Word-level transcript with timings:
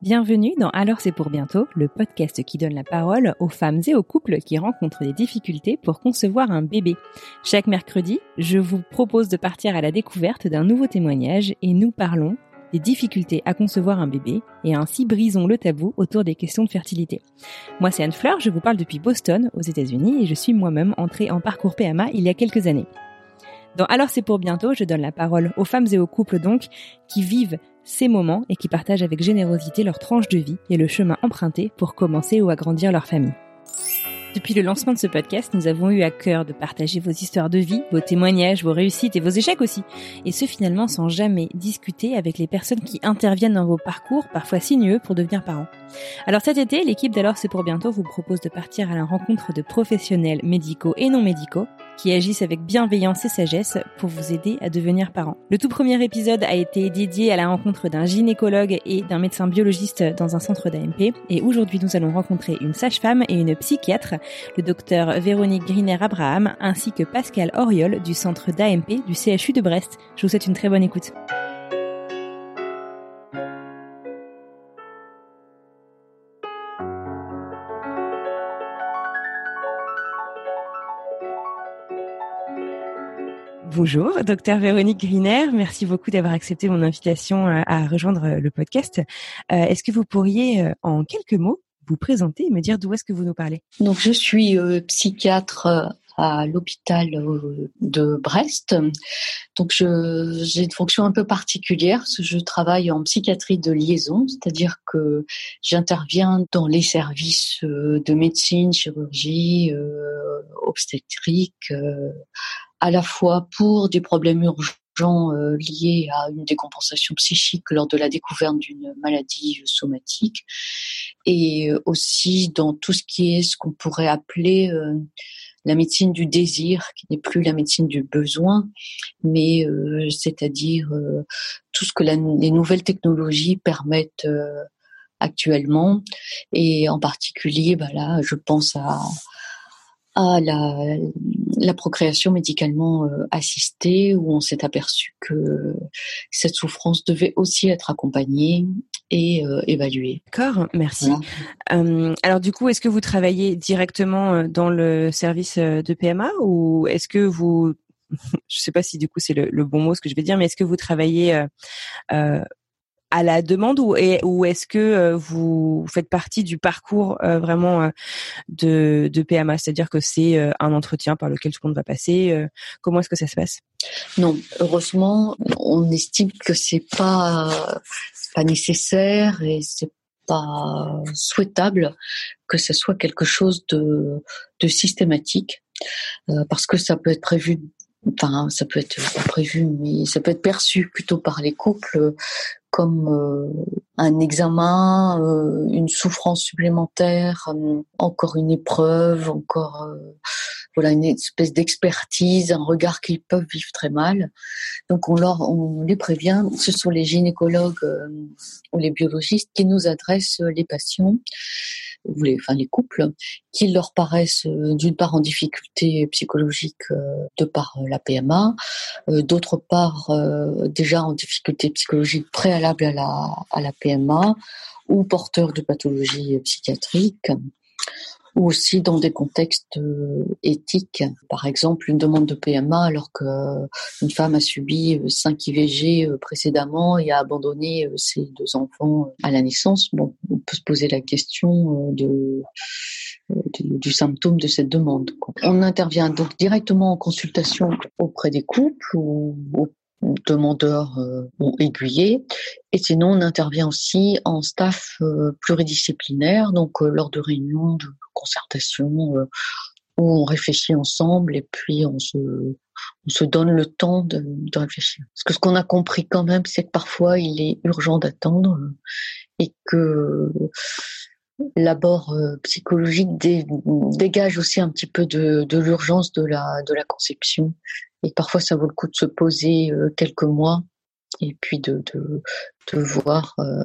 Bienvenue 0.00 0.54
dans 0.56 0.68
Alors 0.68 1.00
c'est 1.00 1.10
pour 1.10 1.28
bientôt, 1.28 1.66
le 1.74 1.88
podcast 1.88 2.44
qui 2.44 2.56
donne 2.56 2.74
la 2.74 2.84
parole 2.84 3.34
aux 3.40 3.48
femmes 3.48 3.80
et 3.84 3.96
aux 3.96 4.04
couples 4.04 4.38
qui 4.38 4.56
rencontrent 4.56 5.02
des 5.02 5.12
difficultés 5.12 5.76
pour 5.76 5.98
concevoir 5.98 6.52
un 6.52 6.62
bébé. 6.62 6.94
Chaque 7.42 7.66
mercredi, 7.66 8.20
je 8.36 8.60
vous 8.60 8.80
propose 8.92 9.28
de 9.28 9.36
partir 9.36 9.74
à 9.74 9.80
la 9.80 9.90
découverte 9.90 10.46
d'un 10.46 10.62
nouveau 10.62 10.86
témoignage 10.86 11.52
et 11.62 11.74
nous 11.74 11.90
parlons 11.90 12.36
des 12.72 12.78
difficultés 12.78 13.42
à 13.44 13.54
concevoir 13.54 13.98
un 13.98 14.06
bébé 14.06 14.40
et 14.62 14.76
ainsi 14.76 15.04
brisons 15.04 15.48
le 15.48 15.58
tabou 15.58 15.94
autour 15.96 16.22
des 16.22 16.36
questions 16.36 16.62
de 16.62 16.70
fertilité. 16.70 17.20
Moi 17.80 17.90
c'est 17.90 18.04
Anne 18.04 18.12
Fleur, 18.12 18.38
je 18.38 18.50
vous 18.50 18.60
parle 18.60 18.76
depuis 18.76 19.00
Boston 19.00 19.50
aux 19.52 19.62
États-Unis 19.62 20.22
et 20.22 20.26
je 20.26 20.34
suis 20.34 20.54
moi-même 20.54 20.94
entrée 20.96 21.32
en 21.32 21.40
parcours 21.40 21.74
PMA 21.74 22.10
il 22.14 22.22
y 22.22 22.28
a 22.28 22.34
quelques 22.34 22.68
années. 22.68 22.86
Dans 23.76 23.86
Alors 23.86 24.10
c'est 24.10 24.22
pour 24.22 24.38
bientôt, 24.38 24.74
je 24.74 24.84
donne 24.84 25.00
la 25.00 25.12
parole 25.12 25.52
aux 25.56 25.64
femmes 25.64 25.86
et 25.90 25.98
aux 25.98 26.06
couples 26.06 26.38
donc 26.38 26.66
qui 27.08 27.22
vivent 27.22 27.58
ces 27.88 28.06
moments 28.06 28.44
et 28.50 28.56
qui 28.56 28.68
partagent 28.68 29.02
avec 29.02 29.22
générosité 29.22 29.82
leur 29.82 29.98
tranche 29.98 30.28
de 30.28 30.38
vie 30.38 30.58
et 30.68 30.76
le 30.76 30.86
chemin 30.86 31.16
emprunté 31.22 31.72
pour 31.78 31.94
commencer 31.94 32.42
ou 32.42 32.50
agrandir 32.50 32.92
leur 32.92 33.06
famille. 33.06 33.32
Depuis 34.34 34.52
le 34.52 34.60
lancement 34.60 34.92
de 34.92 34.98
ce 34.98 35.06
podcast, 35.06 35.54
nous 35.54 35.68
avons 35.68 35.88
eu 35.88 36.02
à 36.02 36.10
cœur 36.10 36.44
de 36.44 36.52
partager 36.52 37.00
vos 37.00 37.10
histoires 37.10 37.48
de 37.48 37.58
vie, 37.58 37.82
vos 37.90 38.00
témoignages, 38.00 38.62
vos 38.62 38.74
réussites 38.74 39.16
et 39.16 39.20
vos 39.20 39.30
échecs 39.30 39.62
aussi. 39.62 39.82
Et 40.26 40.32
ce 40.32 40.44
finalement 40.44 40.86
sans 40.86 41.08
jamais 41.08 41.48
discuter 41.54 42.14
avec 42.14 42.36
les 42.36 42.46
personnes 42.46 42.80
qui 42.80 43.00
interviennent 43.02 43.54
dans 43.54 43.64
vos 43.64 43.78
parcours, 43.78 44.28
parfois 44.34 44.60
sinueux, 44.60 45.00
pour 45.02 45.14
devenir 45.14 45.42
parents. 45.42 45.66
Alors 46.26 46.42
cet 46.42 46.58
été, 46.58 46.84
l'équipe 46.84 47.14
d'Alors 47.14 47.38
c'est 47.38 47.48
pour 47.48 47.64
bientôt 47.64 47.90
vous 47.90 48.02
propose 48.02 48.40
de 48.40 48.50
partir 48.50 48.92
à 48.92 48.94
la 48.94 49.06
rencontre 49.06 49.54
de 49.54 49.62
professionnels 49.62 50.40
médicaux 50.42 50.92
et 50.98 51.08
non 51.08 51.22
médicaux 51.22 51.66
qui 51.98 52.12
agissent 52.12 52.42
avec 52.42 52.60
bienveillance 52.60 53.24
et 53.24 53.28
sagesse 53.28 53.76
pour 53.98 54.08
vous 54.08 54.32
aider 54.32 54.56
à 54.60 54.70
devenir 54.70 55.12
parent. 55.12 55.36
Le 55.50 55.58
tout 55.58 55.68
premier 55.68 56.02
épisode 56.02 56.44
a 56.44 56.54
été 56.54 56.88
dédié 56.88 57.32
à 57.32 57.36
la 57.36 57.48
rencontre 57.48 57.88
d'un 57.88 58.06
gynécologue 58.06 58.78
et 58.86 59.02
d'un 59.02 59.18
médecin 59.18 59.48
biologiste 59.48 60.02
dans 60.16 60.36
un 60.36 60.38
centre 60.38 60.70
d'AMP 60.70 61.12
et 61.28 61.42
aujourd'hui 61.42 61.80
nous 61.82 61.96
allons 61.96 62.12
rencontrer 62.12 62.56
une 62.60 62.74
sage-femme 62.74 63.24
et 63.28 63.34
une 63.34 63.54
psychiatre, 63.56 64.14
le 64.56 64.62
docteur 64.62 65.20
Véronique 65.20 65.64
Griner-Abraham 65.64 66.54
ainsi 66.60 66.92
que 66.92 67.02
Pascal 67.02 67.50
Oriol 67.54 68.00
du 68.02 68.14
centre 68.14 68.52
d'AMP 68.52 69.04
du 69.06 69.14
CHU 69.14 69.52
de 69.52 69.60
Brest. 69.60 69.98
Je 70.16 70.22
vous 70.22 70.28
souhaite 70.28 70.46
une 70.46 70.54
très 70.54 70.68
bonne 70.68 70.82
écoute. 70.82 71.12
Bonjour, 83.74 84.24
docteur 84.24 84.58
Véronique 84.58 85.00
Griner. 85.00 85.46
Merci 85.52 85.86
beaucoup 85.86 86.10
d'avoir 86.10 86.32
accepté 86.32 86.68
mon 86.68 86.82
invitation 86.82 87.46
à, 87.46 87.62
à 87.66 87.86
rejoindre 87.86 88.26
le 88.40 88.50
podcast. 88.50 89.00
Euh, 89.52 89.56
Est-ce 89.56 89.82
que 89.84 89.92
vous 89.92 90.04
pourriez, 90.04 90.62
euh, 90.64 90.72
en 90.82 91.04
quelques 91.04 91.38
mots, 91.38 91.60
vous 91.86 91.96
présenter 91.96 92.46
et 92.46 92.50
me 92.50 92.60
dire 92.60 92.78
d'où 92.78 92.92
est-ce 92.94 93.04
que 93.04 93.12
vous 93.12 93.24
nous 93.24 93.34
parlez? 93.34 93.62
Donc, 93.80 93.98
je 93.98 94.10
suis 94.10 94.58
euh, 94.58 94.80
psychiatre 94.80 95.66
euh, 95.66 95.86
à 96.18 96.46
l'hôpital 96.46 97.14
euh, 97.14 97.70
de 97.80 98.20
Brest. 98.20 98.74
Donc, 99.56 99.72
j'ai 99.72 100.64
une 100.64 100.72
fonction 100.72 101.04
un 101.04 101.12
peu 101.12 101.24
particulière. 101.24 102.04
Je 102.18 102.38
travaille 102.38 102.90
en 102.90 103.02
psychiatrie 103.04 103.58
de 103.58 103.70
liaison, 103.70 104.26
c'est-à-dire 104.26 104.78
que 104.84 105.24
j'interviens 105.62 106.44
dans 106.52 106.66
les 106.66 106.82
services 106.82 107.62
euh, 107.62 108.02
de 108.04 108.14
médecine, 108.14 108.72
chirurgie, 108.72 109.72
euh, 109.72 110.42
obstétrique, 110.66 111.72
à 112.80 112.90
la 112.90 113.02
fois 113.02 113.48
pour 113.56 113.88
des 113.88 114.00
problèmes 114.00 114.42
urgents 114.42 115.30
liés 115.58 116.08
à 116.12 116.30
une 116.30 116.44
décompensation 116.44 117.14
psychique 117.14 117.70
lors 117.70 117.86
de 117.86 117.96
la 117.96 118.08
découverte 118.08 118.58
d'une 118.58 118.94
maladie 119.00 119.62
somatique 119.64 120.44
et 121.24 121.70
aussi 121.86 122.48
dans 122.48 122.74
tout 122.74 122.92
ce 122.92 123.02
qui 123.06 123.36
est 123.36 123.42
ce 123.42 123.56
qu'on 123.56 123.72
pourrait 123.72 124.08
appeler 124.08 124.70
la 125.68 125.74
médecine 125.74 126.12
du 126.12 126.26
désir, 126.26 126.88
qui 126.96 127.06
n'est 127.10 127.18
plus 127.18 127.42
la 127.42 127.52
médecine 127.52 127.86
du 127.86 128.02
besoin, 128.02 128.68
mais 129.22 129.66
euh, 129.66 130.08
c'est-à-dire 130.10 130.88
euh, 130.92 131.24
tout 131.72 131.84
ce 131.84 131.92
que 131.92 132.02
les 132.02 132.50
nouvelles 132.50 132.82
technologies 132.82 133.56
permettent 133.56 134.24
euh, 134.24 134.64
actuellement, 135.20 136.02
et 136.52 136.88
en 136.88 136.98
particulier, 136.98 137.76
bah 137.76 137.92
là, 137.92 138.20
je 138.22 138.34
pense 138.34 138.74
à 138.76 138.98
à 140.14 140.40
la, 140.40 140.96
la 141.60 141.74
procréation 141.74 142.30
médicalement 142.32 143.04
euh, 143.04 143.26
assistée, 143.30 144.14
où 144.14 144.32
on 144.32 144.40
s'est 144.40 144.64
aperçu 144.64 145.14
que 145.20 145.74
cette 146.30 146.54
souffrance 146.54 147.04
devait 147.04 147.32
aussi 147.36 147.68
être 147.68 147.90
accompagnée 147.90 148.66
et 149.10 149.44
euh, 149.46 149.62
évaluée. 149.66 150.22
D'accord, 150.26 150.68
merci. 150.74 151.06
Voilà. 151.06 151.82
Euh, 151.82 152.14
alors 152.22 152.40
du 152.40 152.52
coup, 152.52 152.68
est-ce 152.68 152.80
que 152.80 152.88
vous 152.88 153.00
travaillez 153.00 153.56
directement 153.56 154.44
dans 154.44 154.70
le 154.70 155.10
service 155.12 155.58
de 155.58 155.94
PMA 155.94 156.30
ou 156.40 156.86
est-ce 156.88 157.08
que 157.08 157.18
vous, 157.18 157.74
je 158.48 158.60
sais 158.60 158.72
pas 158.72 158.82
si 158.82 158.98
du 158.98 159.08
coup 159.08 159.20
c'est 159.20 159.34
le, 159.34 159.48
le 159.50 159.64
bon 159.64 159.80
mot 159.80 159.94
ce 159.94 160.00
que 160.00 160.08
je 160.08 160.14
vais 160.14 160.22
dire, 160.22 160.36
mais 160.36 160.46
est-ce 160.46 160.56
que 160.56 160.64
vous 160.64 160.76
travaillez 160.76 161.34
euh, 161.34 161.46
euh, 162.12 162.44
à 163.10 163.22
la 163.22 163.42
demande 163.42 163.80
ou, 163.80 163.96
ou 164.22 164.44
est-ce 164.44 164.66
que 164.66 164.78
euh, 164.78 165.16
vous 165.16 165.86
faites 165.88 166.08
partie 166.08 166.44
du 166.44 166.58
parcours 166.58 167.18
euh, 167.22 167.38
vraiment 167.38 167.82
euh, 167.82 167.90
de, 168.48 169.08
de 169.12 169.22
PMA, 169.22 169.58
c'est-à-dire 169.58 169.88
que 169.88 170.00
c'est 170.00 170.38
euh, 170.38 170.52
un 170.60 170.72
entretien 170.72 171.16
par 171.16 171.28
lequel 171.28 171.52
tout 171.52 171.60
le 171.64 171.68
monde 171.68 171.76
va 171.76 171.84
passer. 171.84 172.46
comment 172.80 173.00
est-ce 173.00 173.08
que 173.08 173.16
ça 173.16 173.26
se 173.26 173.34
passe? 173.34 173.60
Non, 174.18 174.36
heureusement, 174.60 175.36
on 175.58 175.90
estime 175.90 176.30
que 176.32 176.54
c'est 176.54 176.84
pas 176.96 177.80
pas 178.34 178.44
nécessaire 178.44 179.42
et 179.42 179.60
c'est 179.62 179.90
pas 180.26 181.02
souhaitable 181.14 181.96
que 182.46 182.58
ce 182.58 182.72
soit 182.72 182.94
quelque 182.94 183.24
chose 183.24 183.64
de, 183.68 184.22
de 184.60 184.68
systématique 184.68 185.62
euh, 186.28 186.44
parce 186.48 186.66
que 186.66 186.76
ça 186.76 186.96
peut 186.96 187.10
être 187.10 187.20
prévu 187.20 187.58
enfin 188.06 188.48
ça 188.50 188.64
peut 188.64 188.78
être 188.78 188.96
pas 189.14 189.22
prévu 189.22 189.64
mais 189.64 190.04
ça 190.04 190.20
peut 190.20 190.30
être 190.30 190.42
perçu 190.42 190.88
plutôt 190.90 191.18
par 191.18 191.40
les 191.40 191.54
couples 191.54 192.14
comme 192.70 193.08
euh, 193.08 193.50
un 193.96 194.20
examen, 194.20 195.20
euh, 195.20 195.66
une 195.70 195.88
souffrance 195.88 196.42
supplémentaire, 196.42 197.48
euh, 197.48 197.82
encore 197.98 198.36
une 198.36 198.50
épreuve, 198.50 199.30
encore 199.30 199.88
voilà 200.78 200.92
une 200.92 201.02
espèce 201.02 201.52
d'expertise, 201.52 202.52
un 202.52 202.62
regard 202.62 203.00
qu'ils 203.00 203.20
peuvent 203.20 203.48
vivre 203.52 203.72
très 203.72 203.90
mal. 203.90 204.30
Donc 204.88 205.08
on 205.08 205.16
leur, 205.16 205.40
on 205.40 205.82
les 205.82 205.96
prévient. 205.96 206.44
Ce 206.56 206.70
sont 206.70 206.90
les 206.90 207.04
gynécologues 207.04 207.82
euh, 207.82 208.06
ou 208.72 208.78
les 208.78 208.92
biologistes 208.92 209.50
qui 209.54 209.64
nous 209.64 209.88
adressent 209.88 210.40
les 210.54 210.62
patients 210.62 211.16
ou 212.04 212.22
les, 212.22 212.36
enfin 212.36 212.54
les 212.54 212.68
couples, 212.68 213.10
qui 213.50 213.72
leur 213.72 213.92
paraissent 213.92 214.46
euh, 214.46 214.76
d'une 214.76 214.94
part 214.94 215.16
en 215.16 215.20
difficulté 215.20 216.06
psychologique 216.12 216.92
euh, 216.92 217.26
de 217.38 217.44
par 217.44 217.74
euh, 217.78 217.88
la 217.88 217.98
PMA, 217.98 218.54
euh, 219.08 219.22
d'autre 219.22 219.56
part 219.56 220.10
euh, 220.10 220.68
déjà 220.68 221.02
en 221.02 221.12
difficulté 221.12 221.70
psychologique 221.70 222.30
préalable 222.30 222.84
à 222.84 222.92
la, 222.92 223.34
à 223.50 223.60
la 223.60 223.72
PMA 223.72 224.36
ou 224.86 225.02
porteurs 225.02 225.52
de 225.52 225.60
pathologies 225.60 226.38
psychiatriques 226.44 227.32
ou 228.36 228.46
aussi 228.46 228.80
dans 228.80 228.98
des 228.98 229.10
contextes 229.10 229.76
euh, 229.76 230.24
éthiques. 230.42 231.04
Par 231.28 231.46
exemple, 231.46 231.90
une 231.90 231.98
demande 231.98 232.26
de 232.26 232.34
PMA 232.34 232.84
alors 232.84 233.10
qu'une 233.12 234.10
femme 234.10 234.34
a 234.34 234.40
subi 234.40 234.96
euh, 234.96 235.08
cinq 235.08 235.46
IVG 235.46 236.06
euh, 236.06 236.18
précédemment 236.18 236.98
et 236.98 237.10
a 237.10 237.18
abandonné 237.18 237.86
euh, 237.86 237.92
ses 237.96 238.26
deux 238.38 238.56
enfants 238.56 239.14
à 239.22 239.30
la 239.30 239.42
naissance. 239.42 239.88
Bon, 239.92 240.14
on 240.30 240.38
peut 240.38 240.56
se 240.56 240.62
poser 240.62 240.88
la 240.88 241.00
question 241.00 241.88
euh, 241.88 241.92
de, 241.92 242.42
euh, 243.30 243.34
du, 243.60 243.92
symptôme 243.92 244.38
de 244.38 244.46
cette 244.46 244.68
demande. 244.68 245.10
On 245.42 245.62
intervient 245.62 246.10
donc 246.10 246.36
directement 246.38 246.92
en 246.92 246.96
consultation 246.96 247.70
auprès 247.98 248.30
des 248.30 248.42
couples 248.42 248.96
ou 248.96 249.36
demandeurs 250.02 250.98
euh, 250.98 251.24
ou 251.40 251.56
aiguillés. 251.58 252.24
Et 252.72 252.78
sinon, 252.78 253.12
on 253.12 253.20
intervient 253.20 253.66
aussi 253.66 254.18
en 254.24 254.42
staff 254.42 254.96
euh, 255.00 255.32
pluridisciplinaire, 255.40 256.52
donc 256.52 256.82
euh, 256.82 256.88
lors 256.88 257.10
de 257.10 257.20
réunions 257.20 257.74
de 257.74 257.86
concertation 258.12 259.16
euh, 259.16 259.24
où 259.96 260.20
on 260.20 260.24
réfléchit 260.24 260.74
ensemble 260.74 261.36
et 261.36 261.46
puis 261.50 261.84
on 261.84 261.98
se, 261.98 262.18
on 262.18 263.08
se 263.08 263.24
donne 263.24 263.50
le 263.50 263.66
temps 263.66 264.02
de, 264.02 264.22
de 264.24 264.58
réfléchir. 264.58 265.04
Parce 265.12 265.24
que 265.24 265.32
ce 265.34 265.38
qu'on 265.40 265.56
a 265.56 265.64
compris 265.64 266.06
quand 266.06 266.24
même, 266.24 266.46
c'est 266.46 266.64
que 266.64 266.70
parfois 266.70 267.18
il 267.18 267.40
est 267.40 267.58
urgent 267.64 267.98
d'attendre 267.98 268.58
et 269.40 269.52
que 269.64 270.32
l'abord 271.56 272.12
euh, 272.12 272.36
psychologique 272.42 273.08
dégage 273.18 274.38
aussi 274.38 274.60
un 274.60 274.68
petit 274.70 274.86
peu 274.86 275.06
de, 275.06 275.44
de 275.44 275.58
l'urgence 275.58 276.12
de 276.12 276.24
la, 276.24 276.62
de 276.66 276.74
la 276.74 276.84
conception. 276.84 277.54
Et 278.02 278.12
parfois, 278.12 278.40
ça 278.40 278.56
vaut 278.56 278.66
le 278.66 278.74
coup 278.74 278.86
de 278.86 278.94
se 278.94 279.06
poser 279.06 279.70
euh, 279.72 279.90
quelques 279.96 280.24
mois 280.24 280.62
et 281.20 281.36
puis 281.40 281.58
de, 281.58 281.82
de, 281.92 282.22
de 282.72 282.80
voir, 282.80 283.34
euh, 283.38 283.62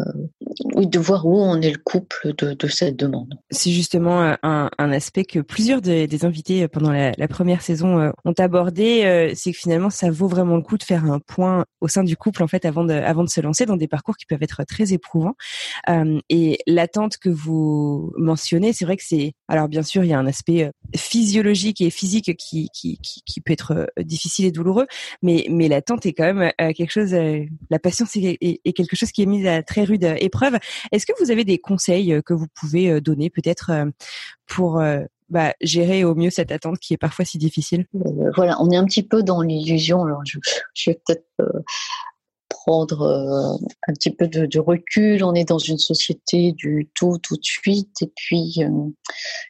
oui, 0.75 0.87
de 0.87 0.99
voir 0.99 1.25
où 1.25 1.39
on 1.39 1.61
est 1.61 1.71
le 1.71 1.77
couple 1.77 2.33
de, 2.37 2.53
de 2.53 2.67
cette 2.67 2.95
demande. 2.95 3.35
C'est 3.51 3.71
justement 3.71 4.21
euh, 4.21 4.35
un, 4.43 4.69
un, 4.77 4.91
aspect 4.91 5.25
que 5.25 5.39
plusieurs 5.39 5.81
des, 5.81 6.25
invités 6.25 6.67
pendant 6.67 6.91
la, 6.91 7.27
première 7.27 7.61
saison 7.61 7.99
euh, 7.99 8.11
ont 8.25 8.33
abordé, 8.37 9.03
euh, 9.03 9.31
c'est 9.35 9.51
que 9.51 9.57
finalement 9.57 9.89
ça 9.89 10.11
vaut 10.11 10.27
vraiment 10.27 10.55
le 10.55 10.61
coup 10.61 10.77
de 10.77 10.83
faire 10.83 11.05
un 11.05 11.19
point 11.19 11.65
au 11.81 11.87
sein 11.87 12.03
du 12.03 12.15
couple 12.15 12.43
en 12.43 12.47
fait 12.47 12.65
avant 12.65 12.83
de, 12.83 12.93
avant 12.93 13.23
de 13.23 13.29
se 13.29 13.41
lancer 13.41 13.65
dans 13.65 13.77
des 13.77 13.87
parcours 13.87 14.15
qui 14.17 14.25
peuvent 14.25 14.43
être 14.43 14.63
très 14.63 14.93
éprouvants. 14.93 15.35
Euh, 15.89 16.19
et 16.29 16.59
l'attente 16.67 17.17
que 17.17 17.29
vous 17.29 18.13
mentionnez, 18.17 18.73
c'est 18.73 18.85
vrai 18.85 18.97
que 18.97 19.03
c'est, 19.05 19.33
alors 19.47 19.67
bien 19.67 19.83
sûr 19.83 20.03
il 20.03 20.09
y 20.09 20.13
a 20.13 20.19
un 20.19 20.27
aspect 20.27 20.71
physiologique 20.95 21.81
et 21.81 21.89
physique 21.89 22.35
qui, 22.37 22.69
qui, 22.73 22.99
qui, 23.01 23.41
peut 23.41 23.53
être 23.53 23.87
difficile 23.99 24.45
et 24.45 24.51
douloureux, 24.51 24.87
mais, 25.21 25.45
mais 25.49 25.67
l'attente 25.67 26.05
est 26.05 26.13
quand 26.13 26.31
même 26.31 26.51
quelque 26.57 26.91
chose, 26.91 27.13
la 27.69 27.79
patience 27.79 28.15
est, 28.15 28.37
est, 28.39 28.61
est 28.63 28.73
chose 28.95 29.11
qui 29.11 29.23
est 29.23 29.27
mis 29.27 29.47
à 29.47 29.63
très 29.63 29.83
rude 29.83 30.03
épreuve. 30.19 30.57
Est-ce 30.91 31.05
que 31.05 31.13
vous 31.19 31.31
avez 31.31 31.43
des 31.43 31.57
conseils 31.57 32.13
euh, 32.13 32.21
que 32.21 32.33
vous 32.33 32.47
pouvez 32.53 32.89
euh, 32.89 33.01
donner 33.01 33.29
peut-être 33.29 33.71
euh, 33.71 33.85
pour 34.47 34.83
bah, 35.29 35.53
gérer 35.61 36.03
au 36.03 36.15
mieux 36.15 36.29
cette 36.29 36.51
attente 36.51 36.79
qui 36.79 36.93
est 36.93 36.97
parfois 36.97 37.25
si 37.25 37.37
difficile? 37.37 37.85
Voilà, 38.35 38.61
on 38.61 38.69
est 38.69 38.75
un 38.75 38.85
petit 38.85 39.03
peu 39.03 39.23
dans 39.23 39.41
l'illusion. 39.41 40.03
Alors, 40.03 40.21
je, 40.25 40.91
peut-être 40.91 41.23
prendre 42.65 43.01
euh, 43.01 43.67
un 43.87 43.93
petit 43.93 44.11
peu 44.11 44.27
de, 44.27 44.59
recul. 44.59 45.23
On 45.23 45.33
est 45.33 45.47
dans 45.47 45.57
une 45.57 45.77
société 45.77 46.53
du 46.53 46.89
tout 46.95 47.17
tout 47.21 47.35
de 47.35 47.43
suite 47.43 48.01
et 48.01 48.11
puis 48.15 48.55
euh, 48.59 48.69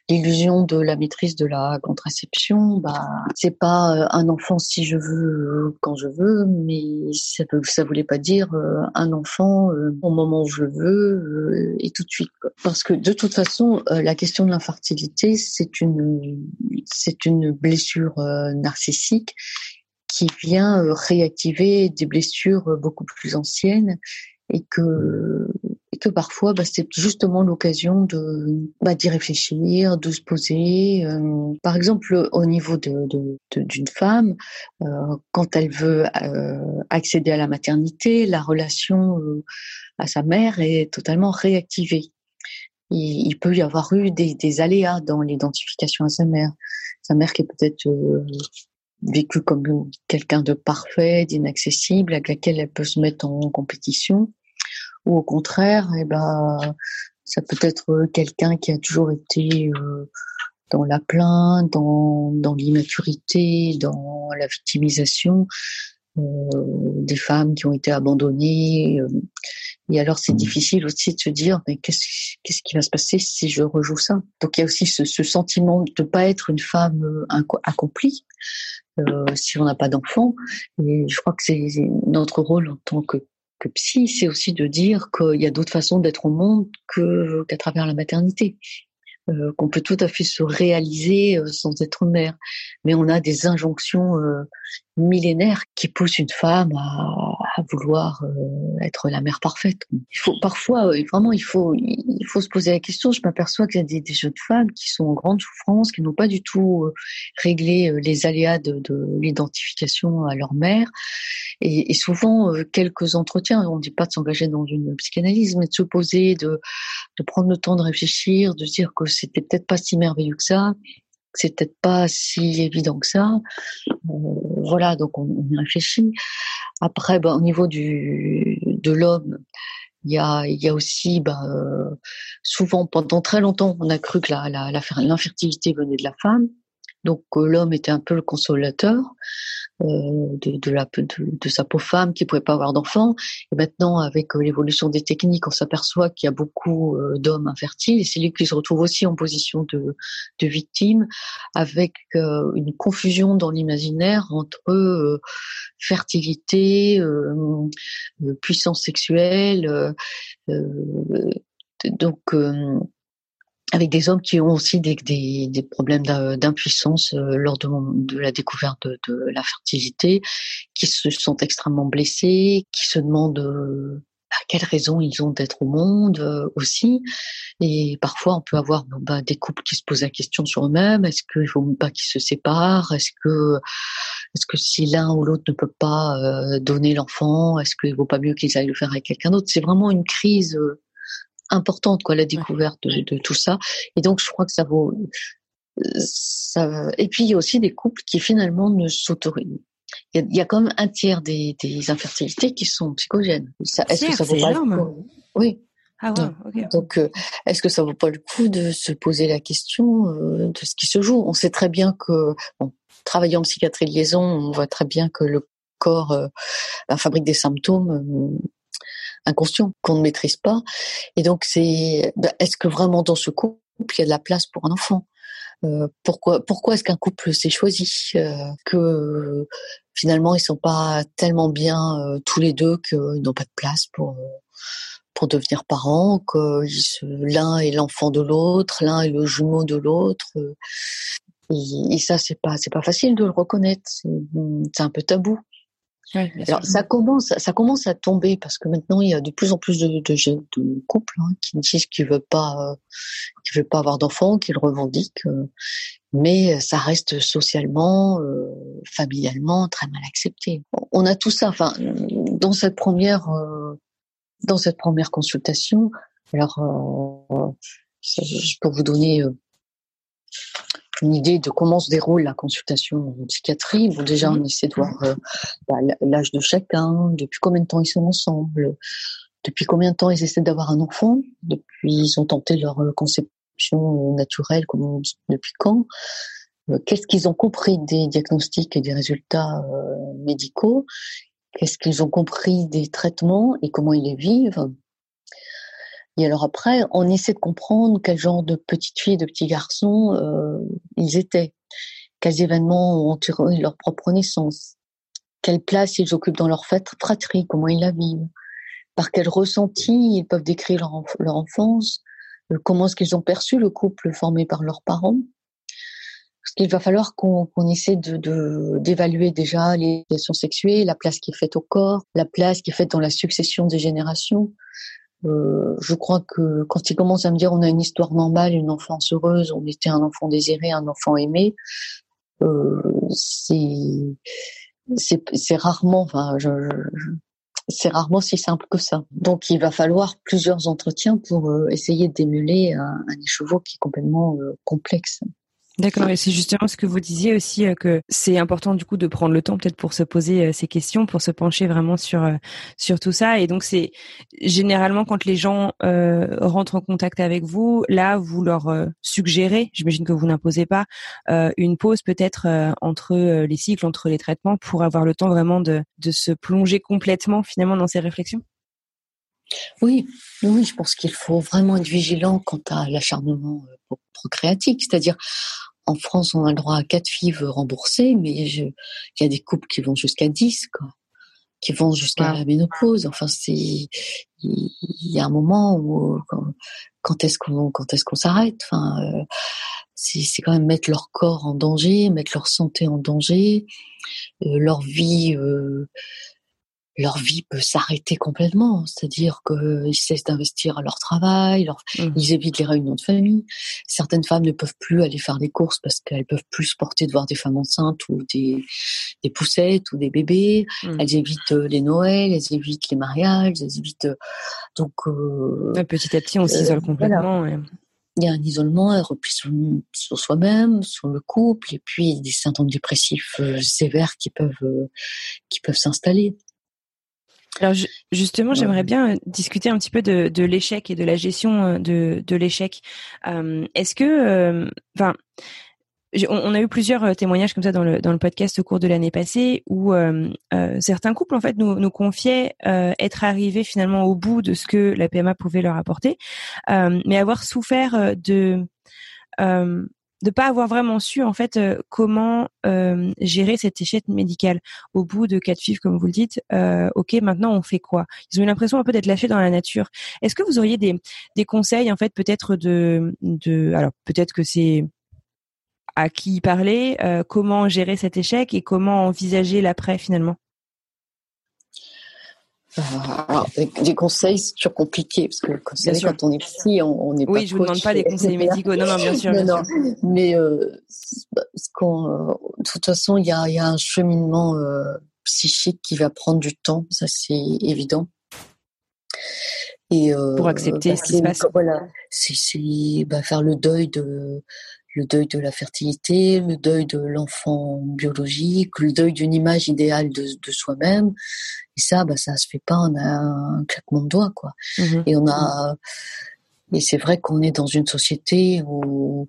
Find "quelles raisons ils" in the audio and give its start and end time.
174.46-175.20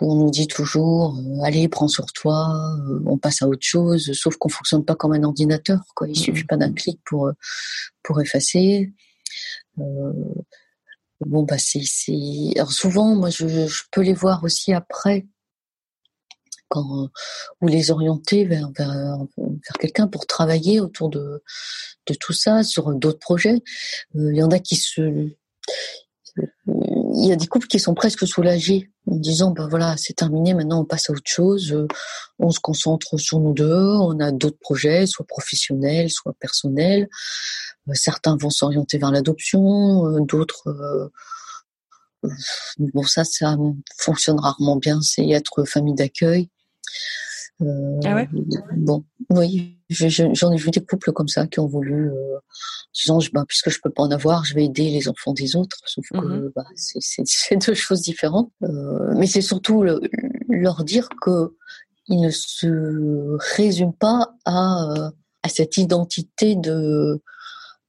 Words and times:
on 0.00 0.14
nous 0.14 0.30
dit 0.30 0.46
toujours, 0.46 1.16
euh, 1.18 1.42
allez, 1.42 1.66
prends 1.68 1.88
sur 1.88 2.06
toi, 2.12 2.56
euh, 2.88 3.00
on 3.04 3.18
passe 3.18 3.42
à 3.42 3.48
autre 3.48 3.66
chose, 3.66 4.12
sauf 4.12 4.36
qu'on 4.36 4.48
fonctionne 4.48 4.84
pas 4.84 4.94
comme 4.94 5.12
un 5.12 5.24
ordinateur, 5.24 5.80
quoi. 5.96 6.06
Il 6.06 6.12
mmh 6.12 6.14
suffit 6.14 6.44
pas 6.44 6.56
d'un 6.56 6.72
clic 6.72 7.00
pour, 7.04 7.32
pour 8.04 8.20
effacer. 8.20 8.92
Euh, 9.80 10.12
bon 11.20 11.44
bah 11.44 11.56
c'est 11.58 11.80
alors 12.56 12.72
souvent 12.72 13.14
moi 13.14 13.30
je, 13.30 13.66
je 13.66 13.82
peux 13.90 14.02
les 14.02 14.12
voir 14.12 14.44
aussi 14.44 14.72
après 14.72 15.26
quand 16.68 17.08
ou 17.60 17.68
les 17.68 17.90
orienter 17.90 18.44
vers 18.44 18.70
vers, 18.76 19.18
vers 19.38 19.78
quelqu'un 19.80 20.08
pour 20.08 20.26
travailler 20.26 20.80
autour 20.80 21.08
de 21.08 21.42
de 22.06 22.14
tout 22.14 22.32
ça 22.32 22.62
sur 22.62 22.92
d'autres 22.94 23.18
projets. 23.18 23.62
Euh, 24.14 24.32
il 24.32 24.36
y 24.36 24.42
en 24.42 24.50
a 24.50 24.58
qui 24.58 24.76
se 24.76 25.30
il 26.66 27.26
y 27.26 27.32
a 27.32 27.36
des 27.36 27.46
couples 27.46 27.66
qui 27.66 27.78
sont 27.78 27.94
presque 27.94 28.26
soulagés 28.26 28.90
en 29.06 29.16
disant 29.16 29.50
ben 29.50 29.68
voilà 29.68 29.96
c'est 29.96 30.12
terminé 30.12 30.52
maintenant 30.54 30.80
on 30.80 30.84
passe 30.84 31.08
à 31.08 31.12
autre 31.12 31.22
chose. 31.24 31.86
On 32.38 32.50
se 32.50 32.60
concentre 32.60 33.18
sur 33.18 33.40
nous 33.40 33.54
deux 33.54 33.84
on 34.00 34.18
a 34.20 34.32
d'autres 34.32 34.58
projets 34.58 35.06
soit 35.06 35.26
professionnels 35.26 36.10
soit 36.10 36.34
personnels. 36.38 37.08
Euh, 37.88 37.92
certains 37.94 38.36
vont 38.36 38.50
s'orienter 38.50 38.98
vers 38.98 39.10
l'adoption 39.10 40.06
euh, 40.06 40.20
d'autres 40.20 40.68
euh, 40.68 42.28
bon 42.78 43.02
ça 43.04 43.24
ça 43.24 43.56
fonctionne 43.98 44.38
rarement 44.40 44.76
bien 44.76 45.00
c'est 45.00 45.28
être 45.30 45.64
famille 45.64 45.94
d'accueil 45.94 46.50
euh, 47.62 48.00
ah 48.04 48.14
ouais? 48.14 48.28
Bon, 48.76 49.04
oui, 49.30 49.78
j'en 49.88 50.52
ai 50.52 50.56
vu 50.56 50.70
des 50.70 50.84
couples 50.84 51.12
comme 51.12 51.28
ça 51.28 51.46
qui 51.46 51.58
ont 51.60 51.66
voulu, 51.66 52.10
euh, 52.10 52.38
disant, 52.94 53.18
bah, 53.32 53.44
puisque 53.48 53.70
je 53.70 53.80
peux 53.82 53.90
pas 53.90 54.02
en 54.02 54.10
avoir, 54.10 54.44
je 54.44 54.54
vais 54.54 54.64
aider 54.64 54.90
les 54.90 55.08
enfants 55.08 55.32
des 55.32 55.56
autres. 55.56 55.78
Sauf 55.86 56.04
que 56.12 56.18
mmh 56.18 56.52
bah, 56.54 56.64
c'est 56.74 57.66
deux 57.66 57.74
choses 57.74 58.02
différentes. 58.02 58.50
Euh, 58.62 59.14
mais 59.16 59.26
c'est 59.26 59.40
surtout 59.40 59.82
le, 59.82 60.00
leur 60.48 60.84
dire 60.84 61.08
que 61.20 61.56
ils 62.08 62.20
ne 62.20 62.30
se 62.30 63.36
résument 63.56 63.96
pas 63.98 64.34
à, 64.44 65.10
à 65.42 65.48
cette 65.48 65.76
identité 65.76 66.56
de 66.56 67.20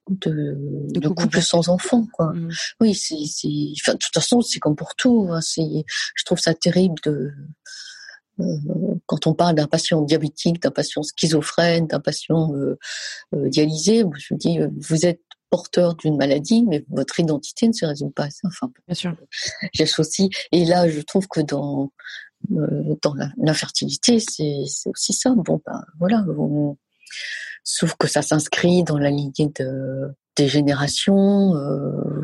de, 0.09 0.55
de, 0.89 1.09
couple 1.09 1.41
sans 1.41 1.67
enfant 1.67 2.07
quoi 2.13 2.31
mmh. 2.31 2.50
oui 2.79 2.95
c'est 2.95 3.17
enfin 3.81 3.91
de 3.91 3.97
toute 3.97 4.13
façon 4.13 4.41
c'est 4.41 4.59
comme 4.59 4.77
pour 4.77 4.95
tout 4.95 5.27
hein, 5.29 5.41
c'est 5.41 5.83
je 6.15 6.24
trouve 6.24 6.39
ça 6.39 6.53
terrible 6.53 6.95
de 7.03 7.12
euh, 7.12 7.31
quand 9.06 9.27
on 9.27 9.34
parle 9.34 9.56
d'un 9.56 9.67
patient 9.67 10.01
diabétique, 10.01 10.62
d'un 10.62 10.72
patient 10.72 11.03
schizophrène, 11.03 11.88
d'un 11.88 12.00
patient 12.00 12.53
euh, 12.56 12.77
euh, 13.36 13.50
dialysé, 13.50 14.03
je 14.17 14.36
dis, 14.36 14.60
vous 14.77 15.06
êtes 15.06 15.22
porteur 15.50 15.96
d'une 15.96 16.17
maladie, 16.17 16.65
mais 16.67 16.86
votre 16.89 17.20
identité 17.20 17.67
ne 17.67 17.74
se 17.74 17.86
résume 17.86 18.12
pas 18.12 18.25
à 18.25 18.29
ça. 18.29 18.48
Enfin, 18.48 18.70
bien 18.88 18.96
sûr. 18.96 19.15
J'associe. 19.74 20.29
Et 20.51 20.65
là, 20.65 20.89
je 20.89 21.01
trouve 21.01 21.27
que 21.27 21.41
dans 21.41 21.91
dans 22.50 23.15
l'infertilité, 23.38 24.20
c'est 24.20 24.63
aussi 24.86 25.13
ça. 25.13 25.34
Bon, 25.36 25.60
ben 25.65 25.84
voilà. 26.00 26.24
sauf 27.63 27.96
que 27.96 28.08
ça 28.08 28.22
s'inscrit 28.22 28.84
dans 28.84 28.98
la 29.00 29.10
lignée 29.10 29.51
de 29.56 30.13
des 30.36 30.48
générations. 30.48 31.56
Euh, 31.56 32.22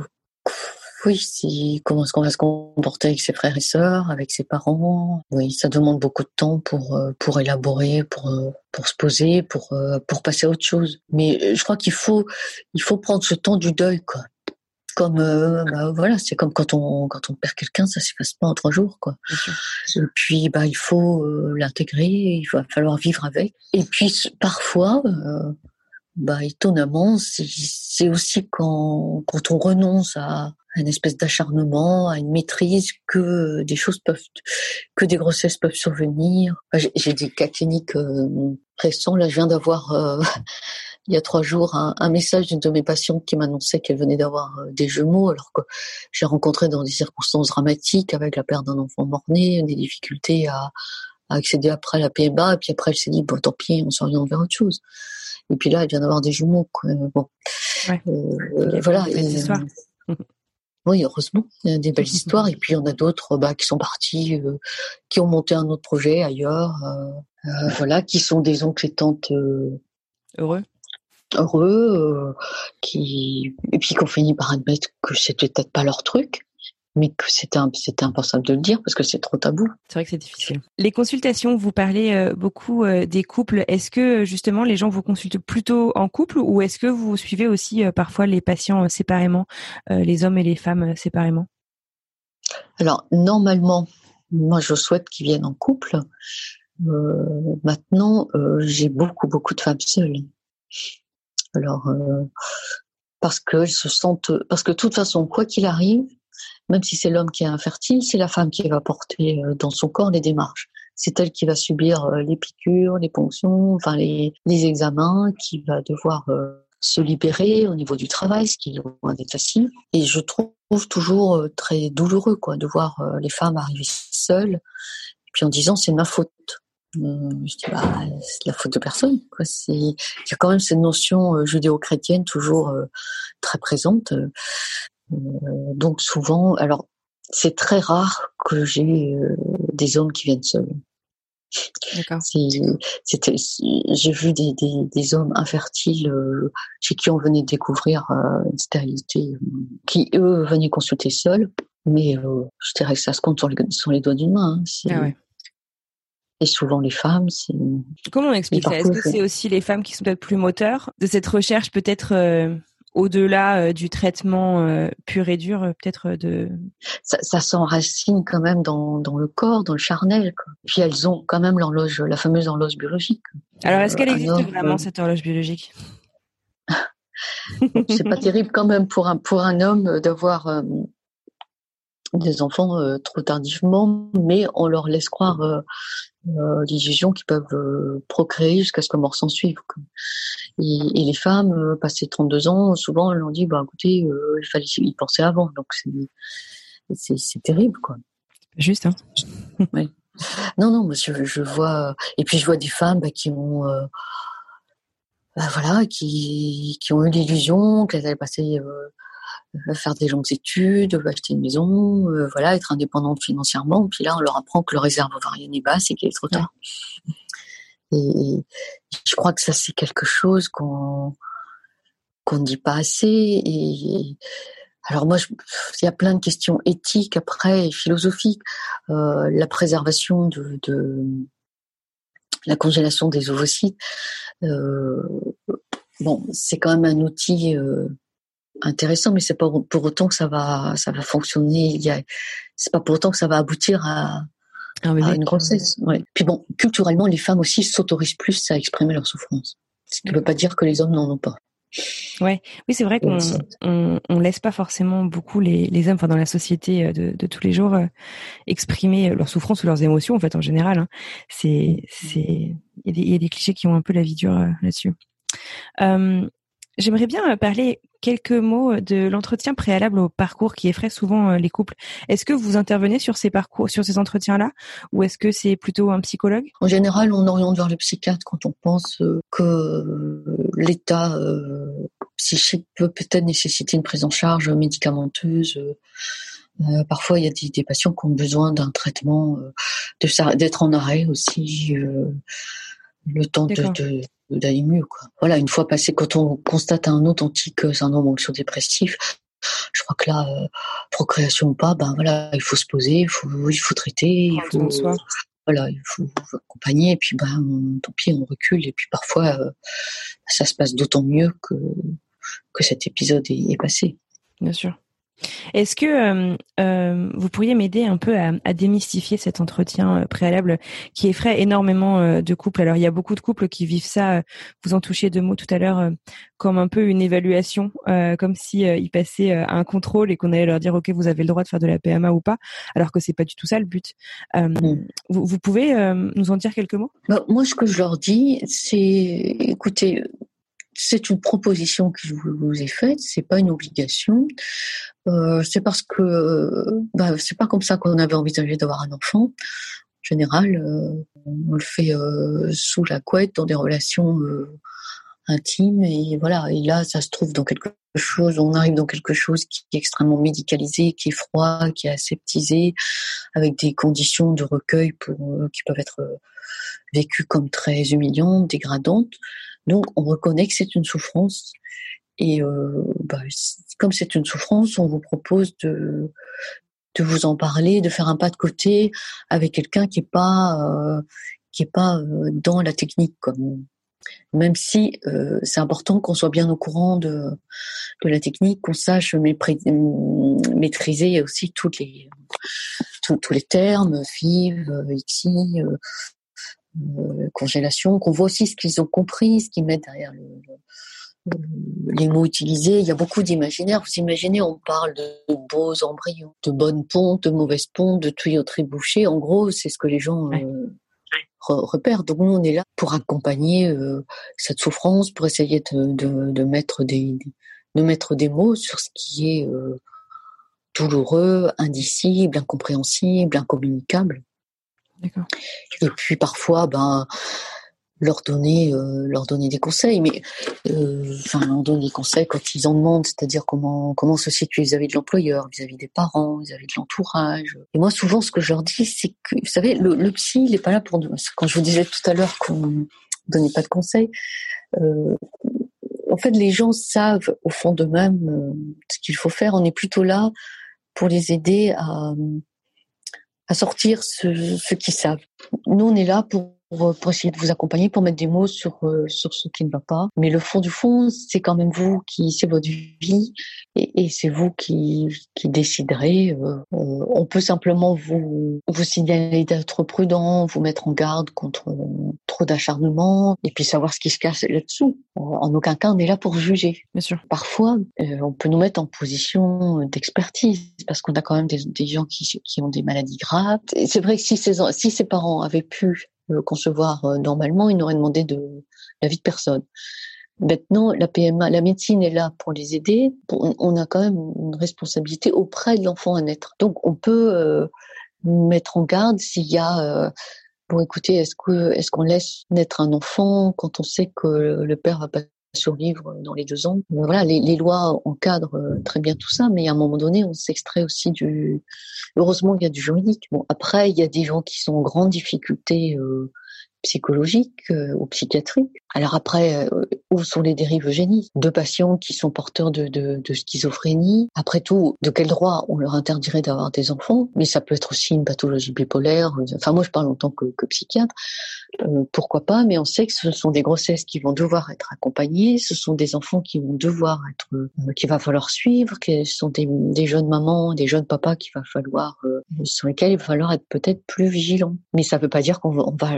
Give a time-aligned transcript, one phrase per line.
[1.05, 4.43] oui, c'est comment est-ce qu'on va se comporter avec ses frères et sœurs, avec ses
[4.43, 5.21] parents?
[5.31, 9.43] Oui, ça demande beaucoup de temps pour euh, pour élaborer, pour euh, pour se poser,
[9.43, 10.99] pour euh, pour passer à autre chose.
[11.11, 12.25] Mais je crois qu'il faut
[12.73, 14.21] il faut prendre ce temps du deuil, quoi.
[14.95, 18.53] Comme bah, voilà, c'est comme quand on quand on perd quelqu'un, ça s'efface pas en
[18.53, 19.17] trois jours, quoi.
[19.95, 23.55] Et puis bah il faut l'intégrer, il va falloir vivre avec.
[23.73, 25.01] Et puis parfois
[26.15, 32.91] bah étonnamment, c'est aussi quand quand on renonce à une espèce d'acharnement, à une maîtrise
[33.07, 34.21] que des choses peuvent,
[34.95, 36.55] que des grossesses peuvent survenir.
[36.95, 39.15] J'ai des cas cliniques euh, récents.
[39.15, 40.21] Là, je viens d'avoir euh,
[41.07, 43.97] il y a trois jours un, un message d'une de mes patientes qui m'annonçait qu'elle
[43.97, 45.61] venait d'avoir euh, des jumeaux, alors que
[46.11, 50.71] j'ai rencontré dans des circonstances dramatiques avec la perte d'un enfant mort-né, des difficultés à,
[51.29, 53.83] à accéder après à la PMA, et puis après elle s'est dit bon tant pis,
[53.85, 54.81] on s'oriente vers autre chose.
[55.49, 56.69] Et puis là, elle vient d'avoir des jumeaux.
[56.71, 56.91] Quoi.
[57.13, 57.27] Bon,
[57.89, 58.01] ouais.
[58.07, 59.05] euh, voilà.
[60.85, 62.47] Oui, heureusement, il y a des belles histoires.
[62.47, 64.57] Et puis il y en a d'autres bah, qui sont partis, euh,
[65.09, 68.93] qui ont monté un autre projet ailleurs, euh, euh, voilà, qui sont des oncles et
[68.93, 69.31] tantes
[70.37, 70.63] heureux,
[71.35, 72.35] heureux,
[72.81, 76.45] qui et puis qui ont fini par admettre que c'était peut-être pas leur truc
[76.95, 79.67] mais que c'était c'était impensable de le dire parce que c'est trop tabou.
[79.87, 80.61] C'est vrai que c'est difficile.
[80.77, 83.63] Les consultations, vous parlez euh, beaucoup euh, des couples.
[83.67, 87.47] Est-ce que justement les gens vous consultent plutôt en couple ou est-ce que vous suivez
[87.47, 89.45] aussi euh, parfois les patients séparément,
[89.89, 91.47] les hommes et les femmes séparément?
[92.79, 93.87] Alors normalement,
[94.31, 95.97] moi je souhaite qu'ils viennent en couple.
[97.63, 98.27] maintenant,
[98.59, 100.17] j'ai beaucoup beaucoup de femmes seules.
[101.55, 101.87] Alors
[103.19, 106.05] parce qu'elles se sentent, parce que de toute façon, quoi qu'il arrive,
[106.69, 109.69] même si c'est l'homme qui est infertile, c'est la femme qui va porter euh, dans
[109.69, 110.69] son corps les démarches.
[110.95, 115.81] C'est elle qui va subir euh, les piqûres, les ponctions, enfin les, examens, qui va
[115.81, 119.69] devoir euh, se libérer au niveau du travail, ce qui est loin d'être facile.
[119.93, 120.51] Et je trouve
[120.89, 124.59] toujours très douloureux quoi, de voir les femmes arriver seules,
[125.31, 126.31] puis en disant c'est ma faute.
[126.95, 127.83] je dis bah
[128.21, 129.19] c'est la faute de personne.
[129.31, 129.45] Quoi.
[129.67, 132.73] Il y a quand même cette notion judéo-chrétienne toujours
[133.39, 134.13] très présente.
[135.11, 135.17] Euh,
[135.75, 136.87] donc souvent, alors
[137.29, 139.35] c'est très rare que j'ai euh,
[139.73, 140.69] des hommes qui viennent seuls.
[141.51, 142.01] J'ai
[144.11, 149.33] vu des, des, des, hommes infertiles euh, chez qui on venait découvrir euh, une stérilité,
[149.85, 151.51] qui eux venaient consulter seuls,
[151.85, 154.59] mais je dirais que ça se compte sur les, sur les doigts d'une main.
[154.59, 155.15] Hein, ah ouais.
[156.39, 157.27] Et souvent les femmes.
[158.11, 158.75] Comment on explique ça?
[158.75, 162.13] Est-ce que c'est aussi les femmes qui sont peut-être plus moteurs de cette recherche peut-être
[162.93, 166.49] au-delà euh, du traitement euh, pur et dur, euh, peut-être de.
[167.01, 170.33] Ça, ça s'enracine quand même dans, dans le corps, dans le charnel.
[170.35, 170.53] Quoi.
[170.65, 173.23] Puis elles ont quand même l'horloge, la fameuse horloge biologique.
[173.63, 175.73] Alors est-ce qu'elle existe vraiment cette horloge biologique?
[177.89, 180.63] C'est pas terrible quand même pour un pour un homme d'avoir
[182.13, 185.61] des enfants trop tardivement, mais on leur laisse croire euh,
[186.25, 189.57] d'illusions qui peuvent euh, procréer jusqu'à ce que mort s'en suive.
[190.59, 194.39] Et, et, les femmes, euh, passées 32 ans, souvent, elles ont dit, bah, écoutez, euh,
[194.41, 195.49] il fallait y penser avant.
[195.55, 197.97] Donc, c'est, c'est, terrible, quoi.
[198.57, 198.95] Juste, hein.
[200.59, 203.85] Non, non, monsieur, je vois, et puis je vois des femmes bah, qui ont, euh,
[205.35, 208.59] bah, voilà, qui, qui ont eu l'illusion qu'elles allaient passer
[209.73, 213.87] faire des longues études, acheter une maison, voilà, être indépendante financièrement.
[213.89, 216.27] Puis là, on leur apprend que le réserve ovarienne est basse et qu'il est trop
[216.27, 216.53] tard.
[217.91, 218.45] Et,
[219.07, 221.13] je crois que ça, c'est quelque chose qu'on
[222.25, 223.41] qu'on ne dit pas assez.
[223.45, 224.17] Et,
[224.85, 225.17] alors moi,
[225.81, 228.41] il y a plein de questions éthiques après, philosophiques.
[228.89, 231.03] Euh, la préservation de, de,
[232.45, 233.77] la congélation des ovocytes.
[234.43, 235.01] Euh,
[235.99, 237.87] bon, c'est quand même un outil euh,
[238.63, 241.73] intéressant, mais c'est pas pour autant que ça va, ça va fonctionner.
[241.75, 242.01] Il y a,
[242.55, 244.23] c'est pas pour autant que ça va aboutir à,
[244.83, 245.77] à une grossesse.
[245.79, 246.03] Ouais.
[246.13, 249.57] Puis bon, culturellement, les femmes aussi s'autorisent plus à exprimer leur souffrance.
[249.85, 251.35] Ce qui ne veut pas dire que les hommes n'en ont pas.
[252.21, 253.17] Ouais, oui, c'est vrai qu'on
[253.61, 257.15] on, on, laisse pas forcément beaucoup les, les hommes, enfin dans la société euh, de,
[257.17, 257.87] de tous les jours, euh,
[258.45, 260.77] exprimer leurs souffrances ou leurs émotions en fait en général.
[260.77, 260.87] Hein.
[261.29, 264.37] C'est, c'est, il y, y, a des clichés qui ont un peu la vie dure
[264.37, 264.93] euh, là-dessus.
[265.81, 266.29] Euh,
[266.77, 271.75] J'aimerais bien parler quelques mots de l'entretien préalable au parcours qui effraie souvent les couples.
[272.09, 274.51] Est-ce que vous intervenez sur ces parcours, sur ces entretiens-là,
[274.91, 276.45] ou est-ce que c'est plutôt un psychologue?
[276.59, 280.23] En général, on oriente vers le psychiatre quand on pense que
[280.57, 281.17] l'état
[282.17, 285.59] psychique peut peut-être nécessiter une prise en charge médicamenteuse.
[286.61, 290.63] Euh, parfois, il y a des, des, patients qui ont besoin d'un traitement, euh, d'être
[290.63, 292.11] en arrêt aussi, euh,
[293.07, 294.85] le temps de, d'aller mieux.
[294.85, 295.07] Quoi.
[295.19, 298.97] Voilà, une fois passé, quand on constate un authentique euh, syndrome anxio-dépressif,
[299.73, 300.47] je crois que là, euh,
[300.91, 304.41] procréation ou pas, ben voilà, il faut se poser, il faut, il faut traiter, il
[304.51, 304.69] faut,
[305.45, 309.51] voilà, il faut accompagner, et puis ben, tant pis, on recule, et puis parfois, euh,
[310.27, 311.55] ça se passe d'autant mieux que,
[312.53, 313.97] que cet épisode est, est passé.
[314.39, 314.77] Bien sûr.
[315.53, 320.05] Est-ce que euh, euh, vous pourriez m'aider un peu à, à, démystifier cet entretien euh,
[320.05, 320.57] préalable
[320.93, 322.61] qui effraie énormément euh, de couples?
[322.61, 324.23] Alors il y a beaucoup de couples qui vivent ça.
[324.63, 325.91] Vous en touchiez deux mots tout à l'heure,
[326.37, 330.45] comme un peu une évaluation, comme si ils passaient à un contrôle et qu'on allait
[330.45, 332.37] leur dire ok vous avez le droit de faire de la PMA ou pas,
[332.75, 333.93] alors que c'est pas du tout ça le but.
[334.33, 335.73] Vous, vous, pouvez
[336.15, 336.91] nous en dire quelques mots?
[337.07, 338.77] Bah, Moi ce que je leur dis c'est
[339.39, 340.03] écoutez
[340.75, 344.27] c'est une proposition que je vous ai faite, c'est pas une obligation.
[345.07, 346.49] Euh, c'est parce que
[346.93, 349.31] bah, c'est pas comme ça qu'on avait envisagé d'avoir un enfant.
[350.03, 354.59] En général, euh, on le fait euh, sous la couette dans des relations euh,
[355.27, 356.47] intimes et voilà.
[356.51, 358.37] Et là, ça se trouve dans quelque chose.
[358.37, 362.73] On arrive dans quelque chose qui est extrêmement médicalisé, qui est froid, qui est aseptisé,
[363.33, 366.01] avec des conditions de recueil qui peuvent être
[366.93, 369.13] vécues comme très humiliantes, dégradantes.
[369.67, 371.53] Donc, on reconnaît que c'est une souffrance.
[372.19, 373.21] Et euh, bah,
[373.79, 376.11] comme c'est une souffrance, on vous propose de,
[376.95, 378.91] de vous en parler, de faire un pas de côté
[379.29, 381.01] avec quelqu'un qui est pas euh,
[381.51, 383.65] qui est pas euh, dans la technique, comme
[384.33, 387.29] même si euh, c'est important qu'on soit bien au courant de,
[388.03, 392.09] de la technique, qu'on sache maîtriser aussi toutes les
[393.01, 394.65] tous les termes, FIV,
[395.07, 395.77] XI, euh,
[397.33, 400.41] congélation, qu'on voit aussi ce qu'ils ont compris, ce qu'ils mettent derrière le,
[401.87, 402.79] les mots utilisés.
[402.79, 403.81] Il y a beaucoup d'imaginaires.
[403.81, 408.63] Vous imaginez, on parle de beaux embryons, de bonnes pontes, de mauvaises pontes, de tuyauteries
[408.63, 409.07] bouchées.
[409.07, 410.73] En gros, c'est ce que les gens euh,
[411.47, 412.03] repèrent.
[412.03, 414.05] Donc nous, on est là pour accompagner euh,
[414.37, 417.17] cette souffrance, pour essayer de, de, de, mettre des,
[417.75, 419.79] de mettre des mots sur ce qui est euh,
[420.77, 424.23] douloureux, indicible, incompréhensible, incommunicable.
[425.81, 427.07] Et puis parfois, ben
[427.99, 430.01] leur donner euh, leur donner des conseils.
[430.01, 430.21] Mais
[430.69, 433.07] euh, enfin leur donner des conseils quand ils en demandent.
[433.07, 437.57] C'est-à-dire comment comment se situer vis-à-vis de l'employeur vis-à-vis des parents vis-à-vis de l'entourage.
[437.73, 440.43] Et moi souvent ce que je leur dis c'est que vous savez le, le psy
[440.45, 440.99] il n'est pas là pour
[441.35, 442.85] quand je vous disais tout à l'heure qu'on
[443.27, 444.11] donnait pas de conseils
[444.81, 445.15] euh,
[446.11, 448.53] en fait les gens savent au fond d'eux-mêmes euh,
[448.91, 449.53] ce qu'il faut faire.
[449.53, 450.31] On est plutôt là
[450.93, 452.13] pour les aider à
[453.47, 455.23] à sortir ce, ce qu'ils savent.
[455.67, 458.77] Nous, on est là pour pour essayer de vous accompagner, pour mettre des mots sur
[458.83, 460.09] euh, sur ce qui ne va pas.
[460.17, 463.33] Mais le fond du fond, c'est quand même vous qui, c'est votre vie,
[463.75, 466.31] et, et c'est vous qui qui déciderez.
[466.31, 471.75] Euh, euh, on peut simplement vous vous signaler d'être prudent, vous mettre en garde contre
[472.27, 474.99] trop d'acharnement, et puis savoir ce qui se cache là-dessous.
[475.15, 476.83] En aucun cas, on est là pour juger.
[476.93, 477.19] Bien sûr.
[477.29, 481.85] Parfois, on peut nous mettre en position d'expertise parce qu'on a quand même des, des
[481.85, 483.59] gens qui qui ont des maladies graves.
[483.85, 485.93] C'est vrai que si ces si ses parents avaient pu euh,
[486.45, 488.63] concevoir euh, normalement, ils n'auraient demandé de
[489.01, 489.63] la vie de personne.
[490.39, 493.13] Maintenant, la PMA, la médecine est là pour les aider.
[493.29, 496.55] On a quand même une responsabilité auprès de l'enfant à naître.
[496.59, 497.67] Donc, on peut euh,
[498.23, 500.11] mettre en garde s'il y a
[500.69, 504.75] bon, écoutez, est-ce que est-ce qu'on laisse naître un enfant quand on sait que le
[504.75, 506.79] père va passer survivre dans les deux ans.
[506.89, 510.83] Voilà, les, lois encadrent très bien tout ça, mais à un moment donné, on s'extrait
[510.83, 511.61] aussi du.
[512.15, 513.27] Heureusement, il y a du juridique.
[513.31, 516.31] Bon, après, il y a des gens qui sont en grande difficulté euh,
[516.83, 518.82] psychologique euh, ou psychiatrique.
[518.93, 521.31] Alors après, euh, où sont les dérives eugéniques?
[521.35, 524.29] Deux patients qui sont porteurs de, de, de, schizophrénie.
[524.35, 527.29] Après tout, de quel droit on leur interdirait d'avoir des enfants?
[527.35, 529.31] Mais ça peut être aussi une pathologie bipolaire.
[529.55, 531.13] Enfin, moi, je parle en tant que, psychiatre.
[531.81, 532.63] Euh, pourquoi pas?
[532.65, 535.57] Mais on sait que ce sont des grossesses qui vont devoir être accompagnées.
[535.57, 538.95] Ce sont des enfants qui vont devoir être, euh, qu'il va falloir suivre.
[539.05, 542.17] Ce sont des, des, jeunes mamans, des jeunes papas qu'il va falloir,
[542.63, 544.75] sur lesquels il va falloir être peut-être plus vigilant.
[544.93, 546.11] Mais ça ne veut pas dire qu'on va, on va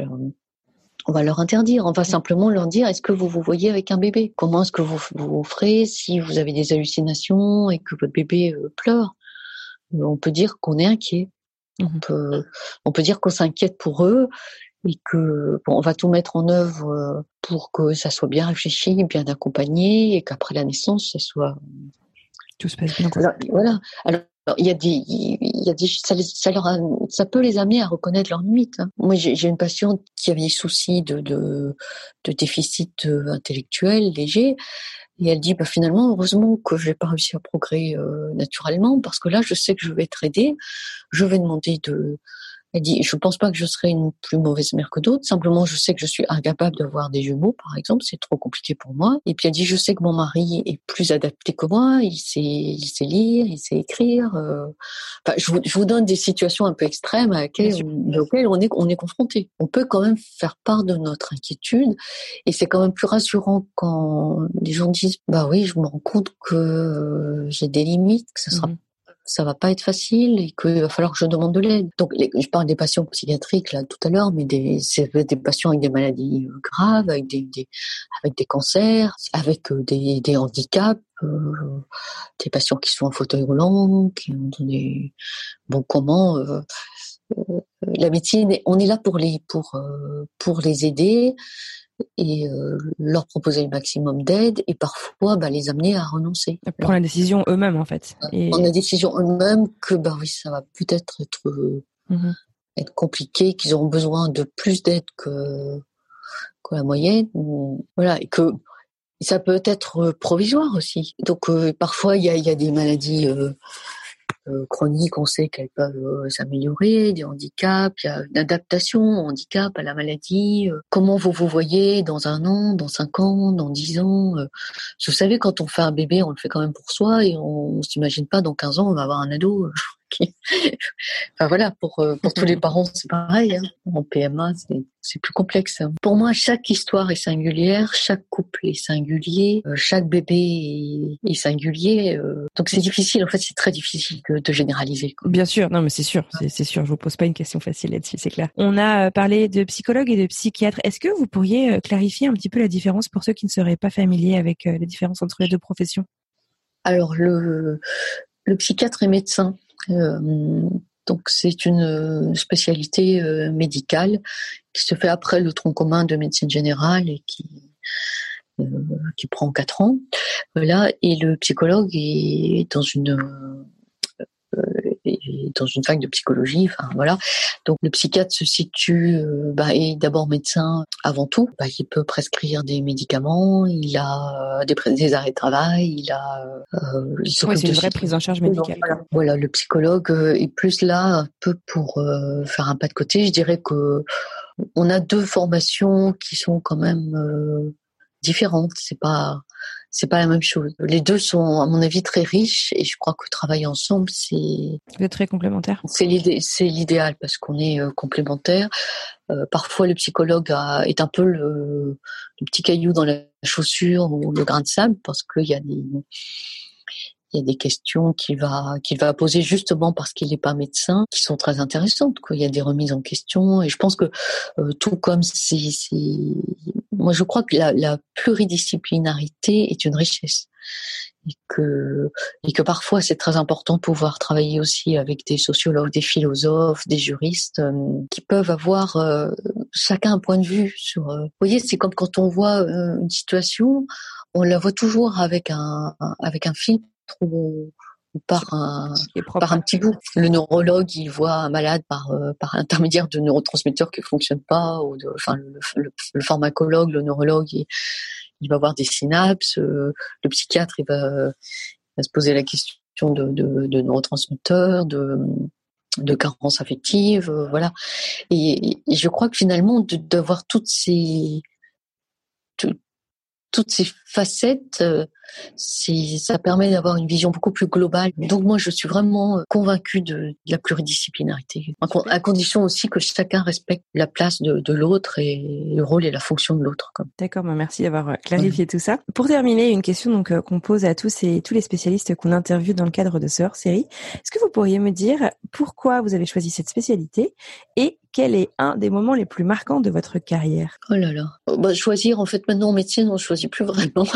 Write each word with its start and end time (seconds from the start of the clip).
on 1.05 1.11
va 1.11 1.23
leur 1.23 1.39
interdire. 1.39 1.85
On 1.85 1.91
va 1.91 2.03
simplement 2.03 2.49
leur 2.49 2.67
dire 2.67 2.87
est-ce 2.87 3.01
que 3.01 3.11
vous 3.11 3.27
vous 3.27 3.41
voyez 3.41 3.69
avec 3.69 3.91
un 3.91 3.97
bébé? 3.97 4.33
Comment 4.35 4.63
est-ce 4.63 4.71
que 4.71 4.81
vous 4.81 4.99
vous 5.15 5.43
ferez 5.43 5.85
si 5.85 6.19
vous 6.19 6.37
avez 6.37 6.53
des 6.53 6.73
hallucinations 6.73 7.69
et 7.69 7.79
que 7.79 7.95
votre 7.99 8.13
bébé 8.13 8.53
euh, 8.53 8.73
pleure? 8.75 9.15
On 9.93 10.17
peut 10.17 10.31
dire 10.31 10.57
qu'on 10.59 10.77
est 10.77 10.85
inquiet. 10.85 11.29
On 11.79 11.85
mmh 11.85 11.99
peut, 11.99 12.45
on 12.85 12.91
peut 12.91 13.01
dire 13.01 13.19
qu'on 13.19 13.29
s'inquiète 13.29 13.77
pour 13.77 14.05
eux 14.05 14.29
et 14.87 14.99
que 15.03 15.61
bon, 15.65 15.77
on 15.77 15.81
va 15.81 15.93
tout 15.93 16.07
mettre 16.07 16.35
en 16.35 16.47
œuvre 16.49 16.89
euh, 16.89 17.21
pour 17.41 17.71
que 17.71 17.93
ça 17.93 18.09
soit 18.09 18.29
bien 18.29 18.47
réfléchi, 18.47 19.03
bien 19.03 19.25
accompagné 19.25 20.15
et 20.15 20.21
qu'après 20.21 20.55
la 20.55 20.63
naissance, 20.63 21.11
ça 21.11 21.19
soit 21.19 21.57
tout 22.57 22.69
se 22.69 22.77
passe 22.77 22.97
bien. 22.97 23.09
Voilà. 23.49 23.79
Alors, 24.05 24.21
il 24.58 24.65
y 24.65 24.69
a 24.69 24.73
des, 24.75 25.03
il 25.08 25.63
y 25.65 25.69
a 25.69 25.73
des, 25.73 25.88
ça, 25.88 26.51
leur 26.51 26.67
ça 27.10 27.25
peut 27.25 27.41
les 27.41 27.58
amener 27.58 27.81
à 27.81 27.88
reconnaître 27.88 28.29
leurs 28.29 28.41
limites. 28.41 28.79
Hein. 28.79 28.89
Moi, 28.97 29.15
j'ai 29.15 29.47
une 29.47 29.58
patiente 29.58 30.01
qui 30.15 30.31
avait 30.31 30.41
des 30.41 30.49
soucis 30.49 31.01
de, 31.01 31.19
de, 31.19 31.75
de 32.23 32.31
déficit 32.31 33.05
euh, 33.05 33.27
intellectuel 33.27 34.12
léger. 34.15 34.55
Et 35.19 35.29
elle 35.29 35.39
dit, 35.39 35.53
bah, 35.53 35.65
finalement, 35.65 36.10
heureusement 36.10 36.58
que 36.58 36.77
j'ai 36.77 36.93
pas 36.93 37.08
réussi 37.08 37.36
à 37.36 37.39
progrès 37.39 37.95
euh, 37.97 38.34
naturellement, 38.34 38.99
parce 38.99 39.17
que 39.17 39.29
là, 39.29 39.41
je 39.41 39.53
sais 39.53 39.73
que 39.73 39.86
je 39.86 39.93
vais 39.93 40.03
être 40.03 40.23
aidée. 40.23 40.55
Je 41.12 41.25
vais 41.25 41.39
demander 41.39 41.79
de, 41.84 42.19
elle 42.75 42.81
dit, 42.81 43.01
je 43.03 43.15
pense 43.15 43.38
pas 43.38 43.51
que 43.51 43.57
je 43.57 43.65
serai 43.65 43.88
une 43.88 44.11
plus 44.21 44.38
mauvaise 44.38 44.73
mère 44.73 44.89
que 44.91 44.99
d'autres. 44.99 45.23
Simplement, 45.23 45.65
je 45.65 45.77
sais 45.77 45.93
que 45.93 46.01
je 46.01 46.05
suis 46.05 46.25
incapable 46.27 46.75
d'avoir 46.75 47.09
des 47.09 47.21
jumeaux, 47.21 47.53
par 47.53 47.77
exemple. 47.77 48.03
C'est 48.03 48.19
trop 48.19 48.35
compliqué 48.35 48.75
pour 48.75 48.93
moi. 48.93 49.17
Et 49.25 49.33
puis 49.33 49.47
elle 49.47 49.53
dit, 49.53 49.63
je 49.63 49.77
sais 49.77 49.95
que 49.95 50.03
mon 50.03 50.11
mari 50.11 50.61
est 50.65 50.81
plus 50.85 51.11
adapté 51.11 51.53
que 51.53 51.67
moi. 51.67 51.99
Il 52.03 52.17
sait, 52.17 52.41
il 52.41 52.85
sait 52.85 53.05
lire, 53.05 53.45
il 53.45 53.57
sait 53.57 53.77
écrire. 53.77 54.35
Euh. 54.35 54.65
Enfin, 55.25 55.38
je 55.38 55.51
vous, 55.53 55.59
je 55.63 55.79
vous, 55.79 55.85
donne 55.85 56.03
des 56.03 56.17
situations 56.17 56.65
un 56.65 56.73
peu 56.73 56.83
extrêmes 56.83 57.31
à 57.31 57.43
laquelle, 57.43 57.81
auxquelles 58.19 58.47
on 58.47 58.59
est, 58.59 58.67
on 58.71 58.89
est 58.89 58.97
confronté. 58.97 59.49
On 59.59 59.67
peut 59.67 59.85
quand 59.85 60.01
même 60.01 60.17
faire 60.17 60.57
part 60.65 60.83
de 60.83 60.97
notre 60.97 61.33
inquiétude. 61.33 61.95
Et 62.45 62.51
c'est 62.51 62.65
quand 62.65 62.81
même 62.81 62.93
plus 62.93 63.07
rassurant 63.07 63.67
quand 63.75 64.39
les 64.61 64.73
gens 64.73 64.91
disent, 64.91 65.19
bah 65.29 65.47
oui, 65.49 65.63
je 65.63 65.79
me 65.79 65.88
rends 65.88 65.99
compte 65.99 66.35
que 66.45 66.55
euh, 66.55 67.49
j'ai 67.49 67.69
des 67.69 67.85
limites, 67.85 68.27
que 68.33 68.41
ce 68.41 68.51
sera 68.51 68.67
mmh 68.67 68.77
ça 69.25 69.43
va 69.43 69.55
pas 69.55 69.71
être 69.71 69.81
facile 69.81 70.39
et 70.39 70.53
qu'il 70.59 70.81
va 70.81 70.89
falloir 70.89 71.11
que 71.11 71.17
je 71.17 71.25
demande 71.25 71.53
de 71.53 71.59
l'aide. 71.59 71.89
Donc, 71.97 72.13
je 72.13 72.47
parle 72.47 72.67
des 72.67 72.75
patients 72.75 73.05
psychiatriques 73.05 73.73
là 73.73 73.83
tout 73.83 73.97
à 74.03 74.09
l'heure, 74.09 74.31
mais 74.31 74.45
des, 74.45 74.79
c'est 74.79 75.11
des 75.13 75.35
patients 75.35 75.71
avec 75.71 75.81
des 75.81 75.89
maladies 75.89 76.47
euh, 76.47 76.59
graves, 76.61 77.09
avec 77.09 77.27
des, 77.27 77.41
des 77.41 77.67
avec 78.23 78.38
des 78.38 78.45
cancers, 78.45 79.15
avec 79.33 79.71
euh, 79.71 79.81
des, 79.83 80.21
des 80.21 80.38
handicaps, 80.38 81.01
euh, 81.23 81.79
des 82.43 82.51
patients 82.51 82.77
qui 82.77 82.91
sont 82.91 83.07
en 83.07 83.11
fauteuil 83.11 83.41
roulant, 83.41 84.09
qui 84.15 84.31
ont 84.31 84.51
des 84.59 85.13
bon 85.67 85.83
comment. 85.83 86.38
Euh, 86.38 86.61
la 87.81 88.11
médecine, 88.11 88.55
on 88.67 88.77
est 88.77 88.85
là 88.85 88.97
pour 88.97 89.17
les 89.17 89.41
pour 89.47 89.75
pour 90.38 90.61
les 90.61 90.85
aider 90.85 91.35
et 92.17 92.47
euh, 92.47 92.77
leur 92.99 93.25
proposer 93.27 93.63
le 93.63 93.69
maximum 93.69 94.23
d'aide 94.23 94.63
et 94.67 94.75
parfois 94.75 95.38
bah, 95.38 95.49
les 95.49 95.69
amener 95.69 95.95
à 95.95 96.03
renoncer. 96.03 96.60
À 96.65 96.71
prendre 96.71 96.93
la 96.93 96.99
décision 96.99 97.43
eux-mêmes 97.47 97.77
en 97.77 97.86
fait. 97.86 98.15
Et... 98.31 98.49
Prendre 98.49 98.65
la 98.65 98.71
décision 98.71 99.17
eux-mêmes 99.17 99.67
que 99.81 99.95
bah 99.95 100.15
oui 100.19 100.27
ça 100.27 100.51
va 100.51 100.62
peut-être 100.77 101.21
être 101.21 101.84
mmh 102.10 102.31
être 102.77 102.93
compliqué, 102.93 103.53
qu'ils 103.53 103.73
auront 103.73 103.88
besoin 103.88 104.29
de 104.29 104.43
plus 104.43 104.84
d'aide 104.84 105.05
que 105.15 105.79
que 106.63 106.75
la 106.75 106.84
moyenne, 106.84 107.29
voilà 107.95 108.19
et 108.19 108.27
que 108.27 108.51
ça 109.21 109.39
peut 109.39 109.62
être 109.63 110.12
provisoire 110.12 110.75
aussi. 110.75 111.15
Donc 111.19 111.49
euh, 111.49 111.73
parfois 111.73 112.17
il 112.17 112.23
y 112.23 112.29
a, 112.29 112.36
y 112.36 112.49
a 112.49 112.55
des 112.55 112.71
maladies 112.71 113.27
euh, 113.27 113.36
euh, 113.36 113.53
chroniques, 114.69 115.17
on 115.17 115.25
sait 115.25 115.49
qu'elles 115.49 115.69
peuvent 115.75 115.95
euh, 115.95 116.29
s'améliorer, 116.29 117.13
des 117.13 117.23
handicaps, 117.23 118.03
il 118.03 118.08
y 118.08 118.10
a 118.10 118.23
une 118.29 118.38
adaptation 118.38 119.01
au 119.01 119.29
handicap, 119.29 119.77
à 119.77 119.84
la 119.84 119.93
maladie. 119.93 120.69
Euh, 120.71 120.81
comment 120.89 121.17
vous 121.17 121.31
vous 121.31 121.47
voyez 121.47 122.03
dans 122.03 122.27
un 122.27 122.45
an, 122.45 122.73
dans 122.73 122.88
cinq 122.88 123.19
ans, 123.19 123.51
dans 123.51 123.69
dix 123.69 123.99
ans 123.99 124.36
Vous 125.05 125.13
savez, 125.13 125.39
quand 125.39 125.62
on 125.62 125.67
fait 125.67 125.81
un 125.81 125.91
bébé, 125.91 126.23
on 126.23 126.29
le 126.29 126.38
fait 126.38 126.49
quand 126.49 126.62
même 126.62 126.73
pour 126.73 126.89
soi 126.91 127.25
et 127.25 127.36
on, 127.38 127.77
on 127.77 127.81
s'imagine 127.81 128.27
pas 128.27 128.41
dans 128.41 128.53
15 128.53 128.79
ans 128.79 128.89
on 128.89 128.93
va 128.93 129.03
avoir 129.03 129.19
un 129.19 129.31
ado. 129.31 129.69
enfin 131.34 131.47
voilà, 131.47 131.71
pour 131.80 131.99
euh, 131.99 132.15
pour 132.15 132.34
tous 132.34 132.45
les 132.45 132.58
parents 132.58 132.86
c'est 132.93 133.10
pareil. 133.10 133.56
Hein. 133.56 133.63
En 133.93 134.04
PMA 134.04 134.54
c'est 135.01 135.19
plus 135.19 135.34
complexe. 135.34 135.82
Hein. 135.82 135.93
Pour 136.01 136.15
moi, 136.15 136.34
chaque 136.34 136.69
histoire 136.69 137.12
est 137.12 137.15
singulière, 137.15 137.93
chaque 137.93 138.23
couple 138.30 138.60
est 138.63 138.73
singulier, 138.73 139.62
euh, 139.67 139.75
chaque 139.75 140.10
bébé 140.10 141.19
est, 141.23 141.34
singulier. 141.34 142.17
Euh. 142.17 142.47
donc 142.56 142.69
c'est 142.69 142.82
difficile. 142.82 143.23
En 143.23 143.28
fait, 143.28 143.38
c'est 143.38 143.54
très 143.54 143.71
difficile 143.71 144.21
de, 144.30 144.54
généraliser. 144.54 145.15
Bien 145.25 145.45
sûr, 145.45 145.69
non 145.69 145.82
mais 145.82 145.89
c'est 145.89 146.04
sûr, 146.04 146.28
c'est 146.47 146.63
sûr. 146.63 146.86
Je 146.86 146.89
vous 146.89 146.97
pose 146.97 147.15
pas 147.17 147.25
une 147.25 147.34
question 147.34 147.60
facile 147.60 147.91
là-dessus, 147.91 148.17
c'est 148.19 148.30
clair. 148.30 148.49
On 148.56 148.78
a 148.78 149.12
parlé 149.12 149.47
de 149.47 149.63
psychologue 149.63 150.10
et 150.10 150.17
de 150.17 150.28
psychiatre. 150.28 150.80
Est-ce 150.84 150.99
que 150.99 151.10
vous 151.10 151.28
pourriez 151.28 151.80
clarifier 151.82 152.28
un 152.28 152.34
petit 152.34 152.49
peu 152.49 152.60
la 152.60 152.67
différence 152.67 153.10
pour 153.10 153.23
ceux 153.23 153.34
qui 153.34 153.45
ne 153.45 153.51
seraient 153.51 153.78
pas 153.78 153.89
familiers 153.89 154.38
avec 154.38 154.63
les 154.65 154.86
différences 154.86 155.21
entre 155.21 155.38
les 155.39 155.47
deux 155.47 155.60
professions? 155.60 156.06
Alors 156.84 157.15
le, 157.15 157.80
le 158.45 158.56
psychiatre 158.58 159.04
est 159.04 159.08
médecin. 159.08 159.58
Euh, 159.89 160.69
donc 161.07 161.21
c'est 161.27 161.65
une 161.65 162.33
spécialité 162.35 163.21
euh, 163.21 163.51
médicale 163.51 164.19
qui 164.73 164.83
se 164.83 164.95
fait 164.95 165.07
après 165.07 165.39
le 165.39 165.53
tronc 165.53 165.73
commun 165.73 166.03
de 166.03 166.15
médecine 166.15 166.49
générale 166.49 167.09
et 167.09 167.23
qui 167.27 167.71
euh, 168.59 168.65
qui 169.17 169.27
prend 169.27 169.51
quatre 169.51 169.81
ans. 169.81 169.97
Là 170.55 170.91
et 171.01 171.15
le 171.17 171.38
psychologue 171.38 171.89
est 171.93 172.71
dans 172.71 172.81
une 172.81 173.65
dans 175.55 175.65
une 175.65 175.83
fac 175.83 175.99
de 175.99 176.07
psychologie. 176.07 176.69
Enfin 176.69 176.89
voilà. 176.93 177.17
Donc 177.65 177.77
le 177.81 177.89
psychiatre 177.89 178.33
se 178.33 178.45
situe, 178.45 179.17
euh, 179.17 179.51
bah, 179.53 179.73
est 179.73 179.95
d'abord 179.95 180.27
médecin 180.27 180.85
avant 181.03 181.25
tout. 181.25 181.49
Bah, 181.59 181.65
il 181.79 181.85
peut 181.85 182.03
prescrire 182.03 182.63
des 182.63 182.81
médicaments, 182.81 183.65
il 183.65 183.95
a 183.97 184.59
euh, 184.61 184.65
des, 184.65 184.75
des, 184.93 185.13
arrêts 185.13 185.31
de 185.31 185.35
travail, 185.35 185.95
il 185.97 186.11
a. 186.11 186.45
Euh, 186.73 187.15
il 187.23 187.31
c'est 187.31 187.67
une 187.67 187.73
vraie 187.73 187.89
prise 187.89 188.13
en 188.13 188.19
charge 188.19 188.41
médicale. 188.41 188.79
Voilà, 189.11 189.35
le 189.35 189.47
psychologue 189.47 190.11
est 190.35 190.47
plus 190.47 190.81
là 190.81 191.19
un 191.19 191.27
peu 191.39 191.55
pour 191.65 192.01
faire 192.45 192.69
un 192.69 192.75
pas 192.75 192.87
de 192.87 192.93
côté. 192.93 193.25
Je 193.25 193.31
dirais 193.31 193.59
que 193.63 194.03
on 194.75 194.89
a 194.89 194.99
deux 194.99 195.23
formations 195.23 196.13
qui 196.13 196.35
sont 196.35 196.59
quand 196.59 196.77
même 196.77 197.73
différentes. 198.21 198.71
C'est 198.75 198.99
pas 198.99 199.41
c'est 199.89 200.08
pas 200.08 200.19
la 200.19 200.28
même 200.28 200.41
chose. 200.41 200.75
Les 200.80 200.99
deux 200.99 201.17
sont, 201.17 201.62
à 201.62 201.67
mon 201.67 201.82
avis, 201.82 202.04
très 202.04 202.23
riches 202.23 202.73
et 202.75 202.84
je 202.84 202.97
crois 202.99 203.13
que 203.13 203.30
travailler 203.30 203.65
ensemble, 203.65 204.10
c'est. 204.12 204.36
Vous 204.36 205.04
êtes 205.04 205.12
très 205.12 205.25
complémentaires. 205.25 205.82
C'est 205.86 206.08
c'est 206.41 206.65
l'idéal 206.65 207.15
parce 207.19 207.38
qu'on 207.38 207.58
est 207.58 207.80
euh, 207.80 207.91
complémentaires. 207.95 208.67
Euh, 209.32 209.45
parfois, 209.51 209.88
le 209.88 209.93
psychologue 209.95 210.51
a, 210.51 210.84
est 210.86 210.99
un 210.99 211.08
peu 211.08 211.23
le, 211.23 211.97
le, 212.41 212.45
petit 212.45 212.62
caillou 212.62 212.91
dans 212.91 213.06
la 213.06 213.19
chaussure 213.43 214.12
ou 214.12 214.34
le 214.34 214.43
grain 214.43 214.60
de 214.60 214.67
sable 214.67 214.95
parce 215.01 215.23
qu'il 215.23 215.45
y 215.45 215.54
a 215.54 215.62
des 215.62 215.82
il 217.36 217.39
y 217.39 217.41
a 217.41 217.45
des 217.45 217.56
questions 217.56 218.13
qu'il 218.13 218.39
va 218.39 218.76
qu'il 218.84 218.98
va 218.98 219.13
poser 219.13 219.41
justement 219.41 219.93
parce 219.93 220.13
qu'il 220.13 220.30
n'est 220.30 220.38
pas 220.38 220.54
médecin 220.54 221.06
qui 221.12 221.21
sont 221.21 221.38
très 221.38 221.60
intéressantes 221.60 222.19
quoi. 222.19 222.36
Il 222.36 222.41
y 222.41 222.45
a 222.45 222.50
des 222.50 222.62
remises 222.62 222.93
en 222.93 223.02
question 223.02 223.62
et 223.62 223.69
je 223.69 223.78
pense 223.78 223.95
que 223.95 224.10
euh, 224.60 224.71
tout 224.74 224.95
comme 224.95 225.21
c'est 225.24 225.58
moi 226.91 227.13
je 227.13 227.24
crois 227.24 227.43
que 227.43 227.56
la, 227.58 227.74
la, 227.74 227.98
pluridisciplinarité 228.15 229.71
est 229.71 229.86
une 229.86 229.95
richesse 229.95 230.48
et 231.28 231.34
que 231.50 232.12
et 232.48 232.54
que 232.54 232.62
parfois 232.62 233.02
c'est 233.02 233.15
très 233.15 233.36
important 233.36 233.76
de 233.76 233.82
pouvoir 233.82 234.19
travailler 234.19 234.60
aussi 234.60 234.95
avec 234.95 235.26
des 235.28 235.38
sociologues 235.38 235.91
des 235.91 236.02
philosophes 236.02 236.88
des 236.88 236.98
juristes 236.98 237.60
euh, 237.60 237.71
qui 238.10 238.21
peuvent 238.21 238.52
avoir 238.52 238.95
euh, 238.95 239.30
chacun 239.71 240.13
un 240.13 240.19
point 240.19 240.38
de 240.38 240.48
vue 240.48 240.74
sur 240.78 241.04
vous 241.04 241.30
voyez 241.41 241.60
c'est 241.60 241.78
comme 241.78 241.93
quand 241.93 242.17
on 242.17 242.30
voit 242.30 242.60
une 242.60 243.10
situation 243.10 243.86
on 244.36 244.43
la 244.43 244.60
voit 244.60 244.74
toujours 244.74 245.19
avec 245.19 245.50
un, 245.50 245.95
avec 246.19 246.45
un 246.45 246.54
film 246.54 246.80
ou, 247.21 247.71
par 248.27 248.53
un, 248.53 248.93
par 249.39 249.51
un 249.51 249.59
petit 249.59 249.77
bout. 249.77 249.95
Le 250.15 250.29
neurologue, 250.29 250.95
il 250.95 251.09
voit 251.09 251.33
un 251.33 251.49
malade 251.49 251.81
par, 251.89 252.11
euh, 252.11 252.31
par 252.39 252.55
intermédiaire 252.55 253.07
de 253.09 253.19
neurotransmetteurs 253.19 253.91
qui 253.91 253.99
ne 253.99 254.05
fonctionnent 254.05 254.43
pas, 254.43 254.81
ou 254.81 254.95
de, 254.95 255.07
enfin, 255.15 255.35
le, 255.35 255.91
le, 256.13 256.21
pharmacologue, 256.21 256.91
le 256.91 257.01
neurologue, 257.01 257.51
il, 257.51 257.65
il 258.39 258.49
va 258.49 258.55
avoir 258.55 258.73
des 258.73 258.85
synapses. 258.85 259.57
le 259.57 259.93
psychiatre, 260.29 260.75
il 260.79 260.85
va, 260.87 261.31
se 262.01 262.09
poser 262.13 262.33
la 262.33 262.43
question 262.43 263.09
de, 263.09 263.25
de, 263.25 263.67
de 263.67 263.81
neurotransmetteurs, 263.81 264.85
de 264.85 265.17
de 265.97 266.13
carence 266.13 266.59
affective, 266.59 267.31
voilà. 267.49 267.71
Et, 268.29 268.79
et, 268.85 268.95
je 268.95 269.07
crois 269.07 269.29
que 269.29 269.37
finalement, 269.37 269.79
d'avoir 269.79 270.45
toutes 270.45 270.67
ces 270.67 271.41
toutes 273.51 273.71
ces 273.71 273.87
facettes, 274.05 274.79
euh, 274.81 275.05
ça 275.55 276.39
permet 276.39 276.71
d'avoir 276.71 276.97
une 276.97 277.07
vision 277.07 277.31
beaucoup 277.31 277.51
plus 277.51 277.67
globale. 277.67 278.11
Donc 278.17 278.43
moi, 278.43 278.57
je 278.57 278.69
suis 278.69 278.88
vraiment 278.88 279.39
euh, 279.39 279.43
convaincue 279.49 280.01
de, 280.01 280.35
la 280.47 280.57
pluridisciplinarité, 280.57 281.75
à 282.09 282.19
condition 282.19 282.63
aussi 282.63 282.88
que 282.88 282.99
chacun 282.99 283.41
respecte 283.41 283.83
la 283.93 284.07
place 284.07 284.41
de, 284.41 284.73
l'autre 284.73 285.19
et 285.19 285.43
le 285.75 285.83
rôle 285.83 286.05
et 286.05 286.11
la 286.11 286.19
fonction 286.19 286.55
de 286.55 286.63
l'autre. 286.63 286.91
D'accord, 287.17 287.43
bah, 287.43 287.53
merci 287.55 287.83
d'avoir 287.83 288.09
euh, 288.09 288.15
clarifié 288.23 288.67
tout 288.67 288.79
ça. 288.79 288.99
Pour 289.13 289.27
terminer, 289.27 289.69
une 289.69 289.81
question 289.81 290.11
donc 290.11 290.38
qu'on 290.41 290.59
pose 290.59 290.85
à 290.85 290.95
tous 290.95 291.23
et 291.23 291.41
tous 291.41 291.53
les 291.53 291.61
spécialistes 291.61 292.15
qu'on 292.15 292.31
interviewe 292.31 292.73
dans 292.73 292.85
le 292.85 292.91
cadre 292.91 293.19
de 293.19 293.27
ce 293.27 293.43
hors-série. 293.43 293.88
Est-ce 294.13 294.31
que 294.31 294.39
vous 294.39 294.49
pourriez 294.49 294.79
me 294.79 294.91
dire 294.91 295.29
pourquoi 295.51 296.01
vous 296.01 296.13
avez 296.13 296.25
choisi 296.25 296.49
cette 296.49 296.69
spécialité 296.69 297.33
et 297.75 297.99
quel 298.15 298.33
est 298.33 298.49
un 298.57 298.77
des 298.77 298.89
moments 298.89 299.13
les 299.13 299.25
plus 299.25 299.43
marquants 299.43 299.81
de 299.81 299.89
votre 299.89 300.19
carrière? 300.19 300.77
Oh 300.89 300.93
là 300.93 301.11
là. 301.11 301.33
Bah, 301.57 301.73
choisir, 301.73 302.21
en 302.21 302.25
fait, 302.25 302.47
maintenant 302.47 302.69
en 302.69 302.73
médecine, 302.73 303.09
on 303.09 303.17
choisit 303.17 303.51
plus 303.51 303.65
vraiment. 303.65 304.07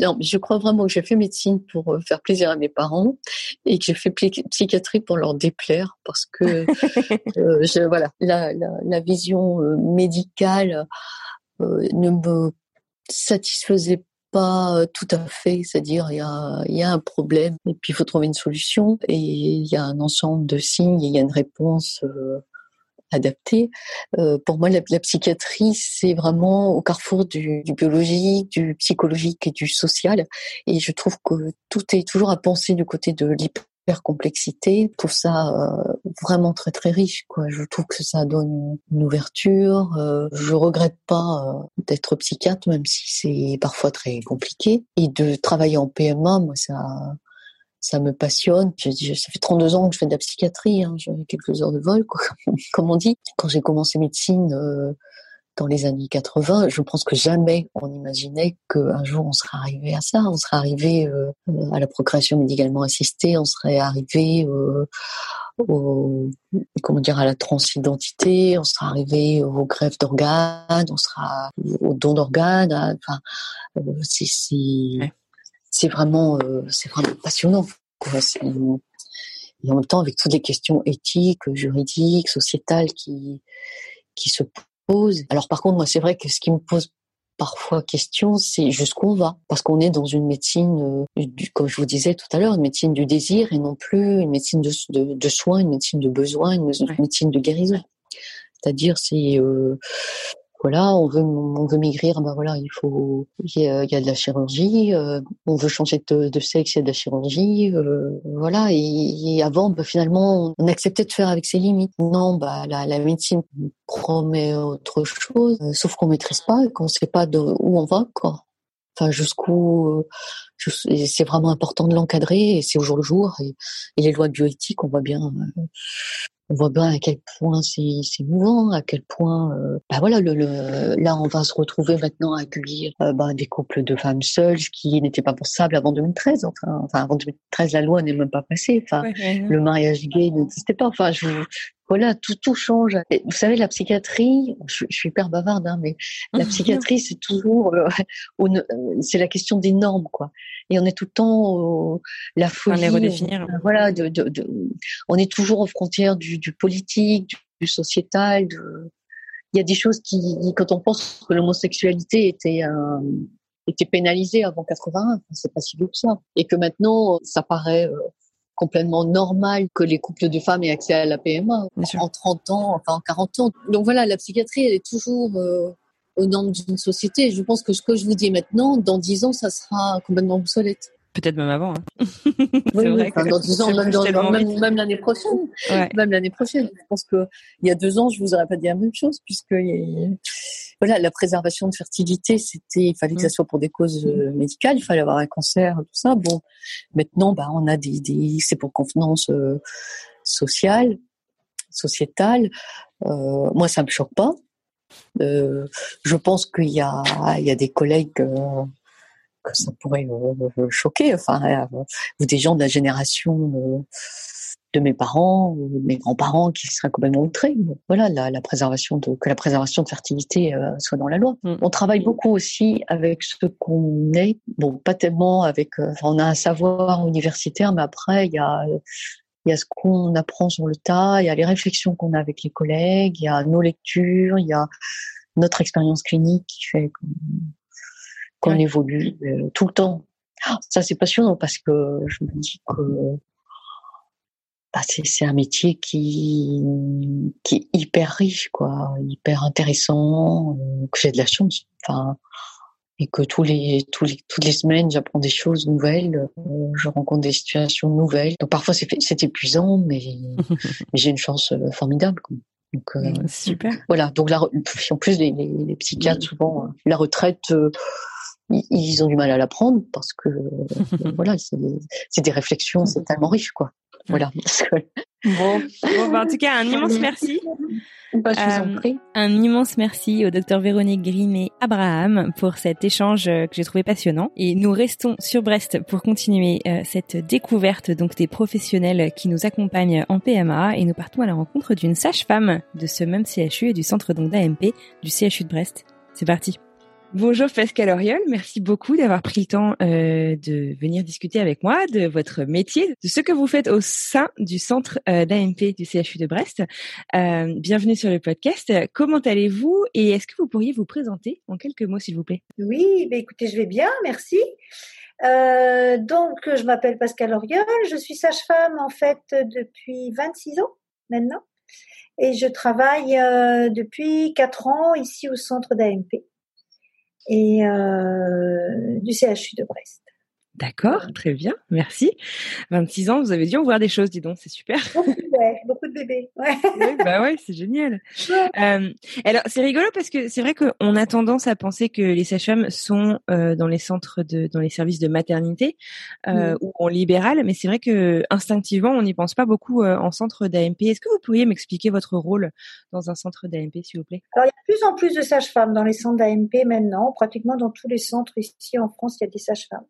Non, 0.00 0.16
je 0.20 0.38
crois 0.38 0.58
vraiment 0.58 0.86
que 0.86 0.92
j'ai 0.92 1.02
fait 1.02 1.16
médecine 1.16 1.60
pour 1.72 1.94
euh, 1.94 2.00
faire 2.06 2.20
plaisir 2.20 2.50
à 2.50 2.56
mes 2.56 2.68
parents 2.68 3.16
et 3.64 3.78
que 3.78 3.84
j'ai 3.84 3.94
fait 3.94 4.10
psychiatrie 4.10 5.00
pour 5.00 5.16
leur 5.16 5.34
déplaire 5.34 5.96
parce 6.04 6.26
que 6.26 6.44
euh, 7.38 7.62
je, 7.62 7.86
voilà, 7.86 8.10
la, 8.20 8.52
la, 8.52 8.68
la 8.84 9.00
vision 9.00 9.60
euh, 9.62 9.76
médicale 9.76 10.86
ne 11.58 12.10
me 12.10 12.50
satisfaisait 13.08 14.04
pas 14.30 14.84
tout 14.92 15.08
à 15.10 15.18
fait, 15.26 15.62
c'est-à-dire 15.64 16.08
il 16.10 16.16
y 16.16 16.20
a, 16.20 16.62
y 16.66 16.82
a 16.82 16.92
un 16.92 16.98
problème 16.98 17.56
et 17.66 17.72
puis 17.74 17.92
il 17.92 17.94
faut 17.94 18.04
trouver 18.04 18.26
une 18.26 18.34
solution 18.34 18.98
et 19.08 19.16
il 19.16 19.66
y 19.66 19.76
a 19.76 19.82
un 19.82 20.00
ensemble 20.00 20.44
de 20.44 20.58
signes 20.58 21.02
et 21.02 21.06
il 21.06 21.14
y 21.14 21.18
a 21.18 21.22
une 21.22 21.32
réponse 21.32 22.04
adapté. 23.12 23.70
Euh, 24.18 24.38
pour 24.44 24.58
moi, 24.58 24.68
la, 24.68 25.00
psychiatrie, 25.00 25.74
c'est 25.74 26.14
vraiment 26.14 26.70
au 26.70 26.82
carrefour 26.82 27.24
du, 27.24 27.62
du, 27.62 27.72
biologique, 27.74 28.50
du 28.50 28.74
psychologique 28.76 29.46
et 29.46 29.50
du 29.50 29.68
social. 29.68 30.26
Et 30.66 30.80
je 30.80 30.92
trouve 30.92 31.16
que 31.24 31.34
tout 31.68 31.84
est 31.92 32.06
toujours 32.06 32.30
à 32.30 32.36
penser 32.36 32.74
du 32.74 32.84
côté 32.84 33.12
de 33.12 33.26
l'hypercomplexité. 33.26 34.88
Je 34.90 34.96
trouve 34.96 35.12
ça 35.12 35.48
euh, 35.48 35.92
vraiment 36.22 36.52
très 36.52 36.70
très 36.70 36.90
riche. 36.90 37.24
Quoi. 37.28 37.46
Je 37.48 37.62
trouve 37.64 37.86
que 37.86 38.02
ça 38.02 38.24
donne 38.24 38.78
une 38.90 39.02
ouverture. 39.02 39.96
Euh, 39.96 40.28
je 40.32 40.54
regrette 40.54 40.96
pas 41.06 41.44
euh, 41.46 41.62
d'être 41.86 42.16
psychiatre, 42.16 42.68
même 42.68 42.84
si 42.86 43.04
c'est 43.06 43.58
parfois 43.60 43.90
très 43.90 44.20
compliqué. 44.20 44.84
Et 44.96 45.08
de 45.08 45.36
travailler 45.36 45.76
en 45.76 45.86
PMA, 45.86 46.40
moi, 46.40 46.54
ça 46.56 46.74
ça 47.86 48.00
me 48.00 48.12
passionne. 48.12 48.72
Ça 48.78 48.90
fait 48.90 49.38
32 49.38 49.74
ans 49.76 49.88
que 49.88 49.94
je 49.94 49.98
fais 50.00 50.06
de 50.06 50.10
la 50.10 50.18
psychiatrie, 50.18 50.82
hein, 50.82 50.94
j'ai 50.96 51.12
quelques 51.28 51.62
heures 51.62 51.72
de 51.72 51.78
vol, 51.78 52.04
comme 52.72 52.90
on 52.90 52.96
dit. 52.96 53.16
Quand 53.36 53.48
j'ai 53.48 53.60
commencé 53.60 53.98
médecine 53.98 54.52
euh, 54.52 54.92
dans 55.56 55.66
les 55.66 55.86
années 55.86 56.08
80, 56.08 56.68
je 56.68 56.82
pense 56.82 57.04
que 57.04 57.14
jamais 57.14 57.70
on 57.74 57.92
imaginait 57.94 58.56
qu'un 58.68 59.04
jour 59.04 59.24
on 59.26 59.32
serait 59.32 59.58
arrivé 59.58 59.94
à 59.94 60.00
ça. 60.00 60.18
On 60.26 60.36
serait 60.36 60.56
arrivé 60.56 61.06
euh, 61.06 61.30
à 61.72 61.78
la 61.78 61.86
procréation 61.86 62.38
médicalement 62.40 62.82
assistée, 62.82 63.38
on 63.38 63.44
serait 63.44 63.78
arrivé 63.78 64.44
euh, 64.44 64.86
à 65.68 67.24
la 67.24 67.34
transidentité, 67.36 68.58
on 68.58 68.64
serait 68.64 68.86
arrivé 68.86 69.44
aux 69.44 69.64
greffes 69.64 69.98
d'organes, 69.98 70.86
on 70.90 70.96
sera 70.96 71.50
au 71.80 71.94
don 71.94 72.14
d'organes. 72.14 72.72
Enfin, 72.72 73.20
c'est 74.02 74.26
c'est 75.76 75.88
vraiment, 75.88 76.38
euh, 76.42 76.62
c'est 76.70 76.88
vraiment 76.88 77.14
passionnant. 77.22 77.66
Quoi. 77.98 78.20
Et 78.42 79.70
en 79.70 79.74
même 79.74 79.84
temps, 79.84 80.00
avec 80.00 80.16
toutes 80.16 80.32
les 80.32 80.40
questions 80.40 80.82
éthiques, 80.86 81.42
juridiques, 81.52 82.28
sociétales 82.28 82.92
qui, 82.94 83.42
qui 84.14 84.30
se 84.30 84.42
posent. 84.86 85.24
Alors 85.28 85.48
par 85.48 85.60
contre, 85.60 85.76
moi, 85.76 85.84
c'est 85.84 86.00
vrai 86.00 86.16
que 86.16 86.30
ce 86.30 86.40
qui 86.40 86.50
me 86.50 86.58
pose 86.58 86.92
parfois 87.36 87.82
question, 87.82 88.36
c'est 88.36 88.70
jusqu'où 88.70 89.10
on 89.10 89.14
va, 89.16 89.36
parce 89.48 89.60
qu'on 89.60 89.78
est 89.80 89.90
dans 89.90 90.06
une 90.06 90.26
médecine, 90.26 91.04
euh, 91.18 91.26
du, 91.26 91.50
comme 91.50 91.68
je 91.68 91.76
vous 91.76 91.84
disais 91.84 92.14
tout 92.14 92.26
à 92.32 92.38
l'heure, 92.38 92.54
une 92.54 92.62
médecine 92.62 92.94
du 92.94 93.04
désir 93.04 93.52
et 93.52 93.58
non 93.58 93.74
plus 93.74 94.22
une 94.22 94.30
médecine 94.30 94.62
de, 94.62 94.70
de, 94.88 95.12
de 95.12 95.28
soins, 95.28 95.58
une 95.58 95.68
médecine 95.68 96.00
de 96.00 96.08
besoin, 96.08 96.52
une, 96.52 96.72
médecine 96.98 97.30
de 97.30 97.38
guérison. 97.38 97.82
C'est-à-dire, 98.54 98.96
c'est 98.96 99.38
euh, 99.38 99.78
voilà, 100.62 100.94
on 100.94 101.08
veut 101.08 101.22
on 101.22 101.66
veut 101.66 101.78
maigrir, 101.78 102.20
ben 102.20 102.34
voilà, 102.34 102.56
il 102.56 102.68
faut 102.72 103.26
il 103.44 103.62
y 103.62 103.68
a, 103.68 103.84
il 103.84 103.90
y 103.90 103.94
a 103.94 104.00
de 104.00 104.06
la 104.06 104.14
chirurgie, 104.14 104.94
euh, 104.94 105.20
on 105.46 105.56
veut 105.56 105.68
changer 105.68 106.02
de, 106.08 106.40
sexe, 106.40 106.74
il 106.74 106.78
y 106.78 106.80
a 106.80 106.82
de 106.82 106.86
la 106.88 106.92
chirurgie, 106.92 107.72
euh, 107.74 108.10
voilà. 108.24 108.68
Et, 108.70 109.42
avant, 109.42 109.70
ben, 109.70 109.84
finalement, 109.84 110.54
on 110.58 110.66
acceptait 110.68 111.04
de 111.04 111.12
faire 111.12 111.28
avec 111.28 111.46
ses 111.46 111.58
limites. 111.58 111.92
Non, 111.98 112.36
bah 112.36 112.66
la, 112.68 112.86
la 112.86 112.98
médecine 112.98 113.42
promet 113.86 114.54
autre 114.54 115.04
chose, 115.04 115.58
euh, 115.60 115.72
sauf 115.72 115.94
qu'on 115.96 116.06
maîtrise 116.08 116.40
pas, 116.40 116.66
qu'on 116.74 116.88
sait 116.88 117.06
pas 117.06 117.26
de 117.26 117.38
où 117.38 117.78
on 117.78 117.84
va, 117.84 118.06
quoi. 118.14 118.44
Enfin, 118.98 119.10
jusqu'où 119.10 120.04
c'est 120.58 121.24
vraiment 121.24 121.50
important 121.50 121.86
de 121.86 121.94
l'encadrer 121.94 122.56
et 122.56 122.62
c'est 122.62 122.78
au 122.78 122.82
jour 122.82 122.96
le 122.96 123.02
jour 123.02 123.36
et, 123.40 123.54
et 123.98 124.02
les 124.02 124.12
lois 124.12 124.28
bioéthiques, 124.28 124.82
on 124.84 124.88
voit 124.88 125.02
bien 125.02 125.20
on 126.48 126.54
voit 126.54 126.70
bien 126.70 126.94
à 126.94 126.98
quel 126.98 127.18
point 127.38 127.60
c'est 127.62 128.24
mouvant, 128.24 128.70
à 128.70 128.82
quel 128.82 129.02
point, 129.02 129.56
euh, 129.56 129.78
bah 129.90 129.98
voilà, 130.00 130.20
le, 130.20 130.34
le, 130.34 130.94
là 131.02 131.16
on 131.16 131.26
va 131.26 131.42
se 131.44 131.52
retrouver 131.54 131.96
maintenant 131.96 132.34
à 132.34 132.42
accueillir 132.42 132.92
euh, 133.00 133.12
bah, 133.12 133.34
des 133.34 133.46
couples 133.46 133.82
de 133.82 133.96
femmes 133.96 134.22
seules, 134.22 134.58
ce 134.58 134.70
qui 134.70 135.00
n'était 135.02 135.22
pas 135.22 135.34
possible 135.34 135.74
avant 135.74 135.92
2013. 135.92 136.44
Enfin, 136.44 136.80
enfin 136.84 137.02
avant 137.02 137.16
2013, 137.16 137.72
la 137.72 137.82
loi 137.82 138.02
n'est 138.02 138.12
même 138.12 138.30
pas 138.30 138.42
passée. 138.42 138.82
Enfin, 138.84 139.02
le 139.16 139.60
mariage 139.60 140.06
gay 140.08 140.30
n'existait 140.30 140.74
pas. 140.74 140.86
Enfin, 140.86 141.10
je, 141.12 141.26
voilà, 141.88 142.14
tout 142.14 142.34
tout 142.34 142.54
change. 142.54 142.96
vous 143.24 143.30
savez, 143.30 143.56
la 143.56 143.68
psychiatrie, 143.68 144.56
je, 144.66 144.84
suis 144.90 145.08
hyper 145.08 145.28
bavarde, 145.28 145.66
hein, 145.66 145.78
mais 145.80 145.96
la 146.32 146.44
psychiatrie, 146.44 146.98
c'est 146.98 147.20
toujours, 147.20 147.74
euh, 148.40 148.50
c'est 149.00 149.18
la 149.18 149.28
question 149.28 149.58
des 149.58 149.72
normes, 149.72 150.08
quoi. 150.12 150.32
Et 150.70 150.78
on 150.80 150.84
est 150.84 150.96
tout 150.96 151.04
le 151.04 151.10
temps 151.10 152.00
la 152.34 152.48
folie. 152.48 152.80
les 152.80 152.88
redéfinir. 152.88 153.46
voilà, 153.62 153.92
de, 153.92 154.08
de, 154.08 154.24
de, 154.24 154.46
on 155.08 155.16
est 155.16 155.30
toujours 155.30 155.60
aux 155.60 155.66
frontières 155.66 156.16
du, 156.16 156.38
du 156.38 156.52
politique, 156.52 157.28
du, 157.28 157.36
du 157.60 157.66
sociétal. 157.66 158.48
De... 158.48 158.90
Il 159.52 159.58
y 159.58 159.60
a 159.60 159.64
des 159.64 159.74
choses 159.74 160.00
qui, 160.00 160.20
quand 160.56 160.72
on 160.72 160.80
pense 160.80 161.24
que 161.28 161.34
l'homosexualité 161.34 162.28
était 162.28 162.62
était 163.66 163.84
pénalisée 163.84 164.44
avant 164.44 164.64
81, 164.64 165.20
c'est 165.32 165.52
pas 165.52 165.60
si 165.60 165.76
vieux 165.76 165.86
que 165.86 165.96
ça, 165.96 166.20
et 166.36 166.44
que 166.44 166.56
maintenant 166.56 167.18
ça 167.22 167.42
paraît 167.42 167.88
euh, 167.88 167.98
complètement 168.56 169.04
normal 169.04 169.68
que 169.74 169.84
les 169.84 169.98
couples 169.98 170.28
de 170.28 170.40
femmes 170.40 170.64
aient 170.64 170.70
accès 170.70 170.94
à 170.94 171.04
la 171.04 171.18
PMA 171.18 171.68
en 171.98 172.08
30 172.08 172.50
ans, 172.50 172.74
enfin 172.74 172.94
en 172.94 173.00
40 173.00 173.40
ans. 173.40 173.50
Donc 173.68 173.84
voilà, 173.84 174.06
la 174.06 174.16
psychiatrie, 174.16 174.66
elle 174.66 174.74
est 174.74 174.84
toujours 174.84 175.30
euh, 175.36 175.70
aux 176.16 176.26
normes 176.26 176.50
d'une 176.50 176.78
société. 176.78 177.30
Je 177.30 177.42
pense 177.42 177.62
que 177.62 177.72
ce 177.72 177.82
que 177.82 177.94
je 177.94 178.04
vous 178.04 178.14
dis 178.14 178.30
maintenant, 178.30 178.76
dans 178.78 178.98
10 178.98 179.24
ans, 179.24 179.32
ça 179.32 179.50
sera 179.50 180.00
complètement 180.06 180.36
obsolète. 180.36 180.90
Peut-être 181.16 181.36
même 181.36 181.48
avant. 181.48 181.72
Hein. 181.72 182.04
oui, 182.74 182.88
vrai 182.88 183.10
dans 183.30 183.38
10 183.38 183.60
ans, 183.62 183.72
même, 184.30 184.60
même, 184.60 184.76
l'année 184.76 184.98
prochaine. 184.98 185.48
Même 185.94 186.10
l'année 186.10 186.28
prochaine. 186.28 186.68
Je 186.74 186.82
pense 186.90 187.04
que 187.04 187.26
il 187.62 187.68
y 187.68 187.70
a 187.70 187.74
deux 187.74 187.98
ans, 187.98 188.10
je 188.10 188.20
vous 188.20 188.34
aurais 188.34 188.46
pas 188.46 188.56
dit 188.56 188.66
la 188.66 188.74
même 188.74 188.92
chose, 188.92 189.20
puisque 189.24 189.54
voilà, 190.78 190.98
la 190.98 191.10
préservation 191.10 191.68
de 191.68 191.74
fertilité, 191.74 192.36
c'était, 192.36 192.88
il 192.88 192.96
fallait 193.00 193.14
que 193.14 193.22
ça 193.22 193.28
mm. 193.28 193.30
soit 193.30 193.46
pour 193.46 193.58
des 193.58 193.70
causes 193.70 194.04
euh, 194.06 194.30
médicales, 194.32 194.76
il 194.76 194.82
fallait 194.82 195.00
avoir 195.00 195.16
un 195.16 195.26
cancer, 195.26 195.76
tout 195.78 195.86
ça. 195.94 196.14
Bon, 196.16 196.42
maintenant, 196.94 197.32
bah, 197.32 197.48
on 197.50 197.66
a 197.66 197.78
des, 197.78 197.98
des 198.00 198.36
c'est 198.40 198.56
pour 198.56 198.70
convenance 198.74 199.30
euh, 199.30 199.58
sociale, 200.22 200.98
sociétale. 201.70 202.50
Euh, 203.06 203.50
moi, 203.54 203.68
ça 203.68 203.82
me 203.84 203.88
choque 203.88 204.12
pas. 204.14 204.34
Euh, 205.22 205.66
je 206.04 206.16
pense 206.16 206.44
qu'il 206.44 206.68
y 206.68 206.82
a, 206.82 207.02
il 207.38 207.44
y 207.46 207.50
a 207.50 207.56
des 207.56 207.70
collègues 207.70 208.12
ça 209.54 209.72
pourrait 209.80 210.06
euh, 210.10 210.66
choquer, 210.70 211.14
enfin, 211.14 211.68
ou 212.20 212.26
des 212.26 212.38
gens 212.38 212.54
de 212.54 212.60
la 212.60 212.68
génération 212.68 213.84
de 214.74 214.80
mes 214.80 214.92
parents 214.92 215.54
ou 215.56 215.80
mes 215.84 215.96
grands-parents 215.96 216.52
qui 216.52 216.66
seraient 216.66 216.90
complètement 216.90 217.22
outrés. 217.22 217.56
Voilà, 217.88 218.08
la, 218.08 218.30
la, 218.30 218.40
préservation 218.42 218.98
de 218.98 219.14
que 219.14 219.28
la 219.28 219.34
préservation 219.34 219.82
de 219.82 219.88
fertilité 219.88 220.54
soit 220.78 220.98
dans 220.98 221.08
la 221.08 221.16
loi. 221.16 221.34
Mm. 221.44 221.54
On 221.62 221.70
travaille 221.70 222.00
beaucoup 222.00 222.30
aussi 222.30 222.82
avec 222.88 223.22
ce 223.22 223.46
qu'on 223.58 224.12
est. 224.14 224.38
Bon, 224.58 224.72
pas 224.72 224.94
tellement 224.94 225.44
avec. 225.44 225.70
on 226.02 226.18
a 226.18 226.24
un 226.24 226.34
savoir 226.34 227.06
universitaire, 227.06 227.72
mais 227.72 227.82
après 227.82 228.26
il 228.26 228.34
y 228.34 228.38
a 228.38 228.66
il 229.46 229.50
y 229.50 229.52
a 229.52 229.56
ce 229.56 229.64
qu'on 229.68 230.14
apprend 230.16 230.48
sur 230.48 230.66
le 230.66 230.74
tas, 230.74 231.22
il 231.22 231.26
y 231.26 231.28
a 231.28 231.34
les 231.34 231.44
réflexions 231.44 231.94
qu'on 231.94 232.12
a 232.14 232.18
avec 232.18 232.42
les 232.42 232.50
collègues, 232.50 233.20
il 233.20 233.24
y 233.24 233.28
a 233.28 233.44
nos 233.44 233.60
lectures, 233.60 234.38
il 234.40 234.46
y 234.46 234.52
a 234.52 234.66
notre 235.36 235.60
expérience 235.60 236.02
clinique 236.02 236.46
qui 236.48 236.66
fait 236.66 236.90
qu'on 238.50 238.58
évolue 238.58 239.16
euh, 239.22 239.50
tout 239.54 239.66
le 239.66 239.72
temps. 239.72 240.04
Ah, 240.44 240.58
ça, 240.68 240.82
c'est 240.82 240.94
passionnant 240.94 241.36
parce 241.36 241.58
que 241.58 242.00
je 242.06 242.24
me 242.24 242.30
dis 242.34 242.60
que 242.66 243.16
bah, 244.72 244.80
c'est 244.86 245.24
un 245.24 245.32
métier 245.32 245.76
qui, 245.76 246.62
qui 247.42 247.56
est 247.56 247.68
hyper 247.72 248.10
riche, 248.10 248.50
quoi, 248.52 248.94
hyper 249.08 249.42
intéressant, 249.42 250.58
euh, 250.58 250.86
que 250.92 251.00
j'ai 251.00 251.12
de 251.12 251.16
la 251.16 251.26
chance. 251.26 251.66
Enfin, 251.86 252.16
et 252.98 253.06
que 253.08 253.22
tous 253.22 253.42
les, 253.42 253.84
tous 253.92 254.04
les, 254.04 254.18
toutes 254.28 254.44
les 254.44 254.52
semaines, 254.52 254.90
j'apprends 254.90 255.18
des 255.18 255.28
choses 255.28 255.66
nouvelles, 255.66 256.28
euh, 256.38 256.68
je 256.74 256.88
rencontre 256.88 257.20
des 257.20 257.32
situations 257.32 257.90
nouvelles. 257.90 258.34
Donc 258.40 258.50
parfois 258.50 258.74
c'est, 258.74 258.88
c'est 259.00 259.22
épuisant, 259.22 259.78
mais, 259.78 260.02
mais 260.50 260.94
j'ai 260.94 261.10
une 261.10 261.18
chance 261.18 261.52
euh, 261.52 261.70
formidable. 261.72 262.20
Quoi. 262.22 262.36
Donc, 262.72 262.96
euh, 262.96 263.12
Super. 263.28 263.72
Voilà. 263.88 264.10
Donc 264.10 264.30
là, 264.30 264.40
en 264.90 264.96
plus, 264.96 265.18
les, 265.18 265.30
les, 265.30 265.48
les 265.66 265.76
psychiatres 265.76 266.22
souvent 266.22 266.68
la 266.84 266.96
retraite, 266.96 267.40
euh, 267.50 267.70
ils, 268.50 269.02
ont 269.02 269.06
du 269.06 269.16
mal 269.16 269.30
à 269.30 269.36
la 269.36 269.46
prendre 269.46 269.82
parce 269.92 270.12
que 270.12 270.28
voilà, 271.16 271.36
c'est, 271.38 272.22
des 272.22 272.30
réflexions, 272.30 272.86
c'est 272.86 273.04
tellement 273.04 273.28
riche, 273.28 273.52
quoi. 273.52 273.72
Voilà. 274.08 274.30
Bon, 275.24 275.60
bon 275.82 276.08
bah, 276.12 276.22
en 276.22 276.26
tout 276.26 276.36
cas, 276.36 276.54
un 276.54 276.64
immense 276.64 276.98
merci. 277.00 277.40
Bah, 278.12 278.32
je 278.32 278.40
vous 278.40 278.76
en 278.76 278.80
Euh. 278.80 278.94
Un 279.14 279.30
immense 279.42 279.76
merci 279.76 280.24
au 280.24 280.30
docteur 280.30 280.60
Véronique 280.60 281.02
Grimm 281.02 281.34
et 281.34 281.50
Abraham 281.60 282.32
pour 282.36 282.56
cet 282.56 282.84
échange 282.84 283.26
euh, 283.28 283.46
que 283.46 283.54
j'ai 283.54 283.64
trouvé 283.64 283.82
passionnant. 283.82 284.30
Et 284.36 284.54
nous 284.54 284.72
restons 284.72 285.16
sur 285.18 285.42
Brest 285.42 285.80
pour 285.88 286.02
continuer 286.02 286.60
euh, 286.66 286.82
cette 286.84 287.16
découverte 287.16 287.90
donc 287.90 288.14
des 288.14 288.26
professionnels 288.26 289.12
qui 289.16 289.28
nous 289.28 289.44
accompagnent 289.44 290.04
en 290.08 290.20
PMA 290.20 290.76
et 290.76 290.84
nous 290.84 290.94
partons 290.94 291.22
à 291.22 291.26
la 291.26 291.34
rencontre 291.34 291.74
d'une 291.74 291.94
sage-femme 291.94 292.60
de 292.74 292.86
ce 292.86 293.04
même 293.04 293.26
CHU 293.26 293.70
et 293.70 293.74
du 293.74 293.82
centre 293.82 294.12
donc 294.12 294.30
d'AMP 294.30 294.72
du 295.02 295.10
CHU 295.10 295.44
de 295.44 295.48
Brest. 295.48 295.84
C'est 296.14 296.26
parti. 296.26 296.58
Bonjour 297.14 297.46
Pascal 297.54 297.88
Auriol, 297.88 298.20
merci 298.26 298.60
beaucoup 298.60 298.96
d'avoir 298.96 299.22
pris 299.22 299.42
le 299.42 299.46
temps 299.46 299.74
euh, 299.80 300.36
de 300.36 300.76
venir 300.78 301.04
discuter 301.04 301.40
avec 301.40 301.62
moi 301.62 301.86
de 301.86 302.06
votre 302.06 302.44
métier, 302.44 302.88
de 303.02 303.08
ce 303.08 303.20
que 303.20 303.32
vous 303.32 303.46
faites 303.46 303.68
au 303.68 303.80
sein 303.80 304.28
du 304.38 304.58
centre 304.58 304.98
euh, 305.08 305.24
d'AMP 305.24 305.74
du 305.76 305.84
CHU 305.84 306.18
de 306.18 306.26
Brest. 306.26 306.62
Euh, 307.14 307.54
bienvenue 307.56 307.96
sur 307.96 308.10
le 308.10 308.18
podcast. 308.18 308.72
Comment 308.92 309.20
allez-vous 309.20 309.86
et 309.94 310.10
est-ce 310.10 310.26
que 310.26 310.34
vous 310.38 310.48
pourriez 310.48 310.72
vous 310.72 310.84
présenter 310.84 311.42
en 311.48 311.56
quelques 311.56 311.82
mots, 311.82 311.98
s'il 311.98 312.16
vous 312.16 312.24
plaît? 312.24 312.42
Oui, 312.58 313.08
bah 313.10 313.16
écoutez, 313.16 313.46
je 313.46 313.56
vais 313.56 313.66
bien, 313.66 313.88
merci. 314.02 314.38
Euh, 315.24 315.96
donc, 315.98 316.38
je 316.44 316.64
m'appelle 316.64 316.98
Pascal 316.98 317.32
Auriol, 317.32 317.64
je 317.90 317.96
suis 317.96 318.16
sage-femme 318.16 318.78
en 318.78 318.90
fait 318.90 319.22
depuis 319.30 320.12
26 320.12 320.60
ans 320.60 320.74
maintenant 321.08 321.42
et 322.18 322.32
je 322.32 322.46
travaille 322.46 323.18
euh, 323.18 323.68
depuis 323.68 324.34
4 324.34 324.66
ans 324.66 324.94
ici 324.94 325.28
au 325.28 325.36
centre 325.36 325.74
d'AMP 325.74 326.24
et 327.28 327.66
euh, 327.66 329.00
du 329.02 329.12
CHU 329.12 329.56
de 329.56 329.64
Brest. 329.64 330.02
D'accord, 330.58 331.06
très 331.14 331.34
bien, 331.34 331.54
merci. 331.70 332.12
26 332.70 333.10
ans, 333.10 333.20
vous 333.20 333.32
avez 333.32 333.46
dû 333.46 333.56
en 333.56 333.62
voir 333.62 333.78
des 333.78 333.88
choses, 333.88 334.10
dis 334.10 334.20
donc, 334.20 334.38
c'est 334.40 334.48
super. 334.48 334.78
Beaucoup 334.94 335.12
de, 335.12 335.38
ouais, 335.38 335.56
beaucoup 335.66 335.86
de 335.86 335.92
bébés. 335.92 336.30
Ouais. 336.36 336.56
Oui, 336.78 336.96
bah 337.04 337.20
ouais, 337.20 337.36
c'est 337.44 337.52
génial. 337.52 338.00
Euh, 338.30 338.92
alors, 339.24 339.42
c'est 339.46 339.62
rigolo 339.62 339.86
parce 339.92 340.10
que 340.10 340.28
c'est 340.28 340.40
vrai 340.40 340.54
qu'on 340.54 340.96
a 340.96 341.06
tendance 341.06 341.46
à 341.46 341.56
penser 341.56 341.88
que 341.88 342.02
les 342.02 342.24
sages-femmes 342.24 342.70
sont 342.70 343.18
euh, 343.30 343.54
dans 343.54 343.68
les 343.68 343.78
centres 343.78 344.22
de, 344.22 344.46
dans 344.46 344.60
les 344.60 344.70
services 344.70 344.98
de 344.98 345.08
maternité 345.08 345.76
euh, 346.26 346.46
Mm. 346.54 346.58
ou 346.60 346.72
en 346.74 346.88
libéral, 346.88 347.42
mais 347.44 347.54
c'est 347.54 347.68
vrai 347.68 347.78
que 347.78 348.22
instinctivement, 348.30 348.90
on 348.90 349.02
n'y 349.02 349.14
pense 349.14 349.34
pas 349.34 349.46
beaucoup 349.46 349.82
euh, 349.82 349.96
en 349.96 350.10
centre 350.10 350.46
d'AMP. 350.48 350.76
Est-ce 350.82 351.00
que 351.00 351.08
vous 351.08 351.18
pourriez 351.22 351.46
m'expliquer 351.46 351.90
votre 351.90 352.16
rôle 352.16 352.50
dans 352.92 353.10
un 353.10 353.14
centre 353.14 353.48
d'AMP, 353.48 353.82
s'il 353.82 354.00
vous 354.00 354.04
plaît? 354.04 354.22
Alors, 354.34 354.46
il 354.46 354.48
y 354.48 354.50
a 354.50 354.74
de 354.74 354.78
plus 354.78 354.86
en 354.86 354.94
plus 354.94 355.14
de 355.14 355.22
sages-femmes 355.22 355.72
dans 355.72 355.84
les 355.84 355.92
centres 355.92 356.16
d'AMP 356.16 356.64
maintenant. 356.66 357.12
Pratiquement 357.12 357.56
dans 357.56 357.70
tous 357.70 357.88
les 357.88 357.98
centres 357.98 358.34
ici 358.36 358.78
en 358.78 358.88
France, 358.88 359.18
il 359.20 359.24
y 359.24 359.26
a 359.26 359.30
des 359.30 359.38
sages-femmes. 359.38 359.86